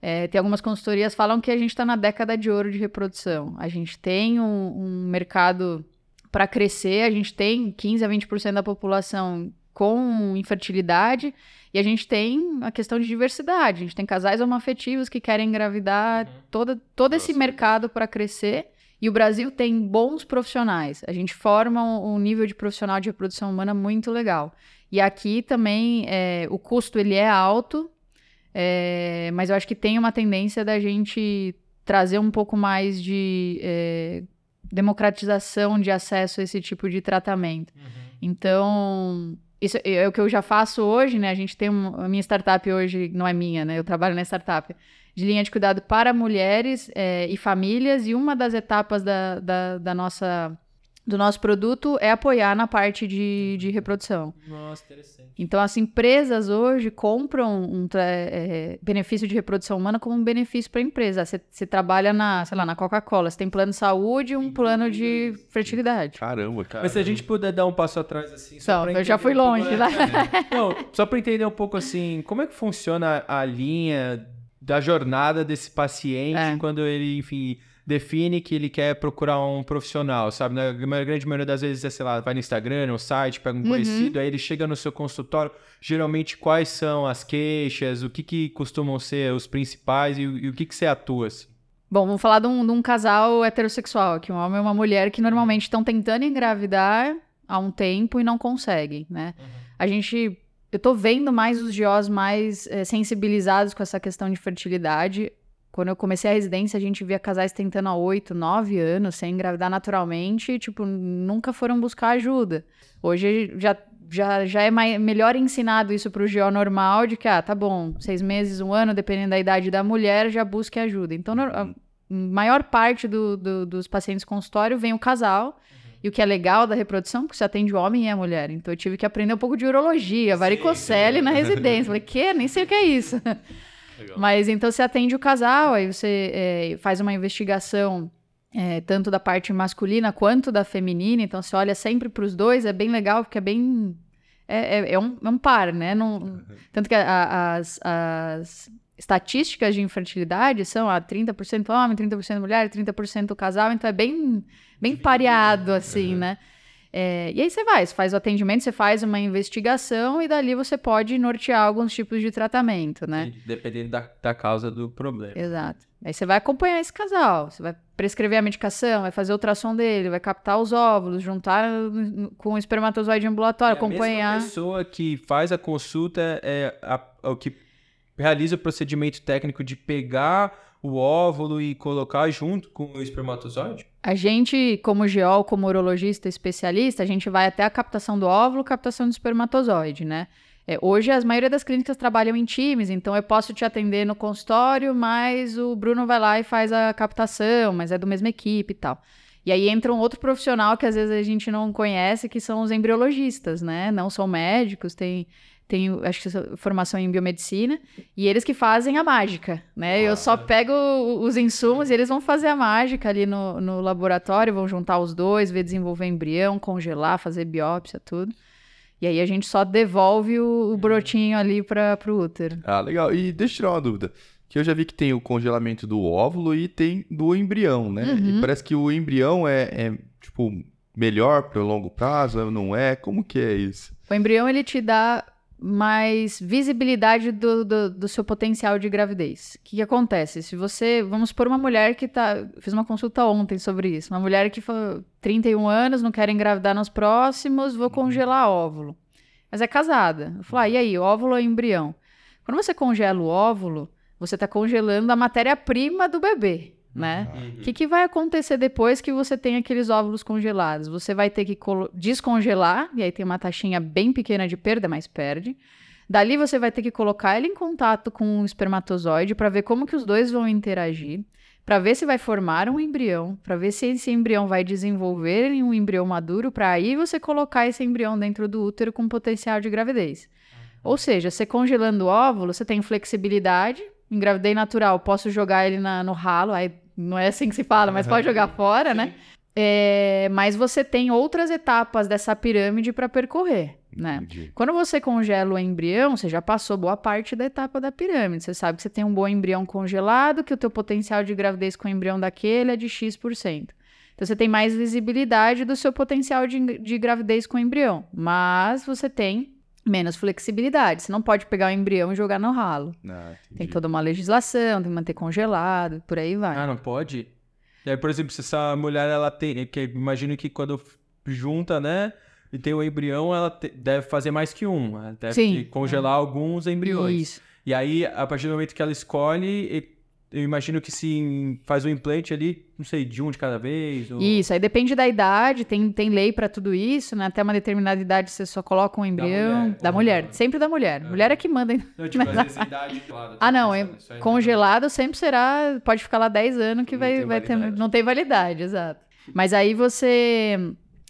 É, 0.00 0.28
tem 0.28 0.38
algumas 0.38 0.60
consultorias 0.60 1.12
que 1.12 1.16
falam 1.16 1.40
que 1.40 1.50
a 1.50 1.56
gente 1.56 1.70
está 1.70 1.84
na 1.84 1.96
década 1.96 2.36
de 2.36 2.50
ouro 2.50 2.70
de 2.70 2.78
reprodução. 2.78 3.54
A 3.58 3.68
gente 3.68 3.98
tem 3.98 4.38
um, 4.38 4.72
um 4.76 5.08
mercado 5.08 5.84
para 6.30 6.46
crescer, 6.46 7.02
a 7.02 7.10
gente 7.10 7.34
tem 7.34 7.72
15 7.72 8.04
a 8.04 8.08
20% 8.08 8.52
da 8.52 8.62
população 8.62 9.52
com 9.74 10.36
infertilidade 10.36 11.34
e 11.72 11.78
a 11.78 11.82
gente 11.82 12.06
tem 12.06 12.58
a 12.62 12.70
questão 12.70 12.98
de 12.98 13.06
diversidade. 13.06 13.78
A 13.78 13.86
gente 13.86 13.94
tem 13.94 14.06
casais 14.06 14.40
homoafetivos 14.40 15.08
que 15.08 15.20
querem 15.20 15.48
engravidar, 15.48 16.28
toda, 16.50 16.80
todo 16.94 17.14
esse 17.14 17.32
mercado 17.32 17.88
para 17.88 18.06
crescer. 18.06 18.66
E 19.00 19.08
o 19.08 19.12
Brasil 19.12 19.50
tem 19.50 19.80
bons 19.80 20.24
profissionais. 20.24 21.04
A 21.06 21.12
gente 21.12 21.32
forma 21.32 21.82
um, 21.82 22.14
um 22.14 22.18
nível 22.18 22.46
de 22.46 22.54
profissional 22.54 22.98
de 22.98 23.08
reprodução 23.08 23.50
humana 23.50 23.72
muito 23.72 24.10
legal. 24.10 24.52
E 24.90 25.00
aqui 25.00 25.42
também 25.42 26.04
é, 26.08 26.46
o 26.50 26.58
custo 26.58 26.98
ele 26.98 27.14
é 27.14 27.28
alto, 27.28 27.90
é, 28.54 29.30
mas 29.34 29.50
eu 29.50 29.56
acho 29.56 29.68
que 29.68 29.74
tem 29.74 29.98
uma 29.98 30.10
tendência 30.10 30.64
da 30.64 30.80
gente 30.80 31.54
trazer 31.84 32.18
um 32.18 32.30
pouco 32.30 32.56
mais 32.56 33.02
de 33.02 33.60
é, 33.62 34.22
democratização 34.72 35.78
de 35.78 35.90
acesso 35.90 36.40
a 36.40 36.44
esse 36.44 36.60
tipo 36.60 36.88
de 36.88 37.00
tratamento. 37.00 37.72
Então, 38.20 39.36
isso 39.60 39.78
é 39.84 40.06
o 40.06 40.12
que 40.12 40.20
eu 40.20 40.28
já 40.28 40.42
faço 40.42 40.82
hoje, 40.82 41.18
né? 41.18 41.30
A 41.30 41.34
gente 41.34 41.56
tem 41.56 41.70
um, 41.70 42.00
a 42.00 42.08
minha 42.08 42.22
startup 42.22 42.70
hoje, 42.70 43.10
não 43.14 43.26
é 43.26 43.32
minha, 43.32 43.64
né? 43.64 43.78
Eu 43.78 43.84
trabalho 43.84 44.14
na 44.14 44.22
startup 44.22 44.74
de 45.14 45.24
linha 45.24 45.42
de 45.42 45.50
cuidado 45.50 45.82
para 45.82 46.12
mulheres 46.12 46.90
é, 46.94 47.26
e 47.26 47.36
famílias, 47.36 48.06
e 48.06 48.14
uma 48.14 48.36
das 48.36 48.54
etapas 48.54 49.02
da, 49.02 49.40
da, 49.40 49.78
da 49.78 49.94
nossa, 49.94 50.56
do 51.08 51.16
nosso 51.16 51.40
produto 51.40 51.96
é 52.02 52.10
apoiar 52.10 52.54
na 52.54 52.66
parte 52.66 53.06
de, 53.06 53.56
de 53.58 53.70
reprodução. 53.70 54.34
Nossa, 54.46 54.84
interessante. 54.84 55.28
Então, 55.38 55.58
as 55.58 55.74
empresas 55.76 56.50
hoje 56.50 56.90
compram 56.90 57.62
um 57.62 57.88
é, 57.94 58.78
benefício 58.82 59.26
de 59.26 59.34
reprodução 59.34 59.78
humana 59.78 59.98
como 59.98 60.14
um 60.14 60.22
benefício 60.22 60.70
para 60.70 60.80
a 60.82 60.84
empresa. 60.84 61.24
Você, 61.24 61.66
trabalha 61.66 62.12
na, 62.12 62.44
sei 62.44 62.58
lá, 62.58 62.66
na 62.66 62.76
Coca-Cola, 62.76 63.30
você 63.30 63.38
tem 63.38 63.48
plano 63.48 63.70
de 63.70 63.76
saúde 63.76 64.34
e 64.34 64.36
um 64.36 64.52
plano 64.52 64.90
de 64.90 65.32
fertilidade. 65.48 66.18
Caramba, 66.18 66.62
cara. 66.64 66.82
Mas 66.82 66.92
se 66.92 66.98
a 66.98 67.02
gente 67.02 67.22
puder 67.22 67.52
dar 67.52 67.64
um 67.64 67.72
passo 67.72 67.98
atrás, 67.98 68.30
assim. 68.32 68.60
só 68.60 68.72
Então, 68.82 68.92
pra 68.92 69.00
eu 69.00 69.04
já 69.04 69.14
entender 69.14 69.22
fui 69.22 69.32
um 69.32 69.36
pouco- 69.36 69.50
longe, 69.64 69.76
né? 69.76 69.88
Não, 70.52 70.76
só 70.92 71.06
pra 71.06 71.18
entender 71.18 71.46
um 71.46 71.50
pouco 71.50 71.76
assim, 71.78 72.22
como 72.26 72.42
é 72.42 72.46
que 72.46 72.54
funciona 72.54 73.24
a 73.26 73.44
linha 73.46 74.26
da 74.60 74.78
jornada 74.80 75.42
desse 75.44 75.70
paciente 75.70 76.36
É. 76.38 76.56
quando 76.58 76.82
ele, 76.82 77.16
enfim, 77.16 77.56
define 77.88 78.40
que 78.42 78.54
ele 78.54 78.68
quer 78.68 78.94
procurar 78.96 79.40
um 79.44 79.62
profissional, 79.62 80.30
sabe? 80.30 80.54
Na 80.54 80.72
gra- 80.72 81.04
grande 81.04 81.26
maioria 81.26 81.46
das 81.46 81.62
vezes 81.62 81.82
é, 81.84 81.90
sei 81.90 82.04
lá, 82.04 82.20
vai 82.20 82.34
no 82.34 82.40
Instagram, 82.40 82.86
no 82.86 82.98
site, 82.98 83.40
pega 83.40 83.56
um 83.58 83.62
Uhum. 83.62 83.68
conhecido, 83.68 84.18
aí 84.20 84.26
ele 84.26 84.36
chega 84.38 84.66
no 84.66 84.76
seu 84.76 84.92
consultório, 84.92 85.50
geralmente 85.80 86.36
quais 86.36 86.68
são 86.68 87.06
as 87.06 87.24
queixas, 87.24 88.02
o 88.02 88.10
que 88.10 88.22
que 88.22 88.50
costumam 88.50 88.98
ser 88.98 89.32
os 89.32 89.46
principais 89.46 90.18
e, 90.18 90.26
o- 90.26 90.36
e 90.38 90.48
o 90.50 90.52
que 90.52 90.66
que 90.66 90.74
você 90.74 90.84
atua, 90.86 91.28
assim? 91.28 91.46
Bom, 91.90 92.04
vamos 92.04 92.20
falar 92.20 92.38
de 92.40 92.46
um, 92.46 92.66
de 92.66 92.70
um 92.70 92.82
casal 92.82 93.42
heterossexual, 93.42 94.16
aqui 94.16 94.30
um 94.30 94.36
homem 94.36 94.58
e 94.58 94.60
uma 94.60 94.74
mulher 94.74 95.10
que 95.10 95.22
normalmente 95.22 95.62
estão 95.62 95.82
tentando 95.82 96.24
engravidar 96.26 97.16
há 97.48 97.58
um 97.58 97.70
tempo 97.70 98.20
e 98.20 98.24
não 98.24 98.36
conseguem, 98.36 99.06
né? 99.08 99.32
A 99.78 99.86
gente, 99.86 100.36
eu 100.70 100.78
tô 100.78 100.94
vendo 100.94 101.32
mais 101.32 101.62
os 101.62 101.74
GOs 101.74 102.06
mais 102.10 102.66
eh, 102.66 102.84
sensibilizados 102.84 103.72
com 103.72 103.82
essa 103.82 103.98
questão 103.98 104.28
de 104.28 104.36
fertilidade. 104.36 105.32
Quando 105.70 105.88
eu 105.88 105.96
comecei 105.96 106.30
a 106.30 106.34
residência, 106.34 106.76
a 106.76 106.80
gente 106.80 107.04
via 107.04 107.18
casais 107.18 107.52
tentando 107.52 107.88
há 107.88 107.94
oito, 107.94 108.34
nove 108.34 108.78
anos 108.80 109.14
sem 109.14 109.32
engravidar 109.34 109.70
naturalmente, 109.70 110.52
e, 110.52 110.58
tipo, 110.58 110.84
nunca 110.84 111.52
foram 111.52 111.78
buscar 111.80 112.08
ajuda. 112.10 112.64
Hoje 113.02 113.54
já 113.58 113.76
já, 114.10 114.46
já 114.46 114.62
é 114.62 114.70
mai- 114.70 114.96
melhor 114.98 115.36
ensinado 115.36 115.92
isso 115.92 116.10
para 116.10 116.24
o 116.24 116.26
GO 116.26 116.50
normal, 116.50 117.06
de 117.06 117.14
que, 117.14 117.28
ah, 117.28 117.42
tá 117.42 117.54
bom, 117.54 117.92
seis 118.00 118.22
meses, 118.22 118.58
um 118.58 118.72
ano, 118.72 118.94
dependendo 118.94 119.28
da 119.30 119.38
idade 119.38 119.70
da 119.70 119.84
mulher, 119.84 120.30
já 120.30 120.42
busque 120.46 120.80
ajuda. 120.80 121.14
Então, 121.14 121.34
a 121.38 121.68
maior 122.08 122.62
parte 122.62 123.06
do- 123.06 123.36
do- 123.36 123.66
dos 123.66 123.86
pacientes 123.86 124.24
consultório 124.24 124.78
vem 124.78 124.94
o 124.94 124.98
casal, 124.98 125.60
e 126.02 126.08
o 126.08 126.10
que 126.10 126.22
é 126.22 126.24
legal 126.24 126.66
da 126.66 126.74
reprodução, 126.74 127.24
porque 127.26 127.36
você 127.36 127.44
atende 127.44 127.74
o 127.74 127.76
homem 127.76 128.06
e 128.06 128.08
a 128.08 128.16
mulher. 128.16 128.48
Então, 128.50 128.72
eu 128.72 128.78
tive 128.78 128.96
que 128.96 129.04
aprender 129.04 129.34
um 129.34 129.36
pouco 129.38 129.58
de 129.58 129.66
urologia, 129.66 130.38
varicocele 130.38 131.20
na 131.20 131.30
residência. 131.30 131.84
Falei, 131.84 132.00
que? 132.00 132.32
Nem 132.32 132.48
sei 132.48 132.64
o 132.64 132.66
que 132.66 132.74
é 132.74 132.84
isso. 132.84 133.20
Mas 134.18 134.48
então 134.48 134.70
você 134.70 134.82
atende 134.82 135.14
o 135.14 135.18
casal, 135.18 135.74
aí 135.74 135.92
você 135.92 136.30
é, 136.34 136.76
faz 136.78 137.00
uma 137.00 137.12
investigação 137.12 138.10
é, 138.54 138.80
tanto 138.80 139.10
da 139.10 139.20
parte 139.20 139.52
masculina 139.52 140.12
quanto 140.12 140.50
da 140.50 140.64
feminina, 140.64 141.22
então 141.22 141.42
você 141.42 141.54
olha 141.54 141.74
sempre 141.74 142.08
para 142.08 142.24
os 142.24 142.34
dois, 142.34 142.64
é 142.64 142.72
bem 142.72 142.88
legal, 142.90 143.22
porque 143.24 143.38
é 143.38 143.40
bem. 143.40 143.96
É, 144.46 144.78
é- 144.78 144.92
é 144.94 144.98
um, 144.98 145.18
é 145.22 145.28
um 145.28 145.36
par, 145.38 145.72
né? 145.72 145.94
Não- 145.94 146.40
tanto 146.72 146.88
que 146.88 146.94
a- 146.94 147.06
a- 147.06 147.54
as, 147.56 147.78
as 147.84 148.70
estatísticas 148.96 149.74
de 149.74 149.80
infertilidade 149.82 150.64
são 150.64 150.88
a 150.88 151.00
30% 151.00 151.68
homem, 151.70 151.94
30% 151.96 152.40
mulher, 152.40 152.68
30% 152.70 153.36
casal, 153.36 153.70
então 153.72 153.88
é 153.88 153.92
bem, 153.92 154.42
bem 154.80 154.96
pareado, 154.96 155.72
assim, 155.72 156.14
né? 156.16 156.38
É, 156.92 157.30
e 157.34 157.42
aí 157.42 157.50
você 157.50 157.62
vai, 157.64 157.84
você 157.84 157.94
faz 157.94 158.12
o 158.14 158.16
atendimento, 158.16 158.62
você 158.64 158.72
faz 158.72 159.02
uma 159.02 159.18
investigação 159.20 160.22
e 160.22 160.28
dali 160.28 160.54
você 160.54 160.78
pode 160.78 161.18
nortear 161.18 161.60
alguns 161.66 161.92
tipos 161.92 162.20
de 162.20 162.30
tratamento, 162.30 163.06
né? 163.08 163.32
Dependendo 163.44 163.90
da, 163.90 164.10
da 164.22 164.34
causa 164.34 164.70
do 164.70 164.88
problema. 164.88 165.32
Exato. 165.36 165.86
Aí 166.04 166.14
você 166.14 166.24
vai 166.24 166.36
acompanhar 166.36 166.80
esse 166.80 166.92
casal, 166.92 167.50
você 167.50 167.62
vai 167.62 167.74
prescrever 167.96 168.38
a 168.38 168.42
medicação, 168.42 169.02
vai 169.02 169.10
fazer 169.10 169.32
o 169.32 169.34
ultrassom 169.34 169.74
dele, 169.74 170.08
vai 170.08 170.20
captar 170.20 170.58
os 170.58 170.72
óvulos, 170.72 171.22
juntar 171.22 171.68
com 172.38 172.54
o 172.54 172.58
espermatozoide 172.58 173.26
ambulatório, 173.26 173.74
É 173.74 173.78
a 173.78 173.82
mesma 173.82 173.96
acompanhar. 174.04 174.40
pessoa 174.40 174.84
que 174.84 175.16
faz 175.26 175.50
a 175.52 175.58
consulta 175.58 176.40
é 176.42 176.78
a- 176.80 177.04
o 177.24 177.36
que 177.36 177.52
realiza 178.16 178.54
o 178.54 178.58
procedimento 178.58 179.20
técnico 179.22 179.62
de 179.64 179.74
pegar 179.76 180.76
o 180.80 180.96
óvulo 180.96 181.60
e 181.60 181.74
colocar 181.74 182.30
junto 182.30 182.70
com 182.70 182.92
o 182.92 183.02
espermatozoide? 183.02 183.84
A 184.08 184.14
gente, 184.14 184.80
como 184.82 185.06
geol, 185.06 185.44
como 185.44 185.66
urologista 185.66 186.30
especialista, 186.30 187.02
a 187.02 187.06
gente 187.06 187.28
vai 187.28 187.46
até 187.46 187.62
a 187.62 187.68
captação 187.68 188.18
do 188.18 188.26
óvulo, 188.26 188.64
captação 188.64 189.06
do 189.06 189.12
espermatozoide, 189.12 190.02
né? 190.02 190.28
É, 190.66 190.78
hoje, 190.80 191.10
as 191.10 191.24
maioria 191.24 191.50
das 191.50 191.62
clínicas 191.62 191.94
trabalham 191.94 192.34
em 192.34 192.46
times, 192.46 192.88
então 192.88 193.14
eu 193.14 193.22
posso 193.22 193.52
te 193.52 193.66
atender 193.66 194.06
no 194.06 194.14
consultório, 194.14 194.94
mas 194.94 195.58
o 195.58 195.76
Bruno 195.76 196.06
vai 196.06 196.18
lá 196.18 196.40
e 196.40 196.42
faz 196.42 196.72
a 196.72 196.94
captação, 196.94 197.74
mas 197.74 197.92
é 197.92 197.98
do 197.98 198.06
mesma 198.06 198.30
equipe 198.30 198.72
e 198.72 198.74
tal. 198.74 198.98
E 199.44 199.52
aí 199.52 199.68
entra 199.68 199.92
um 199.92 199.98
outro 199.98 200.18
profissional 200.18 200.78
que 200.78 200.86
às 200.86 200.94
vezes 200.94 201.14
a 201.14 201.22
gente 201.22 201.50
não 201.50 201.70
conhece, 201.70 202.30
que 202.30 202.40
são 202.40 202.62
os 202.62 202.70
embriologistas, 202.70 203.60
né? 203.60 203.92
Não 203.92 204.08
são 204.08 204.26
médicos, 204.26 204.94
tem, 204.94 205.26
tem 205.68 205.88
acho 206.02 206.22
que 206.22 206.56
formação 206.56 206.98
em 206.98 207.10
biomedicina, 207.10 207.78
e 208.16 208.26
eles 208.26 208.42
que 208.42 208.54
fazem 208.54 208.96
a 208.96 209.04
mágica, 209.04 209.62
né? 209.76 210.00
Eu 210.00 210.16
só 210.16 210.34
pego 210.36 210.72
o- 210.72 211.20
os 211.20 211.36
insumos 211.36 211.90
e 211.90 211.94
eles 211.94 212.08
vão 212.08 212.20
fazer 212.20 212.46
a 212.48 212.56
mágica 212.56 213.10
ali 213.10 213.26
no, 213.26 213.60
no 213.60 213.80
laboratório, 213.82 214.54
vão 214.54 214.66
juntar 214.66 214.98
os 214.98 215.14
dois, 215.14 215.50
ver 215.50 215.62
desenvolver 215.62 216.06
embrião, 216.06 216.58
congelar, 216.58 217.18
fazer 217.18 217.44
biópsia, 217.44 218.00
tudo. 218.02 218.34
E 219.00 219.06
aí 219.06 219.20
a 219.20 219.26
gente 219.26 219.46
só 219.46 219.62
devolve 219.62 220.40
o, 220.40 220.72
o 220.72 220.76
brotinho 220.78 221.36
ali 221.38 221.62
para 221.62 221.98
o 222.08 222.18
útero. 222.18 222.58
Ah, 222.64 222.80
legal. 222.80 223.14
E 223.14 223.30
deixa 223.30 223.52
eu 223.52 223.56
tirar 223.56 223.70
uma 223.72 223.80
dúvida. 223.80 224.12
Que 224.48 224.58
eu 224.58 224.64
já 224.64 224.72
vi 224.72 224.86
que 224.86 224.94
tem 224.94 225.12
o 225.12 225.20
congelamento 225.20 225.86
do 225.86 226.02
óvulo 226.02 226.54
e 226.54 226.66
tem 226.66 227.04
do 227.10 227.36
embrião, 227.36 227.92
né? 227.92 228.04
Uhum. 228.04 228.38
E 228.38 228.40
parece 228.40 228.64
que 228.64 228.74
o 228.74 228.90
embrião 228.90 229.46
é, 229.46 229.64
é, 229.64 229.98
tipo, 230.20 230.50
melhor 230.96 231.50
para 231.50 231.62
o 231.62 231.66
longo 231.66 231.90
prazo, 231.90 232.50
não 232.50 232.74
é? 232.74 232.96
Como 232.96 233.22
que 233.22 233.38
é 233.38 233.52
isso? 233.54 233.94
O 234.10 234.14
embrião 234.14 234.48
ele 234.48 234.64
te 234.64 234.80
dá 234.80 235.22
mais 235.60 236.40
visibilidade 236.40 237.32
do, 237.32 237.64
do, 237.64 237.90
do 237.90 238.08
seu 238.08 238.22
potencial 238.22 238.78
de 238.78 238.88
gravidez. 238.88 239.56
O 239.56 239.64
que, 239.64 239.76
que 239.76 239.82
acontece? 239.82 240.42
Se 240.42 240.54
você. 240.54 241.02
Vamos 241.02 241.32
por 241.32 241.46
uma 241.46 241.58
mulher 241.58 241.94
que 241.94 242.06
tá. 242.06 242.46
Fiz 242.60 242.72
uma 242.72 242.84
consulta 242.84 243.24
ontem 243.24 243.58
sobre 243.58 243.96
isso. 243.96 244.12
Uma 244.14 244.20
mulher 244.20 244.50
que 244.50 244.60
foi 244.60 245.02
31 245.20 245.68
anos, 245.68 246.02
não 246.02 246.12
quer 246.12 246.28
engravidar 246.28 246.74
nos 246.74 246.88
próximos, 246.88 247.74
vou 247.74 247.90
congelar 247.90 248.48
óvulo. 248.48 248.96
Mas 249.50 249.60
é 249.60 249.66
casada. 249.66 250.34
Eu 250.36 250.44
falo, 250.44 250.62
ah, 250.62 250.68
e 250.68 250.76
aí, 250.76 250.98
óvulo 250.98 251.32
ou 251.32 251.40
embrião? 251.40 251.94
Quando 252.44 252.56
você 252.56 252.72
congela 252.72 253.18
o 253.18 253.26
óvulo, 253.26 253.90
você 254.18 254.36
está 254.36 254.46
congelando 254.46 255.10
a 255.10 255.16
matéria-prima 255.16 256.08
do 256.08 256.20
bebê 256.20 256.77
né? 256.94 257.28
O 257.58 257.62
que, 257.62 257.72
que 257.72 257.86
vai 257.86 258.04
acontecer 258.04 258.56
depois 258.56 259.00
que 259.00 259.12
você 259.12 259.36
tem 259.36 259.56
aqueles 259.56 259.88
óvulos 259.90 260.22
congelados? 260.22 260.88
Você 260.88 261.14
vai 261.14 261.30
ter 261.30 261.44
que 261.44 261.58
descongelar, 261.94 262.90
e 262.94 263.02
aí 263.02 263.12
tem 263.12 263.24
uma 263.24 263.38
taxinha 263.38 263.80
bem 263.80 264.12
pequena 264.12 264.48
de 264.48 264.56
perda, 264.56 264.88
mas 264.88 265.06
perde. 265.06 265.56
Dali 266.08 266.36
você 266.36 266.58
vai 266.58 266.72
ter 266.72 266.82
que 266.82 266.90
colocar 266.90 267.36
ele 267.36 267.48
em 267.48 267.54
contato 267.54 268.10
com 268.10 268.40
o 268.40 268.44
espermatozoide 268.44 269.34
para 269.34 269.50
ver 269.50 269.62
como 269.62 269.86
que 269.86 269.94
os 269.94 270.06
dois 270.06 270.32
vão 270.32 270.48
interagir, 270.48 271.22
para 271.66 271.78
ver 271.78 271.94
se 271.94 272.06
vai 272.06 272.16
formar 272.16 272.66
um 272.70 272.80
embrião, 272.80 273.38
para 273.42 273.54
ver 273.54 273.72
se 273.72 273.86
esse 273.86 274.10
embrião 274.10 274.48
vai 274.48 274.64
desenvolver 274.64 275.50
em 275.50 275.62
um 275.62 275.74
embrião 275.74 276.06
maduro, 276.06 276.50
para 276.50 276.70
aí 276.70 276.96
você 276.96 277.20
colocar 277.20 277.66
esse 277.66 277.84
embrião 277.84 278.18
dentro 278.18 278.48
do 278.48 278.64
útero 278.64 278.90
com 278.90 279.06
potencial 279.06 279.60
de 279.60 279.68
gravidez. 279.68 280.30
Ou 280.82 280.96
seja, 280.96 281.30
você 281.30 281.44
congelando 281.44 282.06
o 282.06 282.08
óvulo, 282.08 282.54
você 282.54 282.64
tem 282.64 282.80
flexibilidade, 282.80 283.82
engravidei 284.10 284.54
natural, 284.54 284.98
posso 285.00 285.30
jogar 285.30 285.66
ele 285.66 285.78
na, 285.78 286.02
no 286.02 286.12
ralo, 286.12 286.52
aí 286.52 286.72
não 286.96 287.18
é 287.18 287.28
assim 287.28 287.48
que 287.48 287.54
se 287.54 287.64
fala, 287.64 287.92
mas 287.92 288.06
pode 288.06 288.26
jogar 288.26 288.48
fora, 288.56 288.94
né? 288.94 289.14
É, 289.54 290.28
mas 290.30 290.54
você 290.54 290.84
tem 290.84 291.10
outras 291.10 291.50
etapas 291.50 292.06
dessa 292.06 292.34
pirâmide 292.36 292.92
para 292.92 293.08
percorrer, 293.08 293.76
né? 293.94 294.24
Quando 294.54 294.72
você 294.72 295.00
congela 295.00 295.54
o 295.54 295.58
embrião, 295.58 296.16
você 296.16 296.28
já 296.28 296.40
passou 296.40 296.76
boa 296.76 296.96
parte 296.96 297.34
da 297.34 297.44
etapa 297.44 297.80
da 297.80 297.90
pirâmide. 297.90 298.44
Você 298.44 298.54
sabe 298.54 298.76
que 298.76 298.82
você 298.82 298.90
tem 298.90 299.02
um 299.02 299.12
bom 299.12 299.26
embrião 299.26 299.66
congelado, 299.66 300.44
que 300.44 300.54
o 300.54 300.56
teu 300.56 300.70
potencial 300.70 301.24
de 301.24 301.34
gravidez 301.34 301.74
com 301.74 301.88
o 301.88 301.90
embrião 301.90 302.20
daquele 302.20 302.70
é 302.70 302.76
de 302.76 302.88
X%. 302.88 303.74
Então 304.14 304.26
você 304.26 304.36
tem 304.36 304.48
mais 304.48 304.76
visibilidade 304.76 305.64
do 305.64 305.74
seu 305.74 305.92
potencial 305.92 306.46
de, 306.46 306.78
de 306.78 306.98
gravidez 306.98 307.44
com 307.46 307.56
o 307.56 307.60
embrião. 307.60 308.04
Mas 308.12 308.86
você 308.86 309.08
tem 309.10 309.57
menos 309.88 310.16
flexibilidade. 310.16 311.02
Você 311.02 311.12
não 311.12 311.22
pode 311.22 311.46
pegar 311.46 311.68
o 311.68 311.70
embrião 311.70 312.12
e 312.12 312.16
jogar 312.16 312.38
no 312.38 312.52
ralo. 312.52 312.94
Ah, 313.08 313.34
tem 313.56 313.66
toda 313.66 313.88
uma 313.88 314.00
legislação, 314.00 314.82
tem 314.82 314.90
que 314.90 314.94
manter 314.94 315.14
congelado, 315.14 316.02
por 316.06 316.18
aí 316.18 316.36
vai. 316.36 316.56
Ah, 316.56 316.66
não 316.66 316.76
pode? 316.76 317.28
E 317.84 317.90
aí, 317.90 317.96
por 317.96 318.10
exemplo, 318.10 318.32
se 318.32 318.40
essa 318.40 318.76
mulher, 318.76 319.08
ela 319.08 319.30
tem... 319.30 319.66
Que 319.66 319.84
imagino 319.84 320.36
que 320.36 320.48
quando 320.48 320.80
junta, 321.26 321.80
né? 321.80 322.12
E 322.52 322.58
tem 322.58 322.72
o 322.72 322.82
embrião, 322.82 323.34
ela 323.34 323.50
te, 323.50 323.68
deve 323.68 324.06
fazer 324.06 324.30
mais 324.30 324.52
que 324.52 324.66
um. 324.66 324.96
Ela 324.96 325.16
deve 325.20 325.34
Sim. 325.34 325.64
congelar 325.70 326.14
é. 326.14 326.16
alguns 326.16 326.66
embriões. 326.66 327.20
Isso. 327.20 327.42
E 327.66 327.74
aí, 327.74 328.06
a 328.06 328.26
partir 328.26 328.46
do 328.46 328.52
momento 328.52 328.74
que 328.74 328.80
ela 328.80 328.92
escolhe, 328.92 329.97
eu 330.30 330.42
imagino 330.42 330.80
que 330.80 330.92
se 330.92 331.58
faz 331.64 331.84
o 331.84 331.88
implante 331.88 332.34
ali, 332.34 332.66
não 332.78 332.84
sei, 332.84 333.04
de 333.04 333.22
um 333.22 333.30
de 333.30 333.38
cada 333.38 333.58
vez. 333.58 334.10
Ou... 334.10 334.20
Isso, 334.20 334.52
aí 334.52 334.58
depende 334.58 334.94
da 334.94 335.08
idade, 335.08 335.64
tem, 335.64 335.90
tem 335.90 336.10
lei 336.10 336.32
para 336.32 336.48
tudo 336.48 336.74
isso, 336.74 337.16
né? 337.16 337.26
Até 337.26 337.42
uma 337.42 337.52
determinada 337.52 338.00
idade 338.00 338.30
você 338.30 338.44
só 338.44 338.62
coloca 338.62 339.00
um 339.00 339.06
embrião. 339.06 339.30
Da 339.30 339.60
mulher, 339.60 339.78
da 339.80 339.92
mulher 339.92 340.28
sempre 340.32 340.58
da 340.58 340.68
mulher. 340.68 341.00
É. 341.02 341.08
Mulher 341.08 341.30
é 341.30 341.36
que 341.36 341.48
manda. 341.48 341.74
Não, 341.96 342.08
tipo, 342.08 342.28
às 342.28 342.56
idade, 342.56 343.02
ah, 343.40 343.50
não, 343.50 343.74
é, 343.74 343.88
congelado 344.20 344.90
sempre 344.90 345.16
será, 345.16 345.80
pode 345.82 346.02
ficar 346.02 346.18
lá 346.18 346.28
10 346.28 346.58
anos 346.58 346.84
que 346.84 346.92
não 346.92 347.00
vai, 347.00 347.24
vai 347.24 347.40
ter. 347.40 347.56
Não 347.56 347.88
tem 347.88 348.02
validade, 348.02 348.62
exato. 348.62 349.00
Mas 349.32 349.52
aí 349.52 349.72
você 349.72 350.58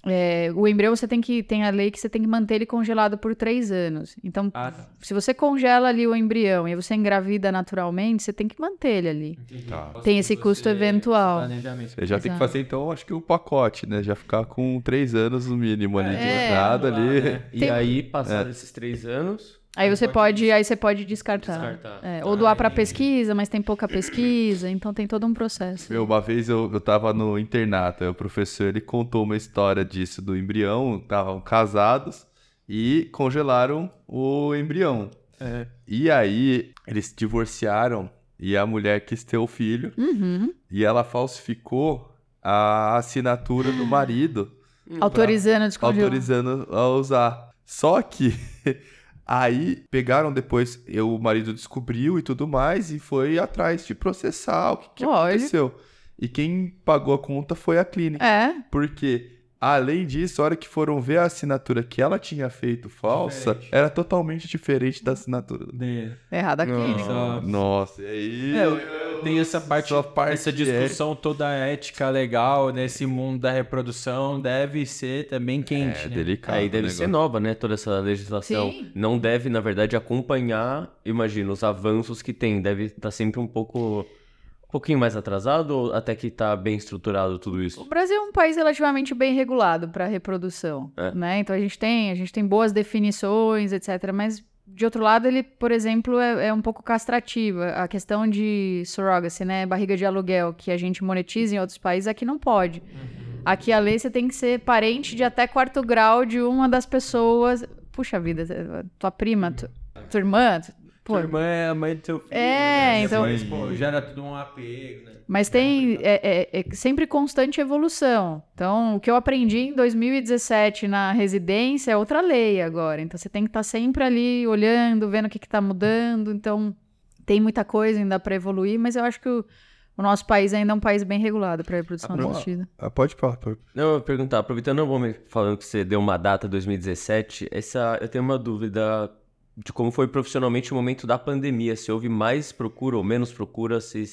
é, 0.08 0.50
o 0.54 0.66
embrião 0.66 0.94
você 0.94 1.06
tem 1.06 1.20
que 1.20 1.42
tem 1.42 1.64
a 1.64 1.70
lei 1.70 1.90
que 1.90 1.98
você 1.98 2.08
tem 2.08 2.22
que 2.22 2.28
manter 2.28 2.56
ele 2.56 2.66
congelado 2.66 3.18
por 3.18 3.34
três 3.34 3.70
anos. 3.70 4.16
Então, 4.22 4.50
ah, 4.54 4.70
tá. 4.70 4.88
se 5.00 5.14
você 5.14 5.32
congela 5.32 5.88
ali 5.88 6.06
o 6.06 6.14
embrião 6.14 6.66
e 6.66 6.74
você 6.74 6.94
engravida 6.94 7.50
naturalmente, 7.52 8.22
você 8.22 8.32
tem 8.32 8.48
que 8.48 8.60
manter 8.60 8.88
ele 8.88 9.08
ali. 9.08 9.38
Tá. 9.68 10.00
Tem 10.02 10.18
esse 10.18 10.36
custo 10.36 10.68
eventual. 10.68 11.48
Você 11.48 12.06
já 12.06 12.18
tem 12.18 12.32
que 12.32 12.38
fazer 12.38 12.60
então, 12.60 12.90
acho 12.90 13.04
que 13.04 13.12
o 13.12 13.20
pacote, 13.20 13.86
né? 13.86 14.02
Já 14.02 14.14
ficar 14.14 14.44
com 14.44 14.80
três 14.80 15.14
anos 15.14 15.46
no 15.46 15.56
mínimo 15.56 15.98
ali 15.98 16.14
é, 16.14 16.18
de 16.18 16.44
entrada 16.44 16.88
ali. 16.88 17.20
Né? 17.20 17.42
E 17.52 17.60
tem... 17.60 17.70
aí, 17.70 18.10
é. 18.12 18.50
esses 18.50 18.70
três 18.70 19.04
anos, 19.04 19.57
Aí 19.78 19.88
você 19.88 20.08
pode, 20.08 20.40
pode 20.42 20.50
aí 20.50 20.64
você 20.64 20.74
pode 20.74 21.04
descartar. 21.04 21.52
descartar. 21.52 22.00
É, 22.02 22.24
ou 22.24 22.36
doar 22.36 22.56
para 22.56 22.68
pesquisa, 22.68 23.32
mas 23.32 23.48
tem 23.48 23.62
pouca 23.62 23.86
pesquisa, 23.86 24.68
então 24.68 24.92
tem 24.92 25.06
todo 25.06 25.24
um 25.24 25.32
processo. 25.32 25.92
Meu, 25.92 26.02
uma 26.02 26.20
vez 26.20 26.48
eu, 26.48 26.68
eu 26.72 26.80
tava 26.80 27.12
no 27.12 27.38
internato, 27.38 28.02
aí 28.02 28.10
o 28.10 28.14
professor 28.14 28.66
ele 28.66 28.80
contou 28.80 29.22
uma 29.22 29.36
história 29.36 29.84
disso 29.84 30.20
do 30.20 30.36
embrião, 30.36 30.98
estavam 31.00 31.40
casados 31.40 32.26
e 32.68 33.08
congelaram 33.12 33.88
o 34.08 34.52
embrião. 34.52 35.12
É. 35.38 35.68
E 35.86 36.10
aí 36.10 36.72
eles 36.84 37.14
divorciaram 37.16 38.10
e 38.36 38.56
a 38.56 38.66
mulher 38.66 39.04
quis 39.04 39.22
ter 39.22 39.38
o 39.38 39.46
filho 39.46 39.92
uhum. 39.96 40.52
e 40.68 40.84
ela 40.84 41.04
falsificou 41.04 42.12
a 42.42 42.96
assinatura 42.96 43.70
do 43.70 43.86
marido. 43.86 44.50
Autorizando 45.00 45.62
a 45.62 45.68
descongelar. 45.68 46.04
Autorizando 46.04 46.68
a 46.68 46.88
usar. 46.88 47.50
Só 47.64 48.02
que 48.02 48.34
Aí 49.30 49.84
pegaram 49.90 50.32
depois, 50.32 50.82
eu, 50.86 51.14
o 51.14 51.22
marido 51.22 51.52
descobriu 51.52 52.18
e 52.18 52.22
tudo 52.22 52.48
mais, 52.48 52.90
e 52.90 52.98
foi 52.98 53.38
atrás 53.38 53.86
de 53.86 53.94
processar 53.94 54.72
o 54.72 54.76
que, 54.78 54.88
que 54.96 55.04
aconteceu. 55.04 55.78
E 56.18 56.26
quem 56.26 56.70
pagou 56.82 57.12
a 57.12 57.18
conta 57.18 57.54
foi 57.54 57.78
a 57.78 57.84
clínica. 57.84 58.24
É. 58.24 58.54
Porque 58.70 59.37
Além 59.60 60.06
disso, 60.06 60.40
a 60.40 60.44
hora 60.44 60.56
que 60.56 60.68
foram 60.68 61.00
ver 61.00 61.18
a 61.18 61.24
assinatura 61.24 61.82
que 61.82 62.00
ela 62.00 62.16
tinha 62.18 62.48
feito 62.48 62.88
falsa, 62.88 63.54
diferente. 63.54 63.74
era 63.74 63.90
totalmente 63.90 64.46
diferente 64.46 65.04
da 65.04 65.12
assinatura 65.12 65.66
dele. 65.72 66.12
Errada 66.30 66.62
aqui. 66.62 66.72
Nossa, 66.72 67.40
Nossa, 67.40 68.02
e 68.02 68.06
aí. 68.06 68.56
É, 68.56 69.22
tem 69.24 69.40
essa 69.40 69.60
parte, 69.60 69.92
parte 70.14 70.34
essa 70.34 70.52
discussão 70.52 71.12
é... 71.12 71.14
toda 71.16 71.52
ética 71.52 72.08
legal 72.08 72.72
nesse 72.72 73.04
mundo 73.04 73.40
da 73.40 73.50
reprodução 73.50 74.40
deve 74.40 74.86
ser 74.86 75.26
também 75.26 75.60
quente. 75.60 76.06
É 76.06 76.08
né? 76.08 76.14
delicado. 76.14 76.54
Aí 76.54 76.68
deve 76.68 76.90
ser 76.90 77.08
nova, 77.08 77.40
né? 77.40 77.52
Toda 77.54 77.74
essa 77.74 77.98
legislação. 77.98 78.70
Sim. 78.70 78.92
Não 78.94 79.18
deve, 79.18 79.48
na 79.48 79.60
verdade, 79.60 79.96
acompanhar, 79.96 80.88
imagina, 81.04 81.50
os 81.50 81.64
avanços 81.64 82.22
que 82.22 82.32
tem. 82.32 82.62
Deve 82.62 82.84
estar 82.84 83.00
tá 83.00 83.10
sempre 83.10 83.40
um 83.40 83.46
pouco 83.46 84.06
um 84.68 84.70
pouquinho 84.70 84.98
mais 84.98 85.16
atrasado 85.16 85.70
ou 85.70 85.92
até 85.94 86.14
que 86.14 86.26
está 86.26 86.54
bem 86.54 86.76
estruturado 86.76 87.38
tudo 87.38 87.62
isso? 87.62 87.80
O 87.80 87.86
Brasil 87.86 88.16
é 88.16 88.20
um 88.20 88.32
país 88.32 88.56
relativamente 88.56 89.14
bem 89.14 89.34
regulado 89.34 89.88
para 89.88 90.06
reprodução, 90.06 90.92
é. 90.94 91.10
né? 91.14 91.38
Então 91.38 91.56
a 91.56 91.58
gente 91.58 91.78
tem 91.78 92.10
a 92.10 92.14
gente 92.14 92.30
tem 92.30 92.46
boas 92.46 92.70
definições, 92.70 93.72
etc. 93.72 94.12
Mas 94.12 94.44
de 94.66 94.84
outro 94.84 95.02
lado, 95.02 95.26
ele, 95.26 95.42
por 95.42 95.72
exemplo, 95.72 96.18
é, 96.18 96.48
é 96.48 96.52
um 96.52 96.60
pouco 96.60 96.82
castrativo. 96.82 97.62
A 97.62 97.88
questão 97.88 98.28
de 98.28 98.82
surrogacy, 98.84 99.44
né? 99.44 99.64
Barriga 99.64 99.96
de 99.96 100.04
aluguel, 100.04 100.52
que 100.52 100.70
a 100.70 100.76
gente 100.76 101.02
monetiza 101.02 101.56
em 101.56 101.58
outros 101.58 101.78
países, 101.78 102.06
aqui 102.06 102.24
não 102.24 102.38
pode. 102.38 102.80
Uhum. 102.80 103.40
Aqui 103.44 103.72
a 103.72 103.78
lei 103.78 103.98
você 103.98 104.10
tem 104.10 104.28
que 104.28 104.34
ser 104.34 104.60
parente 104.60 105.16
de 105.16 105.24
até 105.24 105.46
quarto 105.46 105.80
grau 105.82 106.26
de 106.26 106.42
uma 106.42 106.68
das 106.68 106.84
pessoas. 106.84 107.64
Puxa 107.90 108.20
vida, 108.20 108.44
tua 108.98 109.10
prima, 109.10 109.50
tua, 109.50 109.70
tua 110.10 110.20
irmã, 110.20 110.60
Pô, 111.08 111.14
Sua 111.14 111.22
irmã 111.22 111.40
é 111.40 111.68
a 111.68 111.74
mãe 111.74 111.96
do 111.96 112.04
seu 112.04 112.20
filho. 112.20 112.34
É, 112.34 112.38
né? 112.38 113.02
então. 113.04 113.22
Mas, 113.22 113.42
pô, 113.42 113.74
gera 113.74 114.02
tudo 114.02 114.22
um 114.22 114.34
apego, 114.34 115.06
né? 115.06 115.12
Mas 115.26 115.48
tem 115.48 115.96
é, 116.02 116.50
é, 116.52 116.60
é, 116.60 116.74
sempre 116.74 117.06
constante 117.06 117.62
evolução. 117.62 118.42
Então, 118.52 118.96
o 118.96 119.00
que 119.00 119.10
eu 119.10 119.16
aprendi 119.16 119.58
em 119.58 119.74
2017 119.74 120.86
na 120.86 121.12
residência 121.12 121.92
é 121.92 121.96
outra 121.96 122.20
lei 122.20 122.60
agora. 122.60 123.00
Então, 123.00 123.16
você 123.16 123.30
tem 123.30 123.44
que 123.44 123.48
estar 123.48 123.60
tá 123.60 123.64
sempre 123.64 124.04
ali 124.04 124.46
olhando, 124.46 125.08
vendo 125.08 125.24
o 125.24 125.30
que 125.30 125.38
está 125.38 125.62
mudando. 125.62 126.30
Então, 126.30 126.76
tem 127.24 127.40
muita 127.40 127.64
coisa 127.64 127.98
ainda 127.98 128.20
para 128.20 128.34
evoluir, 128.34 128.78
mas 128.78 128.94
eu 128.94 129.02
acho 129.02 129.18
que 129.18 129.30
o, 129.30 129.42
o, 129.96 130.02
nosso 130.02 130.26
país 130.26 130.52
ainda 130.52 130.72
é 130.72 130.74
um 130.74 130.80
país 130.80 131.02
bem 131.02 131.18
regulado 131.18 131.64
para 131.64 131.76
a 131.76 131.80
reprodução 131.80 132.16
ah, 132.20 132.30
assistida. 132.32 132.68
Ah, 132.76 132.90
pode 132.90 133.14
falar. 133.14 133.38
Pode. 133.38 133.56
Não, 133.74 133.84
eu 133.84 133.90
vou 133.92 134.00
perguntar, 134.02 134.40
aproveitando 134.40 134.80
o 134.80 134.86
momento 134.86 135.22
falando 135.28 135.56
que 135.56 135.64
você 135.64 135.86
deu 135.86 136.00
uma 136.00 136.18
data 136.18 136.46
2017, 136.46 137.48
essa, 137.50 137.98
eu 137.98 138.08
tenho 138.08 138.22
uma 138.22 138.38
dúvida 138.38 139.10
de 139.64 139.72
como 139.72 139.90
foi 139.90 140.06
profissionalmente 140.06 140.72
o 140.72 140.76
momento 140.76 141.06
da 141.06 141.18
pandemia. 141.18 141.74
Se 141.74 141.90
houve 141.90 142.08
mais 142.08 142.52
procura 142.52 142.96
ou 142.96 143.02
menos 143.02 143.32
procura, 143.32 143.80
se, 143.80 144.04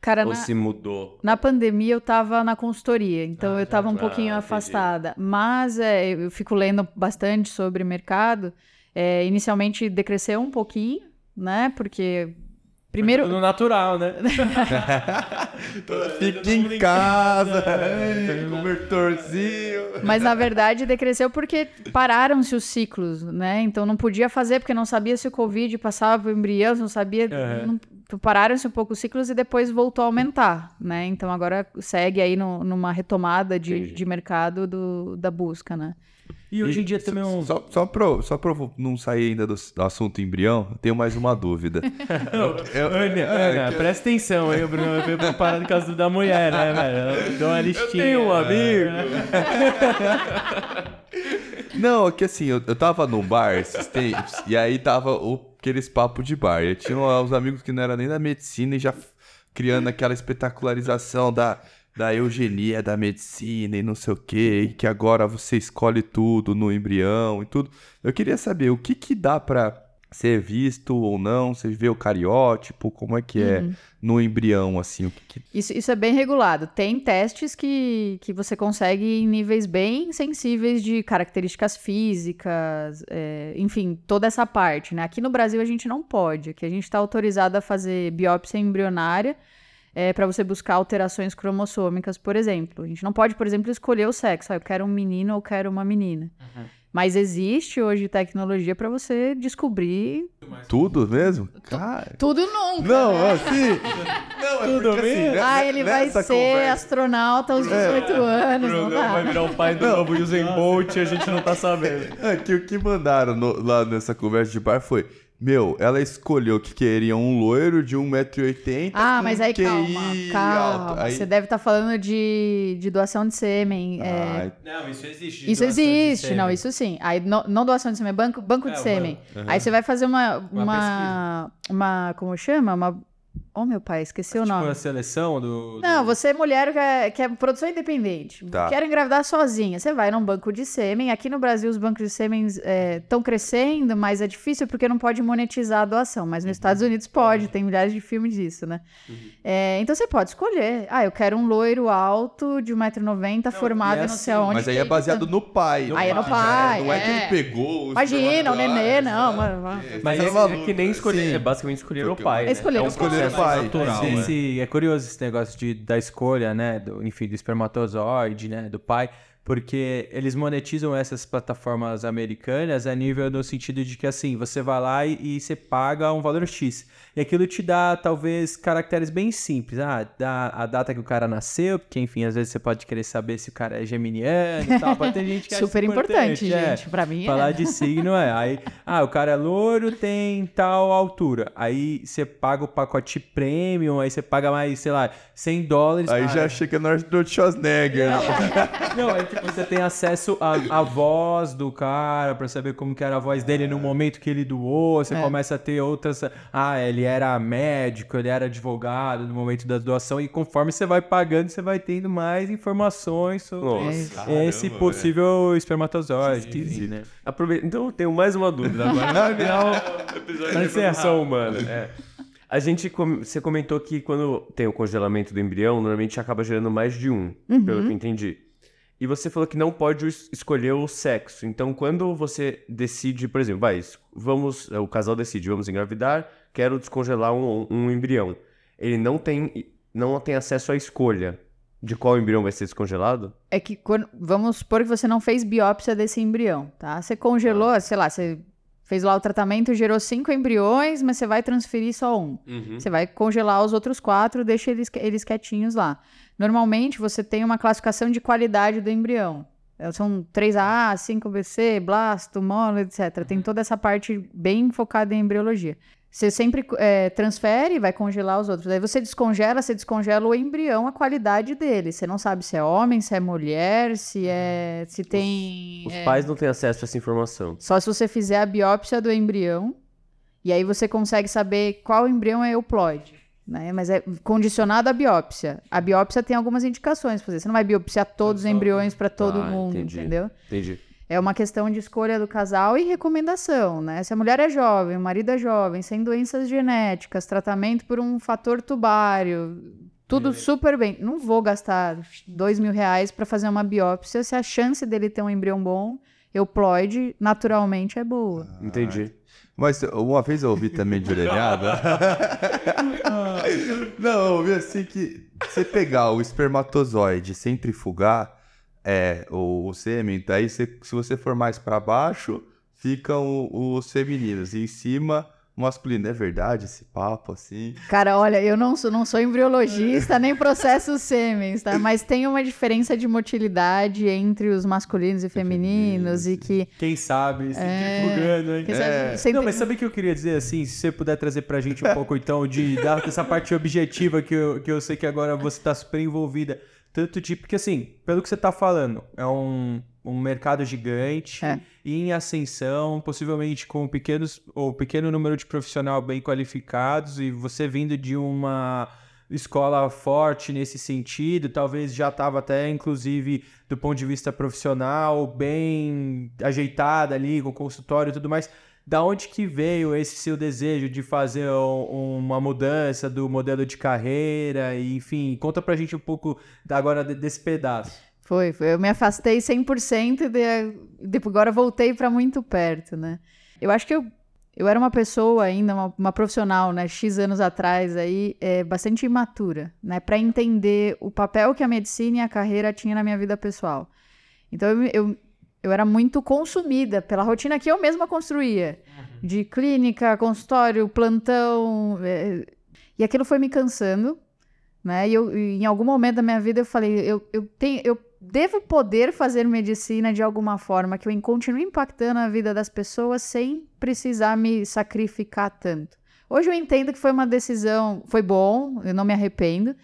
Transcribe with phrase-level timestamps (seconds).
[0.00, 1.18] Cara, ou na, se mudou.
[1.22, 5.14] Na pandemia eu tava na consultoria, então ah, eu tava um ah, pouquinho afastada.
[5.16, 8.52] Mas é, eu fico lendo bastante sobre mercado.
[8.94, 11.02] É, inicialmente decresceu um pouquinho,
[11.36, 11.72] né?
[11.76, 12.34] Porque
[12.90, 13.24] Primeiro.
[13.24, 14.14] Tudo natural, né?
[16.18, 17.62] Fica em casa,
[18.48, 19.82] cobertorzinho.
[20.02, 23.60] Mas na verdade decresceu porque pararam-se os ciclos, né?
[23.60, 27.26] Então não podia fazer porque não sabia se o Covid passava o embrião, não sabia.
[27.26, 27.78] Uhum.
[28.10, 31.04] Não, pararam-se um pouco os ciclos e depois voltou a aumentar, né?
[31.06, 35.94] Então agora segue aí no, numa retomada de, de mercado do, da busca, né?
[36.50, 37.42] E hoje em dia também é um...
[37.42, 41.16] Só, só, pra, só pra eu não sair ainda do, assunto embrião, eu tenho mais
[41.16, 41.82] uma dúvida.
[42.32, 44.94] Eu- Ana, Ana, presta atenção aí, Bruno.
[44.94, 47.38] Eu fui preparado por causa da mulher, né, velho?
[47.38, 48.04] Deu uma listinha.
[48.04, 48.90] tenho um amigo.
[51.74, 55.54] Não, é que assim, eu, eu tava num bar esses tempos, e aí tava o,
[55.58, 56.62] aqueles papos de bar.
[56.62, 58.94] Eu tinha uns amigos que não eram nem da medicina e já
[59.52, 61.58] criando aquela espetacularização da,
[61.96, 66.54] da eugenia da medicina e não sei o quê, e que agora você escolhe tudo
[66.54, 67.70] no embrião e tudo.
[68.04, 71.94] Eu queria saber o que que dá pra ser visto ou não, você vê o
[71.94, 73.68] cariótipo, como é que é
[74.00, 76.66] no embrião, assim, o que, que Isso, isso é bem regulado.
[76.66, 83.98] Tem testes que, que você consegue em níveis bem sensíveis de características físicas, é, enfim,
[84.06, 85.02] toda essa parte, né?
[85.02, 88.58] Aqui no Brasil a gente não pode, que a gente está autorizado a fazer biópsia
[88.58, 89.36] embrionária
[90.14, 92.84] para você buscar alterações cromossômicas, por exemplo.
[92.84, 94.52] A gente não pode, por exemplo, escolher o sexo.
[94.52, 96.30] Ah, eu quero um menino ou quero uma menina.
[96.92, 100.24] Mas existe hoje tecnologia para você descobrir
[100.66, 101.46] tudo mesmo?
[101.64, 102.14] Cara...
[102.18, 102.88] tudo nunca.
[102.88, 103.78] Não, assim.
[104.40, 107.66] Não, é Tudo porque, assim, né, Ah, né, ele vai nessa ser conversa- astronauta aos
[107.66, 109.12] 18 anos, não dá.
[109.12, 112.16] vai virar o pai do novo Usain Bolt e a gente não tá sabendo.
[112.22, 115.04] É, que o que mandaram no- lá nessa conversa de bar foi:
[115.38, 118.90] Meu, ela escolheu que queria um loiro de 1,80m.
[118.94, 120.58] Ah, mas aí calma, QI calma.
[120.88, 121.00] alto.
[121.00, 124.00] Aí- Você deve estar falando de, de doação de sêmen.
[124.02, 125.50] é, Ai, Não, isso existe.
[125.50, 126.96] isso existe, não, isso sim.
[127.00, 129.18] Aí não, não doação de sêmen, é banco, banco de É, o sêmen.
[129.46, 132.72] Aí você vai fazer uma, uma, uma, como chama?
[132.72, 132.98] Uma,
[133.56, 134.68] oh meu pai, esqueci o Tipo nome.
[134.70, 135.80] a seleção do...
[135.82, 138.44] Não, do- você é mulher que é, que é produção independente.
[138.46, 138.68] Tá.
[138.68, 139.78] Quer engravidar sozinha.
[139.78, 141.10] Você vai num banco de sêmen.
[141.10, 145.22] Aqui no Brasil os bancos de sêmen estão crescendo, mas é difícil porque não pode
[145.22, 146.26] monetizar a doação.
[146.26, 148.80] Mas nos Estados Unidos pode, tem milhares de filmes disso, né?
[149.42, 150.86] É, então você pode escolher.
[150.90, 154.54] Ah, eu quero um loiro alto de 1,90m formado e é não sei assim, aonde.
[154.54, 155.90] mas aí é baseado no pai.
[155.96, 157.16] Aí é no Já pai, Não é, que é.
[157.16, 157.88] ele pegou.
[157.88, 159.32] o Imagina, o nenê, espermatozoide, não.
[159.36, 159.62] mano.
[160.02, 161.34] Mas Tá é, é que nem escolher, Sim.
[161.34, 162.52] é basicamente escolher o pai, né?
[162.52, 163.45] Escolher é um o pai.
[163.46, 166.78] Pai, natural, Esse- esse- é curioso esse negócio de, da escolha, né?
[166.80, 168.68] Do, enfim, do espermatozoide, né?
[168.68, 169.08] Do pai.
[169.44, 174.80] Porque eles monetizam essas plataformas americanas a nível no sentido de que, assim, você vai
[174.80, 176.84] lá e, e você paga um valor X.
[177.16, 179.80] E aquilo te dá, talvez, caracteres bem simples.
[179.80, 183.04] Ah, dá a data que o cara nasceu, porque, enfim, às vezes você pode querer
[183.04, 184.94] saber se o cara é geminiano e tal.
[184.96, 186.76] Pode ter gente que acha Super importante, é.
[186.76, 186.90] gente.
[186.90, 187.52] Pra mim Falar é.
[187.54, 188.30] de signo é.
[188.32, 191.50] Aí, ah, o cara é louro, tem tal altura.
[191.56, 196.10] Aí você paga o pacote premium, aí você paga mais, sei lá, 100 dólares.
[196.10, 198.10] Aí Ah, já chega na hora do Schwarzenegger.
[198.10, 198.16] né?
[198.94, 203.02] Não, aí tipo, você tem acesso à, à voz do cara pra saber como que
[203.02, 205.02] era a voz dele no momento que ele doou.
[205.02, 205.22] Você É.
[205.22, 206.22] começa a ter outras.
[206.52, 210.20] Ah, ele era médico, ele era advogado no momento da doação.
[210.20, 216.58] E conforme você vai pagando, você vai tendo mais informações sobre Nossa, esse possível espermatozoide.
[216.60, 217.02] enfim, né?
[217.24, 217.66] Aproveita.
[217.66, 219.80] Então eu tenho mais uma dúvida agora.
[220.16, 220.88] Pra de encerrar.
[220.88, 221.58] reprodução humana.
[221.60, 221.90] É.
[222.48, 226.70] A gente, com- você comentou que quando tem o congelamento do embrião, normalmente acaba gerando
[226.70, 228.38] mais de um, pelo que eu entendi.
[228.98, 231.44] E você falou que não pode es- escolher o sexo.
[231.44, 233.80] Então, quando você decide, por exemplo, vai,
[234.14, 238.34] vamos, o casal decide, vamos engravidar, quero descongelar um, um embrião.
[238.78, 241.38] Ele não tem, não tem acesso à escolha
[241.82, 243.34] de qual embrião vai ser descongelado?
[243.50, 247.02] É que quando, vamos supor que você não fez biópsia desse embrião, tá?
[247.02, 248.38] Você congelou, sei lá, você
[248.84, 252.38] fez lá o tratamento, gerou cinco embriões, mas você vai transferir só um.
[252.80, 256.00] Você vai congelar os outros quatro, deixa eles, eles quietinhos lá.
[256.38, 259.46] Normalmente você tem uma classificação de qualidade do embrião.
[259.78, 263.24] É, São 3A, 5BC, blasto, molo, etc.
[263.26, 265.76] Tem toda essa parte bem focada em embriologia.
[266.16, 268.72] Você sempre é, transfere, vai congelar os outros.
[268.72, 271.92] Aí você descongela, você descongela o embrião, a qualidade dele.
[271.92, 274.86] Você não sabe se é homem, se é mulher, se é.
[274.88, 275.84] se tem.
[275.86, 277.54] Os é, pais não têm acesso a essa informação.
[277.60, 279.76] só se você fizer a biópsia do embrião,
[280.42, 283.12] e aí você consegue saber qual embrião é euploide.
[283.46, 283.70] Né?
[283.74, 285.62] Mas é condicionado à biópsia.
[285.70, 287.20] A biópsia tem algumas indicações.
[287.20, 289.98] Por exemplo, você não vai biopsiar todos os embriões para todo Ah, mundo, entendi.
[290.00, 290.30] entendeu?
[290.46, 290.80] Entendi.
[291.08, 294.02] É uma questão de escolha do casal e recomendação, né?
[294.02, 298.18] Se a mulher é jovem, o marido é jovem, sem doenças genéticas, tratamento por um
[298.18, 299.56] fator tubário,
[300.08, 300.96] tudo super bem.
[301.00, 305.22] Não vou gastar dois mil reais para fazer uma biópsia se a chance dele ter
[305.22, 305.98] um embrião bom,
[306.34, 308.46] euploide, naturalmente é boa.
[308.60, 309.14] Entendi.
[309.56, 311.80] Mas uma vez eu ouvi também de orelhada.
[313.98, 318.35] Não, eu ouvi assim que você pegar o espermatozoide e centrifugar
[318.86, 322.40] é, o, o sêmen, daí você- se você for mais pra baixo,
[322.74, 324.54] ficam os femininos.
[324.54, 326.06] E em cima, masculino.
[326.06, 327.74] É verdade esse papo, assim?
[327.88, 331.78] Cara, olha, eu não sou, não sou embriologista, nem processo sêmens, tá?
[331.78, 336.68] Mas tem uma diferença de motilidade entre os masculinos e femininos e que...
[336.78, 338.66] Quem sabe, se É, divulgando, hein?
[338.68, 339.32] sabe- É.
[339.32, 341.82] Não, mas sabe o que eu queria dizer, assim, se você puder trazer pra gente
[341.84, 345.34] um pouco, então, de dar essa parte objetiva que eu, que eu sei que agora
[345.36, 346.60] você tá super envolvida,
[346.96, 351.60] tanto de, porque assim, pelo que você tá falando, é um, um mercado gigante, É.
[351.84, 357.98] em ascensão, possivelmente com pequenos, ou pequeno número de profissional bem qualificados, e você vindo
[357.98, 358.88] de uma
[359.28, 366.32] escola forte nesse sentido, talvez já estava até, inclusive, do ponto de vista profissional, bem
[366.42, 368.48] ajeitada ali, com consultório e tudo mais.
[368.86, 373.76] Da onde que veio esse seu desejo de fazer um- uma mudança do modelo de
[373.76, 374.78] carreira?
[374.78, 376.38] Enfim, conta pra gente um pouco
[376.70, 378.00] agora de- desse pedaço.
[378.22, 378.74] Foi, foi.
[378.74, 383.18] Eu me afastei 100% e de, agora voltei para muito perto, né?
[383.60, 384.06] Eu acho que eu,
[384.56, 386.86] eu era uma pessoa ainda, uma, uma profissional, né?
[386.86, 389.98] X anos atrás aí, é, bastante imatura, né?
[389.98, 393.90] Para entender o papel que a medicina e a carreira tinha na minha vida pessoal.
[394.52, 395.16] Então eu, eu,
[395.66, 398.78] eu era muito consumida pela rotina que eu mesma construía.
[399.22, 401.98] De clínica, consultório, plantão.
[402.02, 402.46] é,
[402.98, 404.18] e aquilo foi me cansando,
[404.82, 405.08] né?
[405.08, 407.98] E eu, e em algum momento da minha vida eu falei, eu, eu tenho, eu
[408.20, 413.22] devo poder fazer medicina de alguma forma que eu continue impactando a vida das pessoas
[413.22, 415.96] sem precisar me sacrificar tanto.
[416.28, 419.76] Hoje eu entendo que foi uma decisão, foi bom, eu não me arrependo,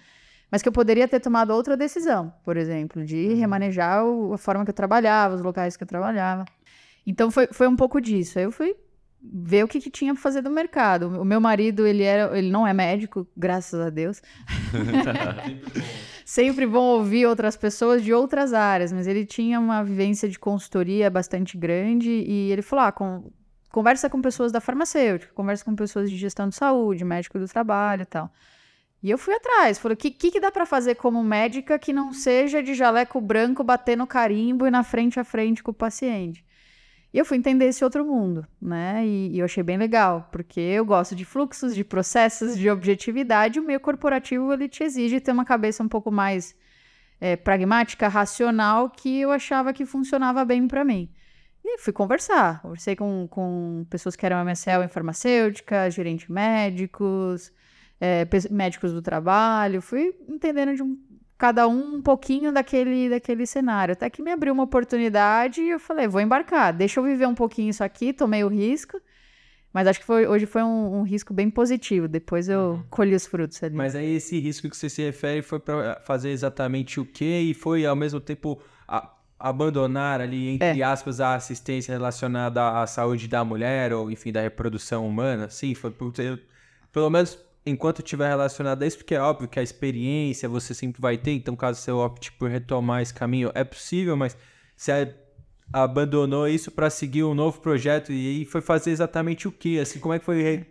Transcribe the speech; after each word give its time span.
mas 0.52 0.62
que 0.62 0.68
eu 0.68 0.72
poderia 0.72 1.08
ter 1.08 1.18
tomado 1.18 1.50
outra 1.50 1.76
decisão, 1.76 2.32
por 2.44 2.56
exemplo, 2.58 3.04
de 3.04 3.32
remanejar 3.34 4.04
o- 4.04 4.34
a 4.34 4.38
forma 4.38 4.62
que 4.64 4.70
eu 4.70 4.74
trabalhava, 4.74 5.34
os 5.34 5.40
locais 5.42 5.76
que 5.76 5.82
eu 5.82 5.88
trabalhava. 5.88 6.44
Então 7.06 7.30
foi, 7.30 7.48
foi 7.50 7.66
um 7.66 7.74
pouco 7.74 7.98
disso. 8.00 8.38
Aí 8.38 8.44
eu 8.44 8.52
fui 8.52 8.76
ver 9.24 9.64
o 9.64 9.68
que, 9.68 9.80
que 9.80 9.90
tinha 9.90 10.12
para 10.12 10.22
fazer 10.22 10.42
do 10.42 10.50
mercado. 10.50 11.08
O 11.20 11.24
meu 11.24 11.40
marido, 11.40 11.86
ele 11.86 12.02
era, 12.02 12.36
ele 12.36 12.50
não 12.50 12.66
é 12.66 12.72
médico, 12.74 13.26
graças 13.36 13.80
a 13.80 13.88
Deus. 13.88 14.20
Sempre 16.24 16.66
bom 16.66 16.82
ouvir 16.98 17.26
outras 17.26 17.56
pessoas 17.56 18.02
de 18.02 18.12
outras 18.12 18.52
áreas, 18.52 18.92
mas 18.92 19.06
ele 19.06 19.24
tinha 19.26 19.58
uma 19.58 19.82
vivência 19.82 20.28
de 20.28 20.38
consultoria 20.38 21.10
bastante 21.10 21.56
grande 21.56 22.10
e 22.10 22.50
ele 22.52 22.62
falou: 22.62 22.84
ah, 22.84 22.92
com- 22.92 23.30
conversa 23.70 24.08
com 24.08 24.20
pessoas 24.20 24.52
da 24.52 24.60
farmacêutica, 24.60 25.32
conversa 25.34 25.64
com 25.64 25.74
pessoas 25.74 26.10
de 26.10 26.16
gestão 26.16 26.48
de 26.48 26.54
saúde, 26.54 27.04
médico 27.04 27.38
do 27.38 27.46
trabalho 27.48 28.02
e 28.02 28.06
tal. 28.06 28.30
E 29.02 29.10
eu 29.10 29.18
fui 29.18 29.34
atrás, 29.34 29.78
falei: 29.78 29.94
o 29.94 29.96
que, 29.98 30.10
que, 30.10 30.30
que 30.30 30.40
dá 30.40 30.50
para 30.50 30.64
fazer 30.64 30.94
como 30.94 31.22
médica 31.24 31.78
que 31.78 31.92
não 31.92 32.12
seja 32.12 32.62
de 32.62 32.72
jaleco 32.74 33.20
branco 33.20 33.64
batendo 33.64 34.06
carimbo 34.06 34.66
e 34.66 34.70
na 34.70 34.84
frente 34.84 35.18
a 35.18 35.24
frente 35.24 35.62
com 35.62 35.72
o 35.72 35.74
paciente? 35.74 36.44
E 37.12 37.18
eu 37.18 37.24
fui 37.24 37.36
entender 37.36 37.66
esse 37.66 37.84
outro 37.84 38.04
mundo, 38.06 38.46
né? 38.60 39.04
E, 39.04 39.32
e 39.32 39.38
eu 39.40 39.44
achei 39.44 39.62
bem 39.62 39.76
legal, 39.76 40.28
porque 40.32 40.60
eu 40.60 40.84
gosto 40.84 41.14
de 41.14 41.24
fluxos, 41.24 41.74
de 41.74 41.84
processos, 41.84 42.56
de 42.56 42.70
objetividade. 42.70 43.60
O 43.60 43.64
meio 43.64 43.80
corporativo 43.80 44.52
ele 44.52 44.68
te 44.68 44.82
exige 44.82 45.20
ter 45.20 45.32
uma 45.32 45.44
cabeça 45.44 45.82
um 45.82 45.88
pouco 45.88 46.10
mais 46.10 46.56
é, 47.20 47.36
pragmática, 47.36 48.08
racional, 48.08 48.88
que 48.88 49.20
eu 49.20 49.30
achava 49.30 49.72
que 49.72 49.84
funcionava 49.84 50.44
bem 50.44 50.66
para 50.66 50.84
mim. 50.84 51.10
E 51.64 51.78
fui 51.78 51.92
conversar. 51.92 52.62
Conversei 52.62 52.96
com, 52.96 53.28
com 53.28 53.86
pessoas 53.90 54.16
que 54.16 54.24
eram 54.24 54.38
MSL 54.44 54.84
em 54.84 54.88
farmacêutica, 54.88 55.90
gerentes 55.90 56.28
médicos, 56.28 57.52
é, 58.02 58.26
médicos 58.50 58.92
do 58.92 59.00
trabalho. 59.00 59.80
Fui 59.80 60.12
entendendo 60.28 60.74
de 60.74 60.82
um, 60.82 60.98
cada 61.38 61.68
um 61.68 61.94
um 61.96 62.02
pouquinho 62.02 62.52
daquele, 62.52 63.08
daquele 63.08 63.46
cenário. 63.46 63.92
Até 63.92 64.10
que 64.10 64.20
me 64.20 64.32
abriu 64.32 64.52
uma 64.52 64.64
oportunidade 64.64 65.60
e 65.62 65.70
eu 65.70 65.78
falei, 65.78 66.08
vou 66.08 66.20
embarcar, 66.20 66.72
deixa 66.72 66.98
eu 66.98 67.04
viver 67.04 67.26
um 67.26 67.34
pouquinho 67.34 67.70
isso 67.70 67.84
aqui, 67.84 68.12
tomei 68.12 68.42
o 68.42 68.48
risco. 68.48 69.00
Mas 69.72 69.86
acho 69.86 70.00
que 70.00 70.04
foi, 70.04 70.26
hoje 70.26 70.46
foi 70.46 70.62
um, 70.64 70.98
um 70.98 71.02
risco 71.02 71.32
bem 71.32 71.48
positivo. 71.48 72.08
Depois 72.08 72.48
eu 72.48 72.84
colhi 72.90 73.14
os 73.14 73.24
frutos 73.24 73.62
ali. 73.62 73.74
Mas 73.74 73.94
aí 73.94 74.16
esse 74.16 74.38
risco 74.38 74.68
que 74.68 74.76
você 74.76 74.90
se 74.90 75.00
refere 75.00 75.40
foi 75.40 75.60
pra 75.60 76.00
fazer 76.04 76.30
exatamente 76.30 76.98
o 77.00 77.06
quê? 77.06 77.40
E 77.40 77.54
foi 77.54 77.86
ao 77.86 77.96
mesmo 77.96 78.20
tempo 78.20 78.60
a- 78.86 79.14
abandonar 79.38 80.20
ali, 80.20 80.48
entre 80.56 80.82
aspas, 80.82 81.20
a 81.20 81.36
assistência 81.36 81.92
relacionada 81.92 82.82
à 82.82 82.86
saúde 82.86 83.28
da 83.28 83.42
mulher 83.44 83.94
ou, 83.94 84.10
enfim, 84.10 84.30
da 84.30 84.42
reprodução 84.42 85.08
humana? 85.08 85.48
Sim, 85.48 85.74
foi 85.74 85.90
por 85.90 86.12
pelo 86.92 87.08
menos 87.08 87.38
enquanto 87.64 88.00
estiver 88.00 88.28
relacionado 88.28 88.82
a 88.82 88.86
isso, 88.86 88.98
porque 88.98 89.14
é 89.14 89.20
óbvio 89.20 89.48
que 89.48 89.58
a 89.58 89.62
experiência 89.62 90.48
você 90.48 90.74
sempre 90.74 91.00
vai 91.00 91.16
ter, 91.16 91.32
então 91.32 91.54
caso 91.54 91.80
você 91.80 91.90
opte 91.90 92.32
por 92.32 92.50
retomar 92.50 93.02
esse 93.02 93.14
caminho, 93.14 93.50
é 93.54 93.64
possível, 93.64 94.16
mas 94.16 94.36
você 94.76 95.14
abandonou 95.72 96.48
isso 96.48 96.70
para 96.70 96.90
seguir 96.90 97.24
um 97.24 97.34
novo 97.34 97.60
projeto 97.60 98.12
e 98.12 98.40
aí 98.40 98.44
foi 98.44 98.60
fazer 98.60 98.90
exatamente 98.90 99.48
o 99.48 99.52
quê? 99.52 99.78
Assim, 99.80 99.98
como 99.98 100.12
é 100.12 100.18
que 100.18 100.24
foi 100.24 100.66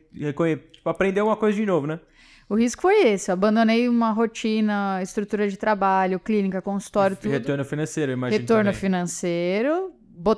tipo, 0.71 0.89
aprender 0.89 1.21
uma 1.21 1.35
coisa 1.35 1.57
de 1.57 1.65
novo, 1.65 1.87
né? 1.87 1.99
O 2.49 2.55
risco 2.55 2.81
foi 2.81 3.07
esse. 3.07 3.31
Eu 3.31 3.33
abandonei 3.33 3.87
uma 3.87 4.11
rotina, 4.11 4.99
estrutura 5.01 5.47
de 5.47 5.55
trabalho, 5.55 6.19
clínica, 6.19 6.61
consultório, 6.61 7.15
tudo. 7.15 7.31
Retorno 7.31 7.63
financeiro, 7.63 8.11
eu 8.11 8.17
imagino. 8.17 8.41
Retorno 8.41 8.63
também. 8.65 8.79
financeiro. 8.79 9.93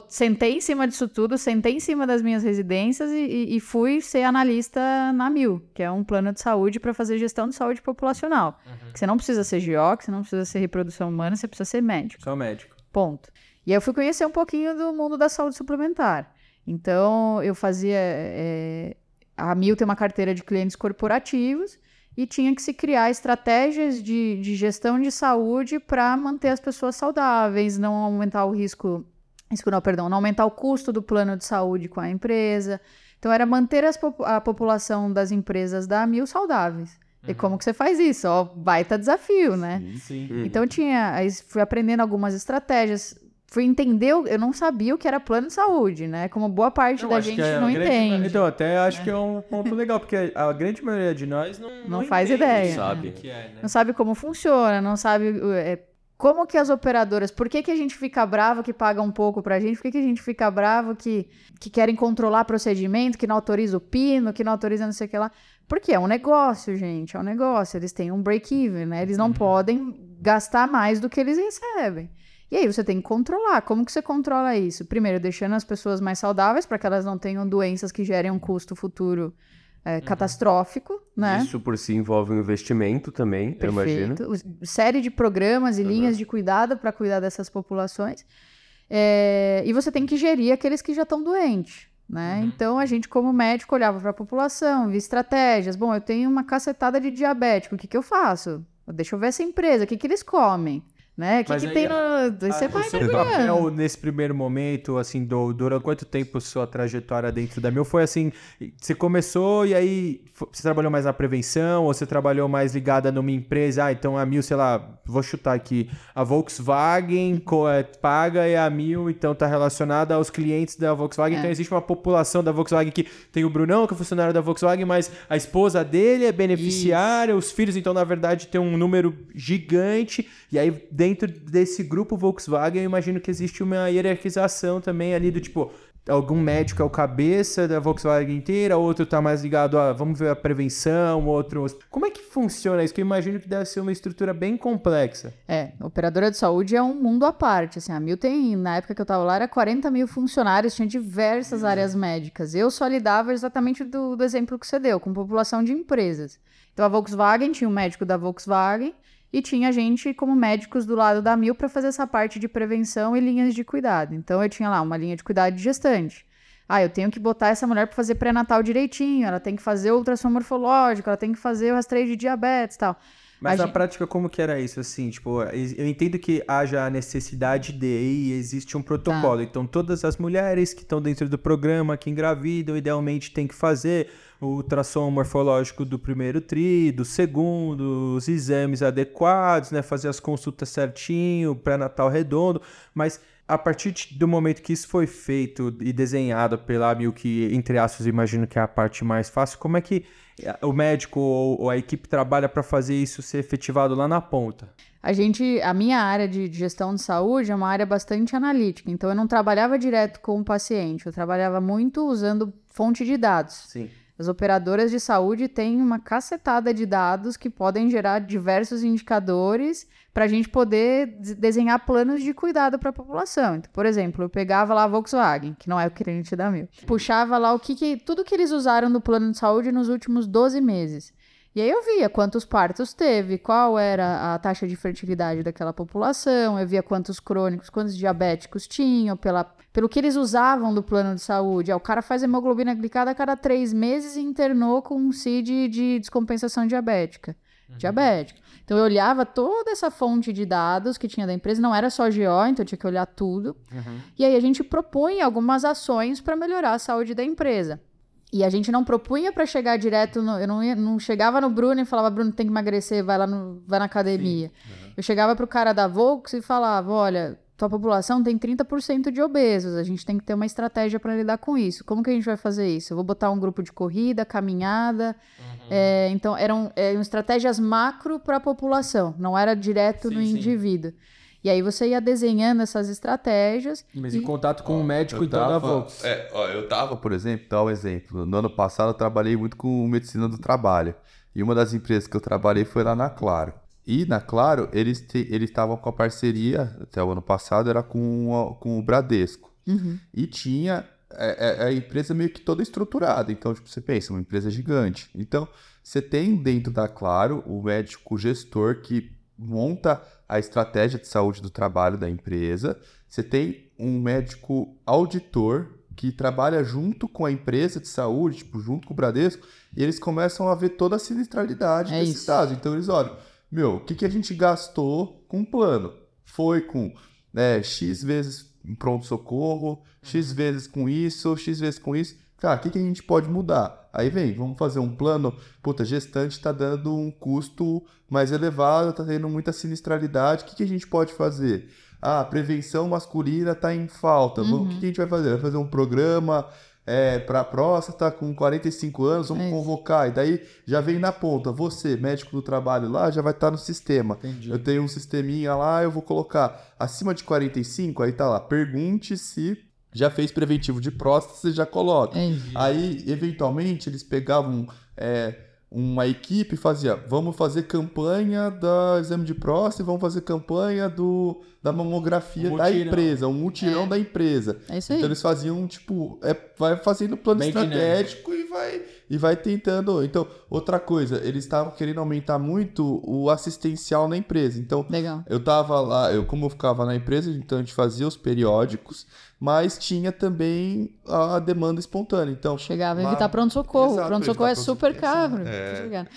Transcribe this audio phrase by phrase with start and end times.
[0.08, 4.24] Sentei em cima disso tudo, sentei em cima das minhas residências e, e- fui ser
[4.24, 4.80] analista
[5.14, 8.60] na Mil, que é um plano de saúde para fazer gestão de saúde populacional.
[8.92, 11.70] Que você não precisa ser GO, que você não precisa ser reprodução humana, você precisa
[11.70, 12.24] ser médico.
[12.24, 12.76] Só médico.
[12.92, 13.30] Ponto.
[13.66, 16.34] E aí eu fui conhecer um pouquinho do mundo da saúde suplementar.
[16.66, 17.98] Então, eu fazia.
[17.98, 18.96] é,
[19.36, 21.78] a Mil tem uma carteira de clientes corporativos
[22.16, 26.96] e tinha que se criar estratégias de, de gestão de saúde para manter as pessoas
[26.96, 29.06] saudáveis, não aumentar o risco.
[29.54, 32.82] Risco não, perdão, não aumentar o custo do plano de saúde com a empresa.
[33.18, 37.00] Então, era manter as a população das empresas da Mil saudáveis.
[37.28, 38.28] E como que você faz isso?
[38.28, 39.82] Ó, baita desafio, né?
[39.98, 40.44] Sim.
[40.44, 45.20] Então tinha, aí fui aprendendo algumas estratégias, fui entender, eu não sabia o que era
[45.20, 46.28] plano de saúde, né?
[46.28, 48.28] Como boa parte Eu da gente é não entende.
[48.28, 51.70] Então, até acho que é um ponto legal, porque a grande maioria de nós não,
[51.88, 52.76] Não faz entende ideia.
[52.76, 53.08] Sabe.
[53.10, 53.60] o que é, né?
[53.62, 55.80] Não sabe como funciona, não sabe é,
[56.24, 59.44] como que as operadoras, por que, que a gente fica bravo que paga um pouco
[59.44, 61.28] pra gente, por que, que a gente fica bravo que,
[61.60, 65.10] que querem controlar procedimento, que não autoriza o pino, que não autoriza não sei o
[65.10, 65.30] que lá.
[65.68, 67.76] Porque é um negócio, gente, é um negócio.
[67.76, 69.02] Eles têm um break-even, né?
[69.02, 72.10] Eles não podem gastar mais do que eles recebem.
[72.50, 73.62] E aí você tem que controlar.
[73.64, 74.86] Como que você controla isso?
[74.86, 78.40] Primeiro, deixando as pessoas mais saudáveis para que elas não tenham doenças que gerem um
[78.40, 79.34] custo futuro
[79.86, 81.42] é, catastrófico, né?
[81.44, 84.16] Isso por si envolve um investimento também, eu imagino.
[84.16, 84.66] Perfeito.
[84.66, 88.26] Série de programas e linhas de cuidado para cuidar dessas populações.
[88.90, 91.88] É, e você tem que gerir aqueles que já estão doentes.
[92.08, 92.44] né?
[92.46, 95.76] Então a gente, como médico, olhava para a população, via estratégias.
[95.76, 98.66] Bom, eu tenho uma cacetada de diabético, o que, que eu faço?
[98.88, 100.84] Deixa eu ver essa empresa, o que, que eles comem?
[101.16, 101.42] Né?
[101.42, 101.94] O que, que aí, tem no.
[101.94, 106.66] a- Você Ah, vai seu papel nesse primeiro momento, assim, do, durante quanto tempo sua
[106.66, 108.32] trajetória dentro da Mil foi assim?
[108.82, 113.30] Você começou e aí você trabalhou mais na prevenção ou você trabalhou mais ligada numa
[113.30, 113.86] empresa?
[113.86, 117.44] Ah, então a Mil, sei lá, vou chutar aqui, a Volkswagen
[117.78, 121.38] é, paga e a Mil então tá relacionada aos clientes da Volkswagen.
[121.38, 121.40] É.
[121.42, 124.86] Então existe uma população da Volkswagen que tem o Brunão, que é funcionário da Volkswagen,
[124.86, 130.28] mas a esposa dele é beneficiária, os filhos, então na verdade tem um número gigante.
[130.52, 130.72] E aí
[131.04, 135.70] dentro desse grupo Volkswagen, eu imagino que existe uma hierarquização também ali do tipo,
[136.08, 140.30] algum médico é o cabeça da Volkswagen inteira, outro tá mais ligado a, vamos ver
[140.30, 141.66] a prevenção, outro...
[141.90, 142.94] Como é que funciona isso?
[142.94, 145.34] Que eu imagino que deve ser uma estrutura bem complexa.
[145.46, 147.80] É, operadora de saúde é um mundo à parte.
[147.80, 150.88] Assim, a Mil tem, na época que eu tava lá, era 40 mil funcionários, tinha
[150.88, 152.56] diversas áreas médicas.
[152.56, 156.40] Eu só lidava exatamente do, do exemplo que você deu, com população de empresas.
[156.74, 158.96] Então a Volkswagen tinha um médico da Volkswagen
[159.34, 163.18] e tinha gente como médicos do lado da Mil para fazer essa parte de prevenção
[163.18, 164.14] e linhas de cuidado.
[164.14, 166.24] Então eu tinha lá uma linha de cuidado de gestante.
[166.70, 169.92] Ah, eu tenho que botar essa mulher para fazer pré-natal direitinho, ela tem que fazer
[169.92, 172.96] ultrassom morfológico, ela tem que fazer o rastreio de diabetes tal.
[173.44, 174.80] Mas A na gente- prática, como que era isso?
[174.80, 179.38] Assim, tipo, eu entendo que haja a necessidade de e existe um protocolo.
[179.40, 179.44] Tá.
[179.44, 184.08] Então, todas as mulheres que estão dentro do programa, que engravidam, idealmente tem que fazer
[184.40, 189.82] o ultrassom morfológico do primeiro tri, do segundo, os exames adequados, né?
[189.82, 192.62] Fazer as consultas certinho, pré-natal redondo.
[192.96, 197.78] Mas a partir do momento que isso foi feito e desenhado pela Mil, que entre
[197.78, 200.06] aspas, imagino que é a parte mais fácil, como é que
[200.62, 204.74] o médico ou, a equipe trabalha para fazer isso ser efetivado lá na ponta?
[205.02, 208.90] A gente, a minha área de de gestão de saúde é uma área bastante analítica,
[208.90, 213.66] então eu não trabalhava direto com o paciente, eu trabalhava muito usando fonte de dados.
[213.68, 213.90] Sim.
[214.18, 220.26] As operadoras de saúde têm uma cacetada de dados que podem gerar diversos indicadores para
[220.26, 223.56] a gente poder de- desenhar planos de cuidado para a população.
[223.56, 226.68] Então, por exemplo, eu pegava lá a Volkswagen, que não é o cliente da Mil,
[226.86, 230.28] puxava lá o que, que tudo que eles usaram no plano de saúde nos últimos
[230.28, 231.12] 12 meses.
[231.56, 236.60] E aí eu via quantos partos teve, qual era a taxa de fertilidade daquela população,
[236.60, 241.22] eu via quantos crônicos, quantos diabéticos tinham, pela, pelo que eles usavam do plano de
[241.22, 241.72] saúde.
[241.72, 245.68] Ah, o cara faz hemoglobina glicada a cada três meses e internou com um CID
[245.68, 247.36] de descompensação diabética.
[247.78, 248.40] Diabética.
[248.66, 252.06] Então eu olhava toda essa fonte de dados que tinha da empresa, não era só
[252.10, 253.56] GO, então eu tinha que olhar tudo.
[254.18, 257.82] E aí a gente propunha algumas ações para melhorar a saúde da empresa.
[258.32, 260.40] E a gente não propunha para chegar direto no.
[260.40, 263.28] Eu não, ia- não chegava no Bruno e falava, Bruno, tem que emagrecer, vai lá
[263.28, 264.50] no, vai na academia.
[264.98, 269.76] Eu chegava pro cara da Volks e falava: olha, tua população tem 30% de obesos,
[269.76, 271.84] a gente tem que ter uma estratégia para lidar com isso.
[271.86, 272.94] Como que a gente vai fazer isso?
[272.94, 275.16] Eu vou botar um grupo de corrida, caminhada.
[275.70, 280.92] É, então, eram, eram estratégias macro para a população, não era direto no indivíduo.
[281.44, 283.86] E aí você ia desenhando essas estratégias.
[283.94, 285.88] Mas e- em contato com o médico Eu então da.
[286.08, 288.26] É, ó, eu tava, por exemplo, dar um exemplo.
[288.26, 290.96] No ano passado eu trabalhei muito com medicina do trabalho.
[291.36, 293.54] E uma das empresas que eu trabalhei foi lá na Claro.
[293.86, 297.84] E na Claro, eles te- eles estavam com a parceria, até o ano passado, era
[297.84, 299.52] com, a- com o Bradesco.
[299.68, 299.98] Uhum.
[300.14, 303.32] E tinha é, é- é a empresa meio que toda estruturada.
[303.32, 305.10] Então, tipo, você pensa, uma empresa gigante.
[305.14, 305.48] Então,
[305.84, 311.52] você tem dentro da Claro o médico gestor que monta a estratégia de saúde do
[311.52, 312.80] trabalho da empresa.
[313.08, 318.88] Você tem um médico auditor que trabalha junto com a empresa de saúde, tipo, junto
[318.88, 319.46] com o Bradesco,
[319.78, 322.28] e eles começam a ver toda a sinistralidade É desses isso.
[322.28, 322.54] dados.
[322.58, 323.16] Então, eles olham,
[323.54, 325.94] meu, o que, que a gente gastou com o plano?
[326.26, 326.94] Foi com
[327.34, 332.16] né, X vezes pronto-socorro, X vezes com isso, X vezes com isso.
[332.38, 333.90] Cara, o que, que a gente pode mudar?
[333.94, 335.34] Aí vem, vamos fazer um plano.
[335.62, 340.44] Puta, gestante tá dando um custo mais elevado, tá tendo muita sinistralidade.
[340.44, 341.70] O que, que a gente pode fazer?
[342.02, 344.44] Ah, prevenção masculina tá em falta.
[344.44, 345.30] Vamos- O que, que a gente vai fazer?
[345.32, 346.46] Vai fazer um programa
[346.86, 350.08] é, para próstata com 45 anos, vamos É convocar.
[350.08, 351.52] E daí já vem na ponta.
[351.52, 354.16] Você, médico do trabalho lá, já vai estar no sistema.
[354.16, 354.50] Entendi.
[354.50, 358.40] Eu tenho um sisteminha lá, eu vou colocar acima de 45, aí tá lá.
[358.40, 359.58] Pergunte se
[359.94, 362.20] já fez preventivo de próstata, você já coloca.
[362.20, 362.52] Isso.
[362.56, 364.68] Aí, eventualmente, eles pegavam
[364.98, 365.36] é,
[365.74, 371.74] uma equipe fazia, vamos fazer campanha do exame de próstata, vamos fazer campanha do, da
[371.74, 374.60] mamografia Um da empresa, um mutirão da empresa.
[374.70, 375.00] É isso aí.
[375.00, 380.04] Então eles faziam, tipo, é, vai fazendo plano Bem estratégico e vai, e vai tentando.
[380.04, 384.60] Então, outra coisa, eles estavam querendo aumentar muito o assistencial na empresa.
[384.60, 385.24] Então, Legal.
[385.28, 389.08] eu tava lá, eu como eu ficava na empresa, então a gente fazia os periódicos,
[389.44, 392.32] mas tinha também a demanda espontânea.
[392.32, 393.96] Então, Chegava a evitar pronto-socorro.
[393.96, 395.42] Exato, Pronto-socorro é super caro.
[395.46, 396.08] É.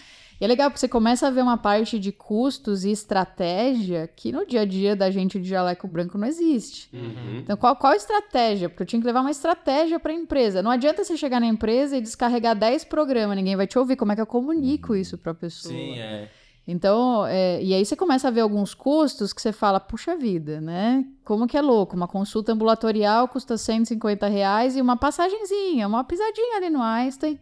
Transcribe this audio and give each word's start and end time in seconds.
E 0.41 0.45
é 0.45 0.47
legal 0.47 0.71
porque 0.71 0.79
você 0.79 0.87
começa 0.87 1.27
a 1.27 1.31
ver 1.31 1.43
uma 1.43 1.59
parte 1.59 1.99
de 1.99 2.13
custos 2.13 2.85
e 2.85 2.93
estratégia 2.93 4.07
que 4.07 4.31
no 4.31 4.47
dia 4.47 4.61
a 4.61 4.65
dia 4.65 4.95
da 4.95 5.11
gente 5.11 5.41
de 5.41 5.49
jaleco 5.49 5.89
branco 5.89 6.17
não 6.17 6.29
existe. 6.29 6.89
Uhum. 6.93 7.39
Então, 7.39 7.57
qual, 7.57 7.75
qual 7.75 7.95
a 7.95 7.97
estratégia? 7.97 8.69
Porque 8.69 8.85
eu 8.85 8.87
tinha 8.87 9.01
que 9.01 9.07
levar 9.07 9.23
uma 9.23 9.31
estratégia 9.33 9.99
para 9.99 10.13
a 10.13 10.15
empresa. 10.15 10.63
Não 10.63 10.71
adianta 10.71 11.03
você 11.03 11.17
chegar 11.17 11.41
na 11.41 11.47
empresa 11.47 11.97
e 11.97 12.01
descarregar 12.01 12.55
10 12.55 12.85
programas, 12.85 13.37
ninguém 13.37 13.57
vai 13.57 13.67
te 13.67 13.77
ouvir. 13.77 13.97
Como 13.97 14.13
é 14.13 14.15
que 14.15 14.21
eu 14.21 14.27
comunico 14.27 14.95
isso 14.95 15.19
para 15.19 15.33
a 15.33 15.35
pessoa? 15.35 15.75
Sim, 15.75 15.99
é. 15.99 16.29
Então, 16.67 17.25
é, 17.27 17.63
e 17.63 17.73
aí 17.73 17.85
você 17.85 17.95
começa 17.95 18.27
a 18.27 18.31
ver 18.31 18.41
alguns 18.41 18.75
custos 18.75 19.33
que 19.33 19.41
você 19.41 19.53
fala, 19.53 19.79
puxa 19.79 20.17
vida, 20.17 20.61
né? 20.61 21.05
Como 21.25 21.47
que 21.47 21.57
é 21.57 21.63
louco? 21.63 21.95
Uma 21.95 22.09
consulta 22.09 22.53
ambulatorial 22.53 23.29
custa 23.29 23.57
150 23.57 24.27
reais 24.27 24.77
e 24.77 24.81
uma 24.81 24.97
passagenzinha, 24.97 25.87
uma 25.87 26.03
pisadinha 26.03 26.57
ali 26.57 26.69
no 26.69 26.83
Einstein, 26.83 27.39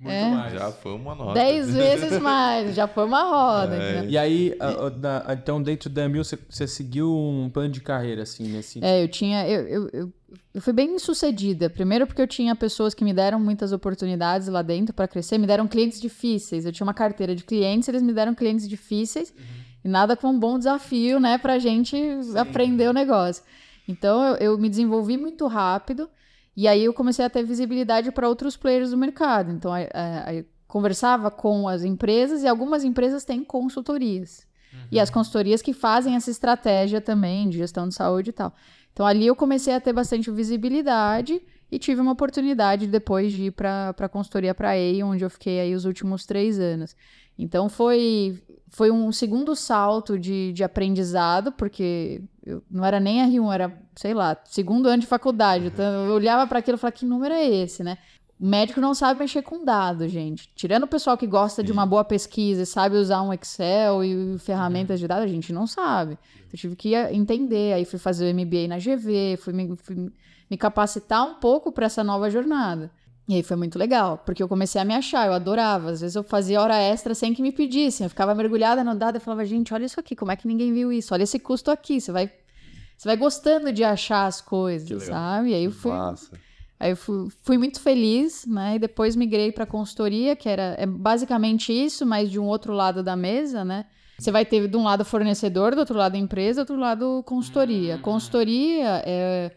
Muito 0.00 0.14
É. 0.14 0.30
mais. 0.30 0.52
já 0.52 0.70
foi 0.70 0.92
uma 0.94 1.14
nota. 1.14 1.34
10 1.34 1.74
vezes 1.74 2.18
mais, 2.20 2.74
já 2.74 2.86
foi 2.86 3.04
uma 3.04 3.22
roda. 3.22 3.76
entendeu? 3.76 4.10
E 4.10 4.16
aí, 4.16 4.54
a- 4.60 5.30
a- 5.30 5.34
então, 5.34 5.60
dentro 5.60 5.90
da 5.90 6.04
Amil, 6.04 6.22
você, 6.22 6.38
você 6.48 6.68
seguiu 6.68 7.12
um 7.12 7.50
plano 7.50 7.70
de 7.70 7.80
carreira, 7.80 8.22
assim, 8.22 8.44
nesse 8.48 8.82
É, 8.84 9.02
eu 9.02 9.08
tinha. 9.08 9.46
Eu, 9.48 9.66
eu, 9.66 9.88
eu, 9.92 10.12
eu 10.54 10.60
fui 10.62 10.72
bem 10.72 10.96
sucedida. 11.00 11.68
Primeiro, 11.68 12.06
porque 12.06 12.22
eu 12.22 12.28
tinha 12.28 12.54
pessoas 12.54 12.94
que 12.94 13.02
me 13.04 13.12
deram 13.12 13.40
muitas 13.40 13.72
oportunidades 13.72 14.46
lá 14.46 14.62
dentro 14.62 14.94
para 14.94 15.08
crescer, 15.08 15.36
me 15.36 15.46
deram 15.48 15.66
clientes 15.66 16.00
difíceis. 16.00 16.64
Eu 16.64 16.70
tinha 16.72 16.86
uma 16.86 16.94
carteira 16.94 17.34
de 17.34 17.42
clientes, 17.42 17.88
eles 17.88 18.02
me 18.02 18.12
deram 18.12 18.34
clientes 18.34 18.68
difíceis. 18.68 19.34
E 19.84 19.88
nada 19.88 20.16
com 20.16 20.28
um 20.28 20.38
bom 20.38 20.58
desafio, 20.58 21.18
né, 21.18 21.38
pra 21.38 21.58
gente 21.58 21.96
aprender 22.36 22.88
o 22.88 22.92
negócio. 22.92 23.42
Então, 23.88 24.22
eu, 24.22 24.36
eu 24.52 24.58
me 24.58 24.68
desenvolvi 24.68 25.16
muito 25.16 25.46
rápido. 25.46 26.08
E 26.60 26.66
aí, 26.66 26.82
eu 26.84 26.92
comecei 26.92 27.24
a 27.24 27.30
ter 27.30 27.44
visibilidade 27.44 28.10
para 28.10 28.28
outros 28.28 28.56
players 28.56 28.90
do 28.90 28.98
mercado. 28.98 29.52
Então, 29.52 29.70
eu 29.78 30.44
conversava 30.66 31.30
com 31.30 31.68
as 31.68 31.84
empresas 31.84 32.42
e 32.42 32.48
algumas 32.48 32.82
empresas 32.82 33.24
têm 33.24 33.44
consultorias. 33.44 34.46
E 34.90 34.98
as 35.00 35.08
consultorias 35.08 35.62
que 35.62 35.72
fazem 35.72 36.16
essa 36.16 36.30
estratégia 36.30 37.00
também 37.00 37.48
de 37.48 37.58
gestão 37.58 37.88
de 37.88 37.94
saúde 37.94 38.30
e 38.30 38.32
tal. 38.32 38.52
Então 38.92 39.06
ali 39.06 39.26
eu 39.26 39.36
comecei 39.36 39.74
a 39.74 39.80
ter 39.80 39.92
bastante 39.92 40.30
visibilidade 40.30 41.40
e 41.70 41.78
tive 41.78 42.00
uma 42.00 42.12
oportunidade 42.12 42.86
depois 42.86 43.32
de 43.32 43.44
ir 43.44 43.50
para 43.52 43.94
a 43.96 44.08
consultoria 44.08 44.54
para 44.54 44.70
a 44.70 44.76
EI, 44.76 45.02
onde 45.02 45.24
eu 45.24 45.30
fiquei 45.30 45.60
aí 45.60 45.74
os 45.74 45.84
últimos 45.84 46.26
três 46.26 46.58
anos. 46.58 46.96
Então 47.38 47.68
foi, 47.68 48.42
foi 48.68 48.90
um 48.90 49.12
segundo 49.12 49.54
salto 49.54 50.18
de, 50.18 50.52
de 50.52 50.64
aprendizado, 50.64 51.52
porque 51.52 52.20
eu 52.44 52.62
não 52.70 52.84
era 52.84 52.98
nem 52.98 53.24
R1, 53.30 53.54
era, 53.54 53.82
sei 53.94 54.12
lá, 54.12 54.36
segundo 54.44 54.88
ano 54.88 55.00
de 55.00 55.06
faculdade. 55.06 55.66
Então 55.66 56.06
eu 56.06 56.14
olhava 56.14 56.46
para 56.46 56.58
aquilo 56.58 56.76
e 56.76 56.80
falava, 56.80 56.96
que 56.96 57.06
número 57.06 57.32
é 57.34 57.46
esse, 57.46 57.84
né? 57.84 57.98
O 58.40 58.46
médico 58.46 58.80
não 58.80 58.94
sabe 58.94 59.18
mexer 59.18 59.42
com 59.42 59.64
dados, 59.64 60.12
gente. 60.12 60.48
Tirando 60.54 60.84
o 60.84 60.88
pessoal 60.88 61.18
que 61.18 61.26
gosta 61.26 61.62
de 61.62 61.72
uma 61.72 61.84
boa 61.84 62.04
pesquisa 62.04 62.62
e 62.62 62.66
sabe 62.66 62.96
usar 62.96 63.20
um 63.22 63.32
Excel 63.32 64.04
e 64.04 64.38
ferramentas 64.38 65.00
de 65.00 65.08
dados, 65.08 65.24
a 65.24 65.28
gente 65.28 65.52
não 65.52 65.66
sabe. 65.66 66.12
Então, 66.12 66.50
eu 66.52 66.58
tive 66.58 66.76
que 66.76 66.94
entender. 66.94 67.72
Aí 67.72 67.84
fui 67.84 67.98
fazer 67.98 68.30
o 68.30 68.34
MBA 68.34 68.68
na 68.68 68.78
GV, 68.78 69.38
fui 69.38 69.52
me, 69.52 69.76
fui 69.76 70.12
me 70.48 70.56
capacitar 70.56 71.24
um 71.24 71.34
pouco 71.34 71.72
para 71.72 71.86
essa 71.86 72.04
nova 72.04 72.30
jornada. 72.30 72.92
E 73.28 73.34
aí 73.34 73.42
foi 73.42 73.58
muito 73.58 73.78
legal, 73.78 74.16
porque 74.24 74.42
eu 74.42 74.48
comecei 74.48 74.80
a 74.80 74.84
me 74.86 74.94
achar, 74.94 75.26
eu 75.26 75.34
adorava. 75.34 75.90
Às 75.90 76.00
vezes 76.00 76.16
eu 76.16 76.22
fazia 76.22 76.62
hora 76.62 76.78
extra 76.78 77.14
sem 77.14 77.34
que 77.34 77.42
me 77.42 77.52
pedissem. 77.52 78.06
Eu 78.06 78.08
ficava 78.08 78.34
mergulhada 78.34 78.82
no 78.82 78.94
dado 78.94 79.16
e 79.16 79.20
falava, 79.20 79.44
gente, 79.44 79.74
olha 79.74 79.84
isso 79.84 80.00
aqui, 80.00 80.16
como 80.16 80.32
é 80.32 80.36
que 80.36 80.48
ninguém 80.48 80.72
viu 80.72 80.90
isso? 80.90 81.12
Olha 81.12 81.24
esse 81.24 81.38
custo 81.38 81.70
aqui. 81.70 82.00
Você 82.00 82.10
vai, 82.10 82.32
você 82.96 83.06
vai 83.06 83.16
gostando 83.18 83.70
de 83.70 83.84
achar 83.84 84.24
as 84.24 84.40
coisas, 84.40 85.02
sabe? 85.02 85.50
E 85.50 85.54
aí 85.54 85.64
eu 85.64 85.70
fui, 85.72 85.90
Massa. 85.90 86.38
Aí 86.80 86.92
eu 86.92 86.96
fui, 86.96 87.28
fui 87.42 87.58
muito 87.58 87.80
feliz, 87.80 88.46
né? 88.46 88.76
E 88.76 88.78
depois 88.78 89.14
migrei 89.14 89.52
para 89.52 89.66
consultoria, 89.66 90.34
que 90.34 90.48
era 90.48 90.74
é 90.78 90.86
basicamente 90.86 91.72
isso, 91.72 92.06
mas 92.06 92.30
de 92.30 92.38
um 92.38 92.46
outro 92.46 92.72
lado 92.72 93.02
da 93.02 93.14
mesa, 93.14 93.64
né? 93.64 93.84
Você 94.18 94.30
vai 94.30 94.44
ter 94.44 94.66
de 94.66 94.76
um 94.76 94.84
lado 94.84 95.04
fornecedor, 95.04 95.74
do 95.74 95.80
outro 95.80 95.96
lado 95.96 96.16
empresa, 96.16 96.64
do 96.64 96.72
outro 96.72 96.76
lado 96.76 97.22
consultoria. 97.24 97.98
Consultoria 97.98 99.02
é 99.04 99.52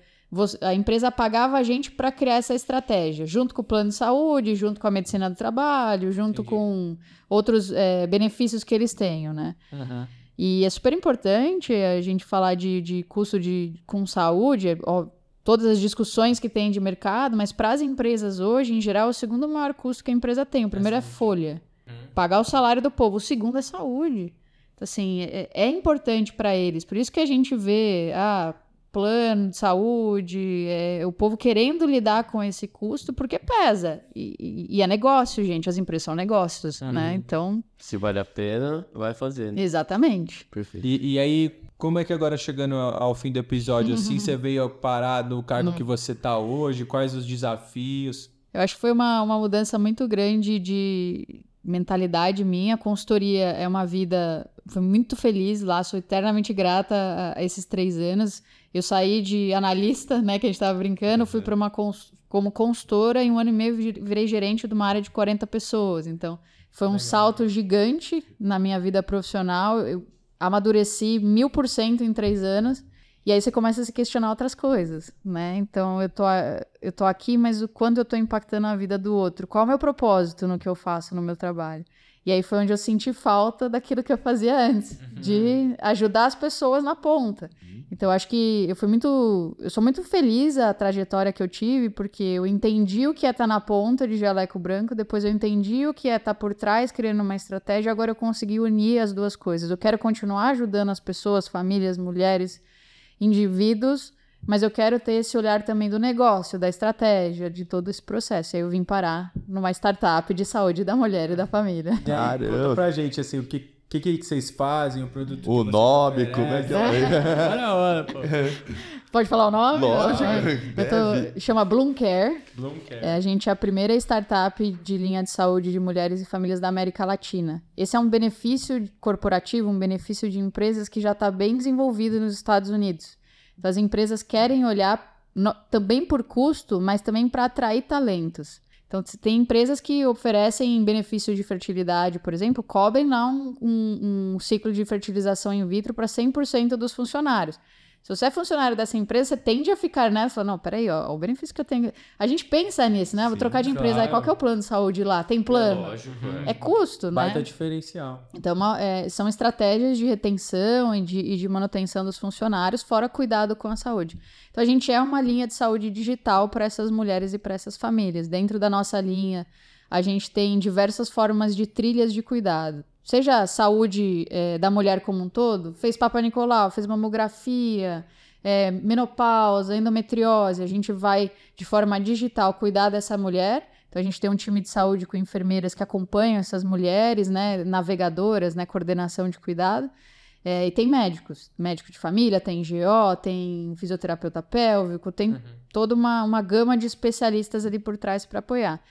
a 0.61 0.73
empresa 0.73 1.11
pagava 1.11 1.57
a 1.57 1.63
gente 1.63 1.91
para 1.91 2.11
criar 2.11 2.35
essa 2.35 2.53
estratégia, 2.55 3.25
junto 3.25 3.53
com 3.53 3.61
o 3.61 3.65
plano 3.65 3.89
de 3.89 3.95
saúde, 3.95 4.55
junto 4.55 4.79
com 4.79 4.87
a 4.87 4.91
medicina 4.91 5.29
do 5.29 5.35
trabalho, 5.35 6.11
junto 6.11 6.43
com 6.43 6.95
outros 7.29 7.71
é, 7.71 8.07
benefícios 8.07 8.63
que 8.63 8.73
eles 8.73 8.93
tenham, 8.93 9.33
né? 9.33 9.55
Aham. 9.73 10.07
E 10.37 10.65
é 10.65 10.69
super 10.69 10.93
importante 10.93 11.73
a 11.73 12.01
gente 12.01 12.25
falar 12.25 12.55
de, 12.55 12.81
de 12.81 13.03
custo 13.03 13.39
de, 13.39 13.75
com 13.85 14.07
saúde, 14.07 14.69
é, 14.69 14.77
ó, 14.85 15.05
todas 15.43 15.65
as 15.65 15.79
discussões 15.79 16.39
que 16.39 16.49
tem 16.49 16.71
de 16.71 16.79
mercado, 16.79 17.35
mas 17.35 17.51
para 17.51 17.71
as 17.71 17.81
empresas 17.81 18.39
hoje, 18.39 18.73
em 18.73 18.81
geral, 18.81 19.07
é 19.07 19.09
o 19.09 19.13
segundo 19.13 19.47
maior 19.47 19.73
custo 19.73 20.03
que 20.03 20.11
a 20.11 20.13
empresa 20.13 20.45
tem. 20.45 20.65
O 20.65 20.69
primeiro 20.69 20.97
é 20.97 21.01
folha, 21.01 21.61
pagar 22.15 22.39
o 22.39 22.43
salário 22.43 22.81
do 22.81 22.89
povo. 22.89 23.17
O 23.17 23.19
segundo 23.19 23.57
é 23.57 23.61
saúde. 23.61 24.33
Então, 24.73 24.83
assim, 24.83 25.21
é, 25.21 25.49
é 25.53 25.67
importante 25.67 26.33
para 26.33 26.55
eles. 26.55 26.85
Por 26.85 26.97
isso 26.97 27.11
que 27.11 27.19
a 27.19 27.25
gente 27.25 27.55
vê, 27.55 28.11
ah, 28.15 28.55
plano 28.91 29.49
de 29.49 29.57
saúde, 29.57 30.65
é, 30.67 31.05
o 31.05 31.11
povo 31.11 31.37
querendo 31.37 31.85
lidar 31.85 32.25
com 32.25 32.43
esse 32.43 32.67
custo, 32.67 33.13
porque 33.13 33.39
pesa. 33.39 34.01
E, 34.15 34.35
e- 34.39 34.77
e 34.77 34.81
é 34.81 34.87
negócio, 34.87 35.43
gente. 35.45 35.69
As 35.69 35.77
empresas 35.77 36.03
são 36.03 36.15
negócios, 36.15 36.81
né? 36.81 37.13
Então, 37.15 37.63
Se 37.77 37.95
vale 37.97 38.19
a 38.19 38.25
pena, 38.25 38.85
vai 38.93 39.13
fazer. 39.13 39.51
né? 39.53 39.61
exatamente. 39.61 40.45
Perfeito. 40.51 40.85
E, 40.85 41.13
e 41.13 41.19
aí, 41.19 41.61
como 41.77 41.99
é 41.99 42.03
que 42.03 42.11
agora, 42.13 42.35
chegando 42.37 42.75
ao 42.75 43.15
fim 43.15 43.31
do 43.31 43.39
episódio, 43.39 43.93
assim, 43.95 44.17
você 44.19 44.35
veio 44.35 44.69
parar 44.69 45.27
no 45.27 45.41
cargo 45.41 45.71
que 45.73 45.83
você 45.83 46.13
tá 46.13 46.37
hoje? 46.37 46.85
Quais 46.85 47.15
os 47.15 47.25
desafios? 47.25 48.29
Eu 48.53 48.59
acho 48.61 48.75
que 48.75 48.81
foi 48.81 48.91
uma, 48.91 49.21
uma 49.21 49.39
mudança 49.39 49.79
muito 49.79 50.05
grande 50.07 50.59
de 50.59 51.41
mentalidade 51.63 52.43
minha. 52.43 52.75
A 52.75 52.77
consultoria 52.77 53.45
é 53.51 53.67
uma 53.67 53.85
vida. 53.85 54.49
Foi 54.67 54.81
muito 54.81 55.15
feliz 55.15 55.61
lá, 55.61 55.83
sou 55.83 55.99
eternamente 55.99 56.53
grata 56.53 56.95
a, 56.95 57.39
a 57.39 57.43
esses 57.43 57.65
três 57.65 57.97
anos. 57.97 58.41
Eu 58.73 58.81
saí 58.81 59.21
de 59.21 59.53
analista, 59.53 60.21
né, 60.21 60.39
que 60.39 60.45
a 60.45 60.49
gente 60.49 60.55
estava 60.55 60.77
brincando, 60.77 61.25
fui 61.25 61.41
para 61.41 61.53
uma 61.55 61.69
cons- 61.69 62.13
como 62.29 62.51
consultora, 62.51 63.21
em 63.23 63.29
um 63.31 63.37
ano 63.39 63.49
e 63.49 63.53
meio 63.53 63.75
vi- 63.75 63.91
virei 64.01 64.27
gerente 64.27 64.67
de 64.67 64.73
uma 64.73 64.85
área 64.85 65.01
de 65.01 65.11
40 65.11 65.45
pessoas. 65.45 66.07
Então, 66.07 66.39
foi 66.71 66.87
um 66.87 66.97
salto 66.99 67.47
gigante 67.49 68.23
na 68.39 68.57
minha 68.57 68.79
vida 68.79 69.03
profissional. 69.03 69.79
Eu 69.81 70.07
amadureci 70.39 71.19
mil 71.19 71.49
por 71.49 71.67
cento 71.67 72.03
em 72.03 72.13
três 72.13 72.41
anos. 72.43 72.83
E 73.25 73.31
aí 73.31 73.39
você 73.39 73.51
começa 73.51 73.81
a 73.81 73.85
se 73.85 73.91
questionar 73.93 74.29
outras 74.29 74.55
coisas, 74.55 75.11
né? 75.23 75.55
Então 75.57 76.01
eu 76.01 76.09
tô, 76.09 76.23
eu 76.81 76.91
tô 76.91 77.05
aqui, 77.05 77.37
mas 77.37 77.61
o 77.61 77.67
quanto 77.67 77.99
eu 77.99 78.05
tô 78.05 78.15
impactando 78.15 78.65
a 78.65 78.75
vida 78.75 78.97
do 78.97 79.15
outro? 79.15 79.45
Qual 79.45 79.61
é 79.61 79.65
o 79.65 79.67
meu 79.67 79.77
propósito 79.77 80.47
no 80.47 80.57
que 80.57 80.67
eu 80.67 80.73
faço 80.73 81.13
no 81.13 81.21
meu 81.21 81.35
trabalho? 81.35 81.85
E 82.25 82.31
aí 82.31 82.41
foi 82.41 82.59
onde 82.59 82.73
eu 82.73 82.77
senti 82.77 83.13
falta 83.13 83.69
daquilo 83.69 84.03
que 84.03 84.11
eu 84.11 84.17
fazia 84.17 84.57
antes, 84.57 84.99
de 85.19 85.75
ajudar 85.79 86.25
as 86.25 86.35
pessoas 86.35 86.83
na 86.83 86.95
ponta. 86.95 87.49
Então 87.91 88.07
eu 88.07 88.13
acho 88.13 88.27
que 88.27 88.65
eu 88.69 88.75
fui 88.75 88.87
muito, 88.87 89.55
eu 89.59 89.69
sou 89.69 89.83
muito 89.83 90.01
feliz 90.01 90.57
a 90.57 90.73
trajetória 90.73 91.33
que 91.33 91.43
eu 91.43 91.47
tive, 91.47 91.89
porque 91.89 92.23
eu 92.23 92.47
entendi 92.47 93.05
o 93.05 93.13
que 93.13 93.25
é 93.27 93.31
estar 93.31 93.45
na 93.45 93.59
ponta 93.59 94.07
de 94.07 94.15
jaleco 94.17 94.57
branco, 94.57 94.95
depois 94.95 95.25
eu 95.25 95.31
entendi 95.31 95.85
o 95.85 95.93
que 95.93 96.07
é 96.07 96.15
estar 96.15 96.33
por 96.35 96.55
trás 96.55 96.89
criando 96.89 97.21
uma 97.21 97.35
estratégia, 97.35 97.91
agora 97.91 98.11
eu 98.11 98.15
consegui 98.15 98.59
unir 98.61 98.99
as 98.99 99.11
duas 99.11 99.35
coisas. 99.35 99.69
Eu 99.69 99.77
quero 99.77 99.99
continuar 99.99 100.51
ajudando 100.51 100.89
as 100.89 101.01
pessoas, 101.01 101.49
famílias, 101.49 101.97
mulheres, 101.97 102.61
indivíduos, 103.21 104.11
mas 104.45 104.63
eu 104.63 104.71
quero 104.71 104.99
ter 104.99 105.13
esse 105.13 105.37
olhar 105.37 105.63
também 105.63 105.89
do 105.89 105.99
negócio, 105.99 106.57
da 106.57 106.67
estratégia, 106.67 107.49
de 107.49 107.63
todo 107.63 107.89
esse 107.89 108.01
processo. 108.01 108.55
Aí 108.55 108.63
eu 108.63 108.69
vim 108.69 108.83
parar 108.83 109.31
numa 109.47 109.69
startup 109.71 110.33
de 110.33 110.43
saúde 110.43 110.83
da 110.83 110.95
mulher 110.95 111.29
e 111.29 111.35
da 111.35 111.45
família. 111.45 112.01
Caramba. 112.03 112.57
conta 112.57 112.75
pra 112.75 112.91
gente, 112.91 113.21
assim, 113.21 113.37
o 113.37 113.43
que, 113.43 113.71
que, 113.99 114.17
que 114.17 114.23
vocês 114.25 114.49
fazem, 114.49 115.03
o 115.03 115.07
produto 115.07 115.41
que 115.41 115.49
O 115.49 115.63
nome, 115.63 116.27
como 116.27 116.45
é 116.47 116.63
que 116.63 116.73
é? 116.73 116.77
Olha 116.77 117.65
a 117.65 117.73
hora, 117.75 118.03
pô. 118.05 118.19
Pode 119.11 119.27
falar 119.27 119.47
o 119.47 119.51
nome? 119.51 119.79
Lógico, 119.79 120.23
Eu 120.77 120.89
tô, 121.33 121.39
chama 121.39 121.65
Bloom 121.65 121.93
Care. 121.93 122.41
Bloomcare. 122.55 123.03
É, 123.03 123.15
a 123.15 123.19
gente 123.19 123.49
é 123.49 123.51
a 123.51 123.55
primeira 123.57 123.93
startup 123.95 124.71
de 124.81 124.97
linha 124.97 125.21
de 125.21 125.29
saúde 125.29 125.69
de 125.71 125.79
mulheres 125.81 126.21
e 126.21 126.25
famílias 126.25 126.61
da 126.61 126.69
América 126.69 127.03
Latina. 127.03 127.61
Esse 127.75 127.97
é 127.97 127.99
um 127.99 128.09
benefício 128.09 128.87
corporativo, 129.01 129.69
um 129.69 129.77
benefício 129.77 130.29
de 130.29 130.39
empresas 130.39 130.87
que 130.87 131.01
já 131.01 131.11
está 131.11 131.29
bem 131.29 131.57
desenvolvido 131.57 132.21
nos 132.21 132.33
Estados 132.33 132.69
Unidos. 132.69 133.17
Então, 133.59 133.69
as 133.69 133.75
empresas 133.75 134.23
querem 134.23 134.65
olhar 134.65 135.19
no- 135.35 135.53
também 135.69 136.05
por 136.05 136.23
custo, 136.23 136.79
mas 136.79 137.01
também 137.01 137.27
para 137.27 137.43
atrair 137.45 137.81
talentos. 137.81 138.61
Então, 138.91 139.01
tem 139.21 139.37
empresas 139.37 139.79
que 139.79 140.05
oferecem 140.05 140.83
benefícios 140.83 141.37
de 141.37 141.43
fertilidade, 141.43 142.19
por 142.19 142.33
exemplo, 142.33 142.61
cobrem 142.61 143.07
lá 143.07 143.25
um, 143.25 143.55
um, 143.61 144.33
um 144.35 144.39
ciclo 144.39 144.73
de 144.73 144.83
fertilização 144.83 145.53
in 145.53 145.65
vitro 145.65 145.93
para 145.93 146.05
100% 146.05 146.75
dos 146.75 146.91
funcionários. 146.91 147.57
Se 148.03 148.09
você 148.09 148.25
é 148.25 148.31
funcionário 148.31 148.75
dessa 148.75 148.97
empresa, 148.97 149.29
você 149.29 149.37
tende 149.37 149.69
a 149.69 149.75
ficar 149.77 150.09
nessa, 150.09 150.35
fala, 150.35 150.47
não, 150.47 150.57
peraí, 150.57 150.89
ó, 150.89 151.13
o 151.13 151.17
benefício 151.19 151.53
que 151.53 151.61
eu 151.61 151.65
tenho. 151.65 151.91
A 152.17 152.25
gente 152.25 152.43
pensa 152.45 152.89
nisso, 152.89 153.15
né? 153.15 153.27
Vou 153.27 153.37
trocar 153.37 153.61
de 153.61 153.69
empresa. 153.69 154.01
Aí, 154.01 154.07
claro. 154.07 154.11
qual 154.11 154.21
que 154.23 154.29
é 154.29 154.33
o 154.33 154.35
plano 154.35 154.59
de 154.59 154.65
saúde 154.65 155.03
lá? 155.03 155.23
Tem 155.23 155.41
plano? 155.43 155.81
Lógico, 155.81 156.15
É 156.47 156.53
custo, 156.53 157.11
Baita 157.11 157.37
né? 157.37 157.45
diferencial. 157.45 158.27
Então, 158.33 158.55
uma- 158.55 158.81
é, 158.81 159.07
são 159.07 159.27
estratégias 159.27 159.99
de 159.99 160.05
retenção 160.05 160.95
e 160.95 161.01
de, 161.01 161.19
e 161.19 161.37
de 161.37 161.47
manutenção 161.47 162.03
dos 162.03 162.17
funcionários, 162.17 162.81
fora 162.81 163.07
cuidado 163.07 163.55
com 163.55 163.67
a 163.67 163.75
saúde. 163.75 164.17
Então, 164.49 164.63
a 164.63 164.65
gente 164.65 164.91
é 164.91 164.99
uma 164.99 165.21
linha 165.21 165.45
de 165.45 165.53
saúde 165.53 165.91
digital 165.91 166.49
para 166.49 166.65
essas 166.65 166.89
mulheres 166.89 167.33
e 167.33 167.37
para 167.37 167.53
essas 167.53 167.77
famílias. 167.77 168.27
Dentro 168.27 168.57
da 168.57 168.69
nossa 168.69 168.99
linha, 168.99 169.45
a 169.89 170.01
gente 170.01 170.31
tem 170.31 170.57
diversas 170.57 171.07
formas 171.07 171.55
de 171.55 171.67
trilhas 171.67 172.11
de 172.11 172.23
cuidado. 172.23 172.83
Seja 173.03 173.41
a 173.41 173.47
saúde 173.47 174.25
é, 174.29 174.57
da 174.57 174.69
mulher 174.69 175.01
como 175.01 175.23
um 175.23 175.29
todo, 175.29 175.73
fez 175.73 175.97
Papa 175.97 176.21
Nicolau, 176.21 176.69
fez 176.69 176.85
mamografia, 176.85 178.05
é, 178.43 178.71
menopausa, 178.71 179.75
endometriose, 179.75 180.61
a 180.61 180.67
gente 180.67 180.91
vai 180.91 181.31
de 181.55 181.65
forma 181.65 181.99
digital 181.99 182.53
cuidar 182.53 182.89
dessa 182.89 183.17
mulher. 183.17 183.69
Então 183.89 183.99
a 183.99 184.03
gente 184.03 184.21
tem 184.21 184.29
um 184.29 184.35
time 184.35 184.61
de 184.61 184.69
saúde 184.69 185.05
com 185.05 185.17
enfermeiras 185.17 185.73
que 185.73 185.83
acompanham 185.83 186.37
essas 186.39 186.63
mulheres, 186.63 187.29
né, 187.29 187.63
navegadoras, 187.63 188.55
né, 188.55 188.65
coordenação 188.65 189.29
de 189.29 189.37
cuidado. 189.37 189.89
É, 190.43 190.67
e 190.67 190.71
tem 190.71 190.87
médicos, 190.87 191.51
médico 191.57 191.91
de 191.91 191.99
família, 191.99 192.39
tem 192.39 192.63
GO, 192.63 193.15
tem 193.21 193.75
fisioterapeuta 193.77 194.41
pélvico, 194.41 195.11
tem 195.11 195.39
toda 195.71 195.93
uma, 195.93 196.23
uma 196.23 196.41
gama 196.41 196.75
de 196.75 196.87
especialistas 196.87 197.65
ali 197.65 197.77
por 197.77 197.95
trás 197.97 198.25
para 198.25 198.39
apoiar. 198.39 198.81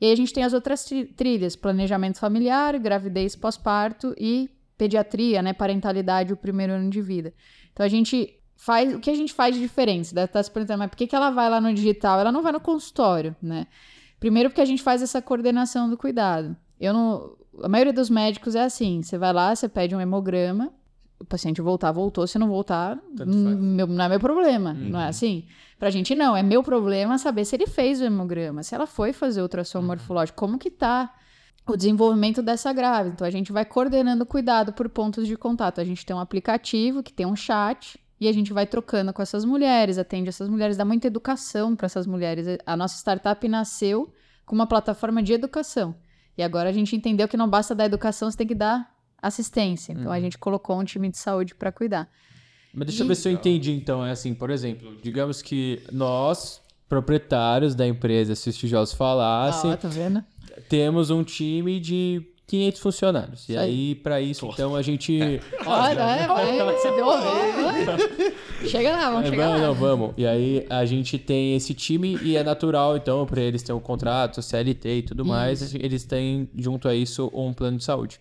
E 0.00 0.06
aí 0.06 0.12
a 0.12 0.16
gente 0.16 0.32
tem 0.32 0.44
as 0.44 0.52
outras 0.52 0.84
tri- 0.84 1.06
trilhas, 1.06 1.56
planejamento 1.56 2.18
familiar, 2.18 2.78
gravidez 2.78 3.36
pós-parto 3.36 4.14
e 4.18 4.50
pediatria, 4.76 5.40
né, 5.40 5.52
parentalidade, 5.52 6.32
o 6.32 6.36
primeiro 6.36 6.72
ano 6.72 6.90
de 6.90 7.00
vida. 7.00 7.32
Então 7.72 7.86
a 7.86 7.88
gente 7.88 8.38
faz, 8.56 8.94
o 8.94 9.00
que 9.00 9.10
a 9.10 9.14
gente 9.14 9.32
faz 9.32 9.54
de 9.54 9.60
diferente? 9.60 10.08
Você 10.08 10.14
deve 10.14 10.26
estar 10.26 10.42
se 10.42 10.50
perguntando, 10.50 10.78
mas 10.80 10.90
por 10.90 10.96
que, 10.96 11.06
que 11.06 11.16
ela 11.16 11.30
vai 11.30 11.48
lá 11.48 11.60
no 11.60 11.72
digital? 11.72 12.18
Ela 12.18 12.32
não 12.32 12.42
vai 12.42 12.52
no 12.52 12.60
consultório, 12.60 13.34
né? 13.40 13.66
Primeiro 14.18 14.50
porque 14.50 14.60
a 14.60 14.64
gente 14.64 14.82
faz 14.82 15.02
essa 15.02 15.20
coordenação 15.22 15.88
do 15.88 15.96
cuidado. 15.96 16.56
Eu 16.80 16.92
não, 16.92 17.36
a 17.62 17.68
maioria 17.68 17.92
dos 17.92 18.10
médicos 18.10 18.54
é 18.54 18.62
assim, 18.62 19.02
você 19.02 19.16
vai 19.18 19.32
lá, 19.32 19.54
você 19.54 19.68
pede 19.68 19.94
um 19.94 20.00
hemograma, 20.00 20.72
o 21.18 21.24
paciente 21.24 21.60
voltar, 21.60 21.92
voltou, 21.92 22.26
se 22.26 22.38
não 22.38 22.48
voltar, 22.48 22.98
hum, 23.20 23.74
meu- 23.76 23.86
não 23.86 24.04
é 24.04 24.08
meu 24.08 24.20
problema, 24.20 24.72
não 24.74 25.00
é 25.00 25.08
assim? 25.08 25.44
Pra 25.78 25.90
gente 25.90 26.14
não, 26.14 26.36
é 26.36 26.42
meu 26.42 26.62
problema 26.62 27.18
saber 27.18 27.44
se 27.44 27.56
ele 27.56 27.66
fez 27.66 28.00
o 28.00 28.04
hemograma, 28.04 28.62
se 28.62 28.74
ela 28.74 28.86
foi 28.86 29.12
fazer 29.12 29.40
o 29.40 29.44
ultrassom 29.44 29.80
morfológico, 29.82 30.38
como 30.38 30.58
que 30.58 30.70
tá 30.70 31.12
o 31.66 31.76
desenvolvimento 31.76 32.42
dessa 32.42 32.72
grávida. 32.72 33.14
Então 33.14 33.26
a 33.26 33.30
gente 33.30 33.50
vai 33.52 33.64
coordenando 33.64 34.26
cuidado 34.26 34.72
por 34.72 34.88
pontos 34.88 35.26
de 35.26 35.36
contato. 35.36 35.80
A 35.80 35.84
gente 35.84 36.04
tem 36.04 36.14
um 36.14 36.20
aplicativo 36.20 37.02
que 37.02 37.12
tem 37.12 37.24
um 37.26 37.34
chat 37.34 37.98
e 38.20 38.28
a 38.28 38.32
gente 38.32 38.52
vai 38.52 38.66
trocando 38.66 39.12
com 39.14 39.22
essas 39.22 39.44
mulheres, 39.46 39.96
atende 39.98 40.28
essas 40.28 40.48
mulheres, 40.48 40.76
dá 40.76 40.84
muita 40.84 41.06
educação 41.06 41.74
para 41.74 41.86
essas 41.86 42.06
mulheres. 42.06 42.46
A 42.66 42.76
nossa 42.76 42.96
startup 42.98 43.46
nasceu 43.48 44.12
com 44.44 44.54
uma 44.54 44.66
plataforma 44.66 45.22
de 45.22 45.32
educação. 45.32 45.94
E 46.36 46.42
agora 46.42 46.68
a 46.68 46.72
gente 46.72 46.94
entendeu 46.94 47.26
que 47.26 47.36
não 47.36 47.48
basta 47.48 47.74
dar 47.74 47.86
educação, 47.86 48.30
você 48.30 48.36
tem 48.36 48.46
que 48.46 48.54
dar 48.54 48.93
assistência. 49.26 49.92
Então 49.92 50.10
a 50.12 50.20
gente 50.20 50.36
colocou 50.38 50.78
um 50.78 50.84
time 50.84 51.08
de 51.10 51.18
saúde 51.18 51.54
para 51.54 51.70
cuidar. 51.72 52.08
Mas 52.72 52.88
deixa 52.88 53.02
eu 53.02 53.06
ver 53.08 53.14
se 53.14 53.28
eu 53.28 53.32
entendi, 53.32 53.72
então. 53.72 54.04
É 54.04 54.10
assim, 54.10 54.34
por 54.34 54.50
exemplo, 54.50 54.96
digamos 55.02 55.40
que 55.40 55.80
nós, 55.92 56.60
proprietários 56.88 57.74
da 57.74 57.86
empresa, 57.86 58.34
se 58.34 58.48
os 58.50 58.56
tijolos 58.56 58.92
falassem, 58.92 59.70
Ó, 59.70 59.76
tá 59.76 59.88
vendo? 59.88 60.24
temos 60.68 61.10
um 61.10 61.22
time 61.22 61.78
de 61.78 62.22
500 62.46 62.80
funcionários. 62.80 63.48
E 63.48 63.56
aí. 63.56 63.94
pra 63.94 64.20
isso, 64.20 64.46
então, 64.52 64.74
a 64.74 64.82
gente... 64.82 65.40
Olha, 65.64 66.00
é, 66.00 66.26
vai, 66.26 66.58
você 66.74 66.90
deu 66.90 67.04
uma 67.06 67.20
Chega 68.68 68.92
lá, 68.92 69.10
vamos 69.10 69.26
É, 69.26 69.30
chegar 69.30 69.46
vamos, 69.46 69.60
lá. 69.60 69.66
não, 69.68 69.74
vamos. 69.74 70.14
E 70.16 70.26
aí 70.26 70.66
a 70.70 70.84
gente 70.84 71.18
tem 71.18 71.54
esse 71.54 71.74
time 71.74 72.18
e 72.22 72.36
é 72.36 72.42
natural, 72.42 72.96
então, 72.96 73.24
pra 73.26 73.40
eles 73.40 73.62
terem 73.62 73.76
um 73.78 73.82
contrato, 73.82 74.42
CLT 74.42 74.88
e 74.98 75.02
tudo 75.02 75.24
mais, 75.24 75.74
eles 75.74 76.04
têm 76.04 76.48
junto 76.56 76.88
a 76.88 76.94
isso 76.94 77.30
um 77.32 77.52
plano 77.52 77.78
de 77.78 77.84
saúde. 77.84 78.20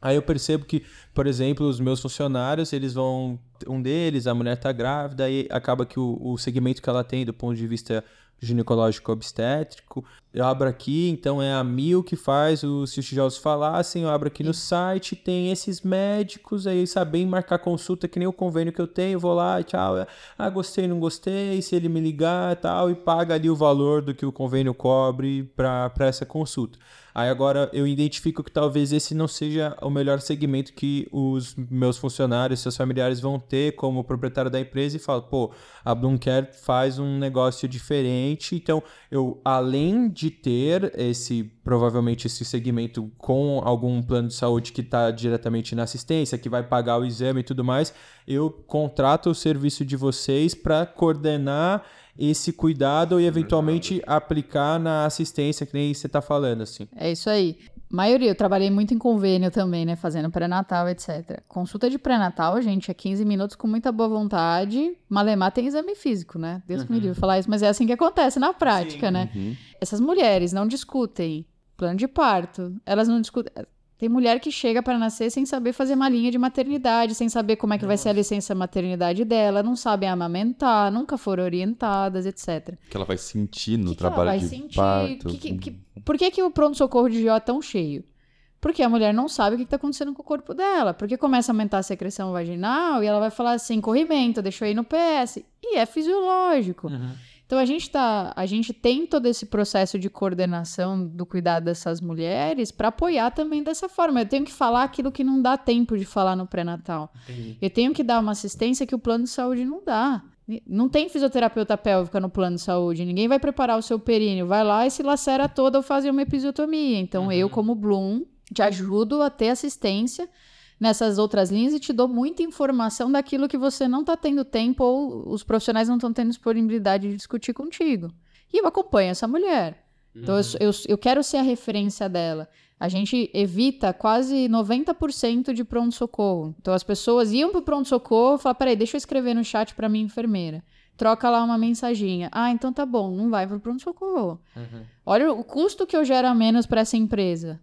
Aí 0.00 0.16
eu 0.16 0.22
percebo 0.22 0.64
que, 0.64 0.84
por 1.12 1.26
exemplo, 1.26 1.66
os 1.66 1.80
meus 1.80 2.00
funcionários, 2.00 2.72
eles 2.72 2.94
vão. 2.94 3.38
Um 3.66 3.82
deles, 3.82 4.26
a 4.26 4.34
mulher 4.34 4.56
tá 4.56 4.70
grávida, 4.70 5.24
aí 5.24 5.48
acaba 5.50 5.84
que 5.84 5.98
o, 5.98 6.16
o 6.20 6.38
segmento 6.38 6.80
que 6.80 6.88
ela 6.88 7.02
tem 7.02 7.24
do 7.24 7.34
ponto 7.34 7.56
de 7.56 7.66
vista 7.66 8.04
ginecológico 8.40 9.10
obstétrico, 9.10 10.04
eu 10.38 10.44
abro 10.44 10.68
aqui, 10.68 11.08
então 11.08 11.42
é 11.42 11.52
a 11.52 11.64
Mil 11.64 12.00
que 12.00 12.14
faz, 12.14 12.62
o, 12.62 12.86
se 12.86 13.00
os 13.00 13.06
tijolos 13.06 13.36
falassem, 13.36 14.04
eu 14.04 14.08
abro 14.08 14.28
aqui 14.28 14.44
no 14.44 14.54
site, 14.54 15.16
tem 15.16 15.50
esses 15.50 15.80
médicos, 15.80 16.64
aí 16.64 16.86
sabem 16.86 17.26
marcar 17.26 17.58
consulta, 17.58 18.06
que 18.06 18.20
nem 18.20 18.28
o 18.28 18.32
convênio 18.32 18.72
que 18.72 18.80
eu 18.80 18.86
tenho, 18.86 19.18
vou 19.18 19.34
lá, 19.34 19.60
tchau, 19.64 20.06
ah, 20.38 20.48
gostei, 20.48 20.86
não 20.86 21.00
gostei, 21.00 21.60
se 21.60 21.74
ele 21.74 21.88
me 21.88 22.00
ligar 22.00 22.54
tal, 22.54 22.88
e 22.88 22.94
paga 22.94 23.34
ali 23.34 23.50
o 23.50 23.56
valor 23.56 24.00
do 24.00 24.14
que 24.14 24.24
o 24.24 24.30
convênio 24.30 24.72
cobre 24.72 25.42
para 25.56 25.92
essa 26.06 26.24
consulta. 26.24 26.78
Aí 27.18 27.28
agora 27.28 27.68
eu 27.72 27.84
identifico 27.84 28.44
que 28.44 28.50
talvez 28.52 28.92
esse 28.92 29.12
não 29.12 29.26
seja 29.26 29.76
o 29.82 29.90
melhor 29.90 30.20
segmento 30.20 30.72
que 30.72 31.08
os 31.10 31.56
meus 31.56 31.98
funcionários, 31.98 32.60
seus 32.60 32.76
familiares 32.76 33.18
vão 33.18 33.40
ter 33.40 33.74
como 33.74 34.04
proprietário 34.04 34.48
da 34.48 34.60
empresa 34.60 34.96
e 34.96 35.00
falo, 35.00 35.22
pô, 35.22 35.50
a 35.84 35.92
Bloomcare 35.96 36.46
faz 36.62 36.96
um 37.00 37.18
negócio 37.18 37.68
diferente, 37.68 38.54
então 38.54 38.80
eu, 39.10 39.40
além 39.44 40.08
de 40.08 40.27
ter 40.30 40.92
esse, 40.98 41.44
provavelmente 41.62 42.26
esse 42.26 42.44
segmento 42.44 43.10
com 43.18 43.60
algum 43.64 44.02
plano 44.02 44.28
de 44.28 44.34
saúde 44.34 44.72
que 44.72 44.80
está 44.80 45.10
diretamente 45.10 45.74
na 45.74 45.84
assistência, 45.84 46.38
que 46.38 46.48
vai 46.48 46.62
pagar 46.62 46.98
o 46.98 47.04
exame 47.04 47.40
e 47.40 47.44
tudo 47.44 47.64
mais, 47.64 47.92
eu 48.26 48.50
contrato 48.50 49.30
o 49.30 49.34
serviço 49.34 49.84
de 49.84 49.96
vocês 49.96 50.54
para 50.54 50.86
coordenar 50.86 51.84
esse 52.18 52.52
cuidado 52.52 53.20
e 53.20 53.26
eventualmente 53.26 54.02
aplicar 54.06 54.80
na 54.80 55.06
assistência 55.06 55.64
que 55.64 55.74
nem 55.74 55.94
você 55.94 56.08
está 56.08 56.20
falando, 56.20 56.62
assim. 56.62 56.88
É 56.96 57.12
isso 57.12 57.30
aí. 57.30 57.58
Maioria, 57.90 58.30
eu 58.30 58.34
trabalhei 58.34 58.70
muito 58.70 58.92
em 58.92 58.98
convênio 58.98 59.50
também, 59.50 59.86
né? 59.86 59.96
Fazendo 59.96 60.30
pré-natal, 60.30 60.88
etc. 60.88 61.42
Consulta 61.48 61.88
de 61.88 61.98
pré-natal, 61.98 62.60
gente, 62.60 62.90
é 62.90 62.94
15 62.94 63.24
minutos 63.24 63.56
com 63.56 63.66
muita 63.66 63.90
boa 63.90 64.08
vontade. 64.08 64.96
Malemar 65.08 65.52
tem 65.52 65.66
exame 65.66 65.94
físico, 65.94 66.38
né? 66.38 66.62
Deus 66.66 66.84
que 66.84 66.92
me 66.92 67.00
livre 67.00 67.18
falar 67.18 67.38
isso, 67.38 67.48
mas 67.48 67.62
é 67.62 67.68
assim 67.68 67.86
que 67.86 67.92
acontece 67.92 68.38
na 68.38 68.52
prática, 68.52 69.10
né? 69.10 69.30
Essas 69.80 70.00
mulheres 70.00 70.52
não 70.52 70.66
discutem 70.66 71.46
plano 71.76 71.96
de 71.96 72.08
parto, 72.08 72.74
elas 72.84 73.08
não 73.08 73.20
discutem. 73.20 73.52
Tem 73.98 74.08
mulher 74.08 74.38
que 74.38 74.50
chega 74.52 74.80
para 74.80 74.96
nascer 74.96 75.28
sem 75.28 75.44
saber 75.44 75.72
fazer 75.72 75.94
uma 75.94 76.08
linha 76.08 76.30
de 76.30 76.38
maternidade, 76.38 77.14
sem 77.16 77.28
saber 77.28 77.56
como 77.56 77.74
é 77.74 77.78
que 77.78 77.84
vai 77.84 77.96
ser 77.96 78.10
a 78.10 78.12
licença 78.12 78.54
maternidade 78.54 79.24
dela, 79.24 79.60
não 79.62 79.74
sabem 79.74 80.08
amamentar, 80.08 80.90
nunca 80.92 81.18
foram 81.18 81.42
orientadas, 81.42 82.24
etc. 82.24 82.76
que 82.88 82.96
ela 82.96 83.04
vai 83.04 83.16
sentir 83.18 83.76
no 83.76 83.90
que 83.90 83.96
que 83.96 84.02
ela 84.04 84.14
trabalho 84.14 84.30
vai 84.30 84.38
de 84.38 84.46
sentir? 84.48 84.76
parto. 84.76 85.28
Que- 85.28 85.38
que- 85.38 85.58
que- 85.58 86.00
por 86.04 86.16
que, 86.16 86.30
que 86.30 86.42
o 86.42 86.50
pronto-socorro 86.50 87.10
de 87.10 87.22
GO 87.24 87.30
é 87.30 87.40
tão 87.40 87.60
cheio? 87.60 88.04
Porque 88.60 88.82
a 88.82 88.88
mulher 88.88 89.12
não 89.14 89.28
sabe 89.28 89.54
o 89.54 89.56
que 89.58 89.62
está 89.64 89.76
acontecendo 89.76 90.12
com 90.12 90.20
o 90.22 90.24
corpo 90.24 90.52
dela. 90.52 90.92
Porque 90.92 91.16
começa 91.16 91.50
a 91.50 91.54
aumentar 91.54 91.78
a 91.78 91.82
secreção 91.82 92.32
vaginal 92.32 93.02
e 93.04 93.06
ela 93.06 93.20
vai 93.20 93.30
falar 93.30 93.52
assim: 93.52 93.80
corrimento, 93.80 94.42
deixa 94.42 94.66
eu 94.66 94.70
ir 94.72 94.74
no 94.74 94.82
PS. 94.84 95.44
E 95.62 95.76
é 95.76 95.86
fisiológico. 95.86 96.90
Então 97.48 97.58
a 97.58 97.64
gente 97.64 97.88
tá, 97.88 98.30
a 98.36 98.44
gente 98.44 98.74
tem 98.74 99.06
todo 99.06 99.24
esse 99.24 99.46
processo 99.46 99.98
de 99.98 100.10
coordenação 100.10 101.02
do 101.02 101.24
cuidado 101.24 101.64
dessas 101.64 101.98
mulheres 101.98 102.70
para 102.70 102.88
apoiar 102.88 103.30
também 103.30 103.62
dessa 103.62 103.88
forma. 103.88 104.20
Eu 104.20 104.28
tenho 104.28 104.44
que 104.44 104.52
falar 104.52 104.82
aquilo 104.82 105.10
que 105.10 105.24
não 105.24 105.40
dá 105.40 105.56
tempo 105.56 105.96
de 105.96 106.04
falar 106.04 106.36
no 106.36 106.46
pré-natal. 106.46 107.10
Eu 107.58 107.70
tenho 107.70 107.94
que 107.94 108.04
dar 108.04 108.20
uma 108.20 108.32
assistência 108.32 108.86
que 108.86 108.94
o 108.94 108.98
plano 108.98 109.24
de 109.24 109.30
saúde 109.30 109.64
não 109.64 109.82
dá. 109.82 110.22
Não 110.66 110.90
tem 110.90 111.08
fisioterapeuta 111.08 111.74
pélvica 111.78 112.20
no 112.20 112.28
plano 112.28 112.56
de 112.56 112.62
saúde. 112.62 113.06
Ninguém 113.06 113.28
vai 113.28 113.38
preparar 113.38 113.78
o 113.78 113.82
seu 113.82 113.98
períneo. 113.98 114.46
Vai 114.46 114.62
lá 114.62 114.86
e 114.86 114.90
se 114.90 115.02
lacera 115.02 115.48
toda 115.48 115.78
ou 115.78 115.82
fazer 115.82 116.10
uma 116.10 116.20
episiotomia. 116.20 116.98
Então 116.98 117.32
eu, 117.32 117.48
como 117.48 117.74
Bloom, 117.74 118.26
te 118.52 118.60
ajudo 118.60 119.22
a 119.22 119.30
ter 119.30 119.48
assistência 119.48 120.28
nessas 120.78 121.18
outras 121.18 121.50
linhas 121.50 121.74
e 121.74 121.80
te 121.80 121.92
dou 121.92 122.08
muita 122.08 122.42
informação 122.42 123.10
daquilo 123.10 123.48
que 123.48 123.58
você 123.58 123.88
não 123.88 124.00
está 124.00 124.16
tendo 124.16 124.44
tempo 124.44 124.84
ou 124.84 125.28
os 125.32 125.42
profissionais 125.42 125.88
não 125.88 125.96
estão 125.96 126.12
tendo 126.12 126.28
disponibilidade 126.28 127.08
de 127.08 127.16
discutir 127.16 127.52
contigo. 127.52 128.12
E 128.52 128.60
eu 128.60 128.66
acompanho 128.66 129.10
essa 129.10 129.26
mulher. 129.26 129.84
Então 130.14 130.36
eu, 130.36 130.42
eu, 130.60 130.70
eu 130.88 130.98
quero 130.98 131.22
ser 131.22 131.38
a 131.38 131.42
referência 131.42 132.08
dela. 132.08 132.48
A 132.80 132.88
gente 132.88 133.30
evita 133.34 133.92
quase 133.92 134.48
90% 134.48 135.52
de 135.52 135.64
pronto-socorro. 135.64 136.54
Então 136.60 136.72
as 136.72 136.84
pessoas 136.84 137.32
iam 137.32 137.50
pro 137.50 137.62
pronto-socorro 137.62 138.36
e 138.36 138.42
falavam: 138.42 138.58
peraí, 138.58 138.76
deixa 138.76 138.96
eu 138.96 138.98
escrever 138.98 139.34
no 139.34 139.44
chat 139.44 139.74
para 139.74 139.88
minha 139.88 140.04
enfermeira. 140.04 140.62
Troca 140.96 141.30
lá 141.30 141.42
uma 141.42 141.58
mensaginha. 141.58 142.28
Ah, 142.32 142.50
então 142.50 142.72
tá 142.72 142.84
bom, 142.84 143.10
não 143.14 143.30
vai 143.30 143.46
pro 143.46 143.60
pronto-socorro. 143.60 144.40
Olha 145.04 145.32
o 145.32 145.44
custo 145.44 145.86
que 145.86 145.96
eu 145.96 146.04
gero 146.04 146.26
a 146.26 146.34
menos 146.34 146.66
para 146.66 146.80
essa 146.80 146.96
empresa. 146.96 147.60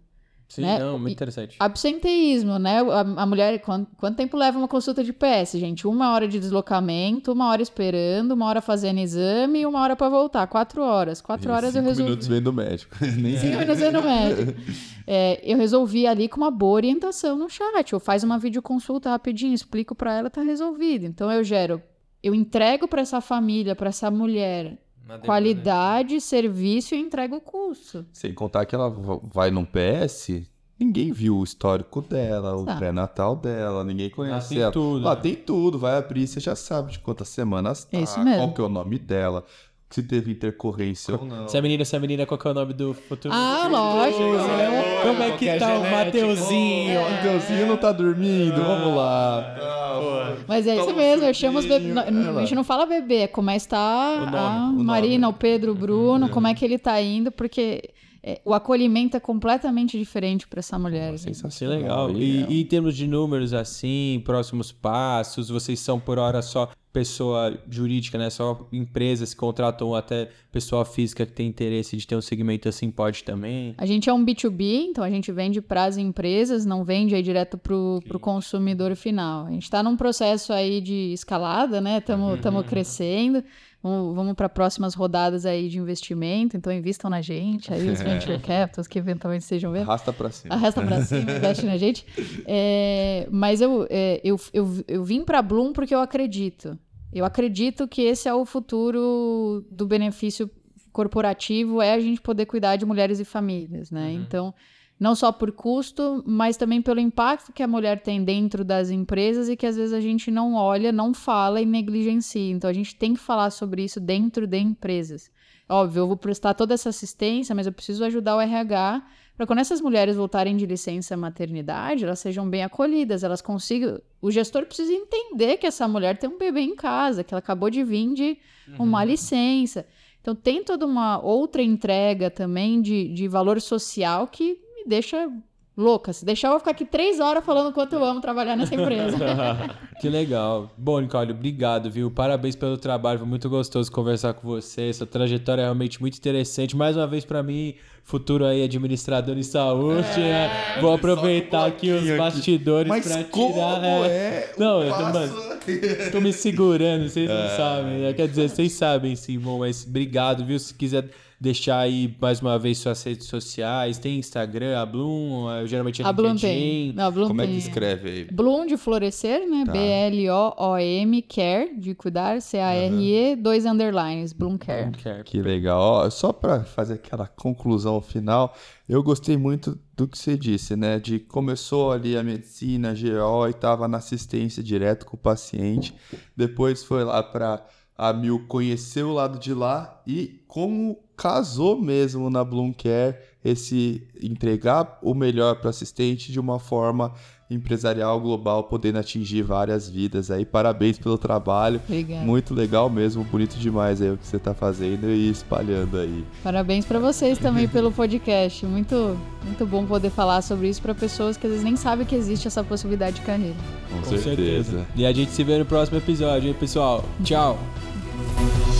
Sim, 0.48 0.62
né? 0.62 0.78
não, 0.78 0.96
muito 0.98 1.10
E- 1.10 1.12
interessante. 1.12 1.56
Absenteísmo, 1.58 2.58
né? 2.58 2.78
A, 2.80 3.00
a 3.22 3.26
mulher, 3.26 3.58
quanto, 3.60 3.88
quanto 3.96 4.16
tempo 4.16 4.36
leva 4.36 4.56
uma 4.56 4.68
consulta 4.68 5.02
de 5.02 5.12
PS, 5.12 5.58
gente? 5.58 5.86
Uma 5.88 6.12
hora 6.12 6.28
de 6.28 6.38
deslocamento, 6.38 7.32
uma 7.32 7.48
hora 7.48 7.60
esperando, 7.60 8.32
uma 8.32 8.46
hora 8.46 8.60
fazendo 8.62 9.00
exame 9.00 9.60
e 9.60 9.66
uma 9.66 9.80
hora 9.80 9.96
pra 9.96 10.08
voltar. 10.08 10.46
Quatro 10.46 10.82
horas. 10.82 11.20
Quatro 11.20 11.52
horas 11.52 11.74
eu 11.74 11.80
Cinco 11.82 11.88
resolvi. 11.88 12.02
minutos 12.10 12.26
vem 12.28 12.40
do 12.42 12.52
médico. 12.52 12.96
Nem 13.18 13.36
Cinco 13.38 13.58
minutos 13.58 13.92
no 13.92 14.02
médico. 14.02 14.60
É, 15.06 15.40
eu 15.44 15.56
resolvi 15.58 16.06
ali 16.06 16.28
com 16.28 16.36
uma 16.36 16.50
boa 16.50 16.74
orientação 16.74 17.36
no 17.36 17.48
chat. 17.50 17.92
Ou 17.94 18.00
faz 18.00 18.22
uma 18.22 18.38
videoconsulta 18.38 19.10
rapidinho, 19.10 19.52
explico 19.54 19.94
pra 19.94 20.14
ela, 20.14 20.30
tá 20.30 20.42
resolvido. 20.42 21.04
Então 21.06 21.30
eu 21.30 21.42
gero, 21.42 21.82
eu 22.22 22.34
entrego 22.34 22.86
pra 22.88 23.00
essa 23.02 23.20
família, 23.20 23.74
pra 23.74 23.88
essa 23.88 24.10
mulher, 24.10 24.78
qualidade, 25.24 26.20
serviço 26.20 26.94
e 26.94 26.98
entrego 27.00 27.36
o 27.36 27.40
custo. 27.40 28.04
Sem 28.12 28.32
contar 28.34 28.66
que 28.66 28.74
ela 28.74 28.88
va- 28.90 29.20
vai 29.22 29.50
num 29.50 29.64
PS, 29.64 30.46
ninguém 30.78 31.12
viu 31.12 31.38
o 31.38 31.44
histórico 31.44 32.02
dela, 32.02 32.56
o 32.56 32.64
Tá. 32.64 32.76
pré-natal 32.76 33.36
dela, 33.36 33.82
ninguém 33.84 34.10
conhece 34.10 34.50
tem 34.50 34.58
ela. 34.62 34.72
tudo, 34.72 35.04
Lá 35.04 35.14
né? 35.14 35.20
tem 35.20 35.34
tudo, 35.34 35.78
vai 35.78 35.96
abrir, 35.96 36.26
você 36.26 36.40
já 36.40 36.54
sabe 36.56 36.92
de 36.92 36.98
quantas 36.98 37.28
semanas 37.28 37.84
tá, 37.84 37.98
Isso 37.98 38.18
mesmo. 38.22 38.38
qual 38.42 38.52
que 38.54 38.60
é 38.60 38.64
o 38.64 38.68
nome 38.68 38.98
dela, 38.98 39.44
se 39.88 40.02
teve 40.02 40.32
intercorrência 40.32 41.14
ou 41.14 41.24
não. 41.24 41.48
Se 41.48 41.56
a 41.56 41.62
menina, 41.62 41.84
se 41.84 41.94
a 41.94 42.00
menina, 42.00 42.26
qual 42.26 42.38
que 42.38 42.46
é 42.46 42.50
o 42.50 42.54
nome 42.54 42.72
do 42.72 42.92
futuro? 42.92 43.32
Ah, 43.32 43.68
lógico. 43.70 44.22
né? 44.22 45.02
Como 45.02 45.22
é 45.22 45.30
que 45.36 45.58
tá 45.58 45.78
o 45.78 45.90
Mateuzinho? 45.90 47.00
O 47.00 47.22
Deusinho 47.22 47.66
não 47.66 47.76
tá 47.76 47.92
dormindo, 47.92 48.56
vamos 48.62 48.96
lá. 48.96 50.36
Mas 50.48 50.66
é 50.66 50.76
isso 50.76 50.94
mesmo, 50.94 51.24
eu 51.24 51.34
chamo 51.34 51.58
os 51.58 51.66
bebês. 51.66 51.96
A 51.96 52.40
gente 52.40 52.54
não 52.54 52.64
fala 52.64 52.84
bebê, 52.86 53.22
é 53.22 53.26
como 53.28 53.50
é 53.50 53.54
que 53.54 53.60
está 53.60 53.78
a. 53.78 54.72
Marina, 54.72 55.28
o 55.28 55.32
Pedro, 55.32 55.72
o 55.72 55.74
Bruno, 55.74 56.28
como 56.28 56.46
é 56.46 56.54
que 56.54 56.64
ele 56.64 56.78
tá 56.78 57.00
indo, 57.00 57.30
porque 57.30 57.90
é, 58.22 58.40
o 58.44 58.52
acolhimento 58.52 59.16
é 59.16 59.20
completamente 59.20 59.96
diferente 59.96 60.48
para 60.48 60.58
essa 60.58 60.76
mulher. 60.76 61.12
gente. 61.12 61.28
Que 61.28 61.34
Sensacional. 61.34 61.78
legal. 61.78 62.10
E, 62.10 62.44
e 62.48 62.62
em 62.62 62.64
termos 62.64 62.96
de 62.96 63.06
números, 63.06 63.54
assim, 63.54 64.20
próximos 64.24 64.72
passos, 64.72 65.48
vocês 65.48 65.78
são 65.78 66.00
por 66.00 66.18
hora 66.18 66.42
só 66.42 66.68
pessoa 66.96 67.54
jurídica, 67.68 68.16
né? 68.16 68.30
Só 68.30 68.66
empresas 68.72 69.34
que 69.34 69.38
contratam 69.38 69.94
até 69.94 70.30
pessoa 70.50 70.82
física 70.82 71.26
que 71.26 71.32
tem 71.32 71.46
interesse 71.46 71.94
de 71.94 72.06
ter 72.06 72.16
um 72.16 72.22
segmento 72.22 72.70
assim, 72.70 72.90
pode 72.90 73.22
também. 73.22 73.74
A 73.76 73.84
gente 73.84 74.08
é 74.08 74.12
um 74.14 74.24
B2B, 74.24 74.86
então 74.88 75.04
a 75.04 75.10
gente 75.10 75.30
vende 75.30 75.60
para 75.60 75.84
as 75.84 75.98
empresas, 75.98 76.64
não 76.64 76.84
vende 76.84 77.14
aí 77.14 77.22
direto 77.22 77.58
pro, 77.58 78.00
pro 78.08 78.18
consumidor 78.18 78.96
final. 78.96 79.44
A 79.44 79.50
gente 79.50 79.64
está 79.64 79.82
num 79.82 79.94
processo 79.94 80.54
aí 80.54 80.80
de 80.80 81.12
escalada, 81.12 81.82
né? 81.82 81.98
Estamos 81.98 82.40
Uhum. 82.42 82.62
crescendo. 82.62 83.44
Vamos, 83.82 84.16
vamos 84.16 84.32
para 84.34 84.48
próximas 84.48 84.94
rodadas 84.94 85.46
aí 85.46 85.68
de 85.68 85.78
investimento, 85.78 86.56
então 86.56 86.72
invistam 86.72 87.08
na 87.08 87.20
gente, 87.20 87.72
aí 87.72 87.88
os 87.88 88.00
venture 88.02 88.38
capitals 88.40 88.88
que 88.88 88.98
eventualmente 88.98 89.42
estejam 89.44 89.70
vendo. 89.70 89.82
Arrasta 89.82 90.12
pra 90.12 90.30
cima. 90.30 90.54
Arrasta 90.54 90.82
pra 90.82 91.02
cima, 91.04 91.30
investe 91.30 91.66
na 91.66 91.76
gente. 91.76 92.04
É, 92.46 93.28
mas 93.30 93.60
eu, 93.60 93.86
é, 93.88 94.20
eu, 94.24 94.40
eu, 94.52 94.84
eu 94.88 95.04
vim 95.04 95.22
pra 95.24 95.40
Bloom 95.42 95.72
porque 95.72 95.94
eu 95.94 96.00
acredito. 96.00 96.76
Eu 97.16 97.24
acredito 97.24 97.88
que 97.88 98.02
esse 98.02 98.28
é 98.28 98.34
o 98.34 98.44
futuro 98.44 99.64
do 99.70 99.86
benefício 99.86 100.50
corporativo, 100.92 101.80
é 101.80 101.94
a 101.94 101.98
gente 101.98 102.20
poder 102.20 102.44
cuidar 102.44 102.76
de 102.76 102.84
mulheres 102.84 103.18
e 103.18 103.24
famílias, 103.24 103.90
né? 103.90 104.12
Então, 104.12 104.52
não 105.00 105.14
só 105.14 105.32
por 105.32 105.50
custo, 105.50 106.22
mas 106.26 106.58
também 106.58 106.82
pelo 106.82 107.00
impacto 107.00 107.54
que 107.54 107.62
a 107.62 107.66
mulher 107.66 108.02
tem 108.02 108.22
dentro 108.22 108.62
das 108.62 108.90
empresas 108.90 109.48
e 109.48 109.56
que 109.56 109.64
às 109.64 109.76
vezes 109.76 109.94
a 109.94 110.00
gente 110.00 110.30
não 110.30 110.54
olha, 110.54 110.92
não 110.92 111.14
fala 111.14 111.58
e 111.58 111.64
negligencia. 111.64 112.52
Então, 112.52 112.68
a 112.68 112.72
gente 112.74 112.94
tem 112.94 113.14
que 113.14 113.20
falar 113.20 113.48
sobre 113.48 113.82
isso 113.82 113.98
dentro 113.98 114.46
de 114.46 114.58
empresas. 114.58 115.30
Óbvio, 115.68 116.00
eu 116.00 116.06
vou 116.06 116.16
prestar 116.16 116.54
toda 116.54 116.74
essa 116.74 116.90
assistência, 116.90 117.54
mas 117.54 117.66
eu 117.66 117.72
preciso 117.72 118.04
ajudar 118.04 118.36
o 118.36 118.40
RH 118.40 119.02
para 119.36 119.46
quando 119.46 119.58
essas 119.58 119.82
mulheres 119.82 120.16
voltarem 120.16 120.56
de 120.56 120.64
licença 120.64 121.14
maternidade, 121.16 122.04
elas 122.04 122.20
sejam 122.20 122.48
bem 122.48 122.64
acolhidas, 122.64 123.22
elas 123.22 123.42
consigam. 123.42 124.00
O 124.20 124.30
gestor 124.30 124.64
precisa 124.64 124.92
entender 124.92 125.58
que 125.58 125.66
essa 125.66 125.86
mulher 125.86 126.16
tem 126.16 126.30
um 126.30 126.38
bebê 126.38 126.60
em 126.60 126.74
casa, 126.74 127.22
que 127.22 127.34
ela 127.34 127.40
acabou 127.40 127.68
de 127.68 127.84
vir 127.84 128.14
de 128.14 128.38
uma 128.78 129.04
licença. 129.04 129.86
Então 130.22 130.34
tem 130.34 130.64
toda 130.64 130.86
uma 130.86 131.20
outra 131.22 131.62
entrega 131.62 132.30
também 132.30 132.80
de, 132.80 133.08
de 133.08 133.28
valor 133.28 133.60
social 133.60 134.26
que 134.26 134.58
me 134.74 134.84
deixa 134.86 135.30
louca. 135.76 136.12
Se 136.12 136.24
deixar, 136.24 136.48
eu 136.48 136.52
vou 136.52 136.58
ficar 136.60 136.70
aqui 136.72 136.84
três 136.84 137.20
horas 137.20 137.44
falando 137.44 137.72
quanto 137.72 137.92
eu 137.94 138.04
amo 138.04 138.20
trabalhar 138.20 138.56
nessa 138.56 138.74
empresa. 138.74 139.16
que 140.00 140.08
legal. 140.08 140.70
Bom, 140.76 141.00
Nicole, 141.00 141.32
obrigado, 141.32 141.90
viu? 141.90 142.10
Parabéns 142.10 142.56
pelo 142.56 142.78
trabalho, 142.78 143.18
foi 143.18 143.28
muito 143.28 143.48
gostoso 143.48 143.90
conversar 143.92 144.34
com 144.34 144.46
você. 144.48 144.92
Sua 144.92 145.06
trajetória 145.06 145.62
é 145.62 145.64
realmente 145.64 146.00
muito 146.00 146.16
interessante. 146.16 146.76
Mais 146.76 146.96
uma 146.96 147.06
vez, 147.06 147.24
pra 147.24 147.42
mim, 147.42 147.74
futuro 148.02 148.44
aí 148.46 148.62
administrador 148.62 149.36
em 149.36 149.42
saúde, 149.42 150.18
né? 150.18 150.50
Vou 150.80 150.94
aproveitar 150.94 151.66
aqui 151.66 151.90
os 151.90 151.98
pouquinho 151.98 152.14
aqui. 152.14 152.18
bastidores 152.34 152.88
Mas 152.88 153.06
pra 153.06 153.24
como 153.24 153.52
tirar. 153.54 153.84
é? 154.08 154.54
Não, 154.56 154.78
o 154.78 154.82
eu 154.82 154.90
tô, 154.92 154.98
passo- 155.02 155.12
mano, 155.36 156.10
tô 156.12 156.20
me 156.20 156.32
segurando, 156.32 157.08
vocês 157.08 157.28
não 157.28 157.48
sabem. 157.56 157.98
né? 158.00 158.12
Quer 158.12 158.28
dizer, 158.28 158.48
vocês 158.48 158.72
sabem 158.72 159.14
sim, 159.16 159.38
bom, 159.38 159.58
mas 159.58 159.84
obrigado, 159.86 160.44
viu? 160.44 160.58
Se 160.58 160.72
quiser 160.72 161.04
deixar 161.40 161.78
aí 161.80 162.16
mais 162.20 162.40
uma 162.40 162.58
vez 162.58 162.78
suas 162.78 163.02
redes 163.02 163.26
sociais, 163.26 163.98
tem 163.98 164.18
Instagram, 164.18 164.80
a 164.80 164.86
Bloom, 164.86 165.50
eu 165.50 165.66
geralmente 165.66 166.02
é 166.02 166.04
A 166.04 166.12
Bloom 166.12 166.36
tem. 166.36 166.92
Não, 166.92 167.04
a 167.06 167.10
Bloom 167.10 167.28
Como 167.28 167.42
é 167.42 167.46
que 167.46 167.50
tem. 167.52 167.58
escreve 167.58 168.08
aí? 168.08 168.24
Bloom 168.24 168.66
de 168.66 168.76
florescer, 168.76 169.48
né? 169.48 169.64
Tá. 169.66 169.72
B-L-O-O-M, 169.72 171.22
care, 171.22 171.78
de 171.78 171.94
cuidar, 171.94 172.40
C-A-R-E, 172.40 173.36
dois 173.36 173.66
underlines, 173.66 174.32
Bloom 174.32 174.56
Care. 174.56 174.90
Care. 175.02 175.24
Que 175.24 175.40
legal. 175.40 175.80
Ó, 175.80 176.10
só 176.10 176.32
para 176.32 176.64
fazer 176.64 176.94
aquela 176.94 177.26
conclusão 177.26 178.00
final, 178.00 178.54
eu 178.88 179.02
gostei 179.02 179.36
muito 179.36 179.78
do 179.96 180.06
que 180.06 180.18
você 180.18 180.36
disse, 180.36 180.76
né? 180.76 180.98
De 180.98 181.18
começou 181.18 181.92
ali 181.92 182.16
a 182.16 182.22
medicina, 182.22 182.94
GO 182.94 183.46
e 183.46 183.50
estava 183.50 183.88
na 183.88 183.98
assistência 183.98 184.62
direto 184.62 185.06
com 185.06 185.16
o 185.16 185.20
paciente. 185.20 185.94
Depois 186.36 186.82
foi 186.84 187.04
lá 187.04 187.22
para 187.22 187.64
a 187.96 188.12
Mil 188.12 188.44
conhecer 188.46 189.04
o 189.04 189.12
lado 189.12 189.38
de 189.38 189.54
lá 189.54 190.02
e 190.06 190.40
como 190.46 190.98
casou 191.16 191.80
mesmo 191.80 192.28
na 192.28 192.44
Bloom 192.44 192.72
Care 192.72 193.16
esse 193.42 194.06
entregar 194.20 194.98
o 195.02 195.14
melhor 195.14 195.56
para 195.56 195.68
o 195.68 195.70
assistente 195.70 196.32
de 196.32 196.38
uma 196.38 196.58
forma 196.58 197.12
empresarial 197.48 198.20
global, 198.20 198.64
podendo 198.64 198.98
atingir 198.98 199.42
várias 199.42 199.88
vidas 199.88 200.32
aí. 200.32 200.44
Parabéns 200.44 200.98
pelo 200.98 201.16
trabalho. 201.16 201.80
Obrigada. 201.84 202.24
Muito 202.24 202.52
legal 202.52 202.90
mesmo, 202.90 203.22
bonito 203.22 203.56
demais 203.56 204.02
aí 204.02 204.10
o 204.10 204.16
que 204.16 204.26
você 204.26 204.38
tá 204.38 204.52
fazendo 204.52 205.08
e 205.08 205.30
espalhando 205.30 205.96
aí. 205.96 206.24
Parabéns 206.42 206.84
para 206.84 206.98
vocês 206.98 207.38
também 207.38 207.68
pelo 207.68 207.92
podcast. 207.92 208.66
Muito, 208.66 209.16
muito 209.44 209.64
bom 209.64 209.86
poder 209.86 210.10
falar 210.10 210.42
sobre 210.42 210.68
isso 210.68 210.82
para 210.82 210.92
pessoas 210.94 211.36
que 211.36 211.46
às 211.46 211.52
vezes 211.52 211.64
nem 211.64 211.76
sabem 211.76 212.04
que 212.04 212.16
existe 212.16 212.48
essa 212.48 212.64
possibilidade 212.64 213.20
de 213.20 213.22
carreira. 213.22 213.56
Com, 213.92 214.10
Com 214.10 214.18
certeza. 214.18 214.84
E 214.96 215.06
a 215.06 215.12
gente 215.12 215.30
se 215.30 215.44
vê 215.44 215.56
no 215.56 215.64
próximo 215.64 215.98
episódio, 215.98 216.48
hein, 216.48 216.56
pessoal? 216.58 217.04
Tchau. 217.22 217.56
you 218.16 218.75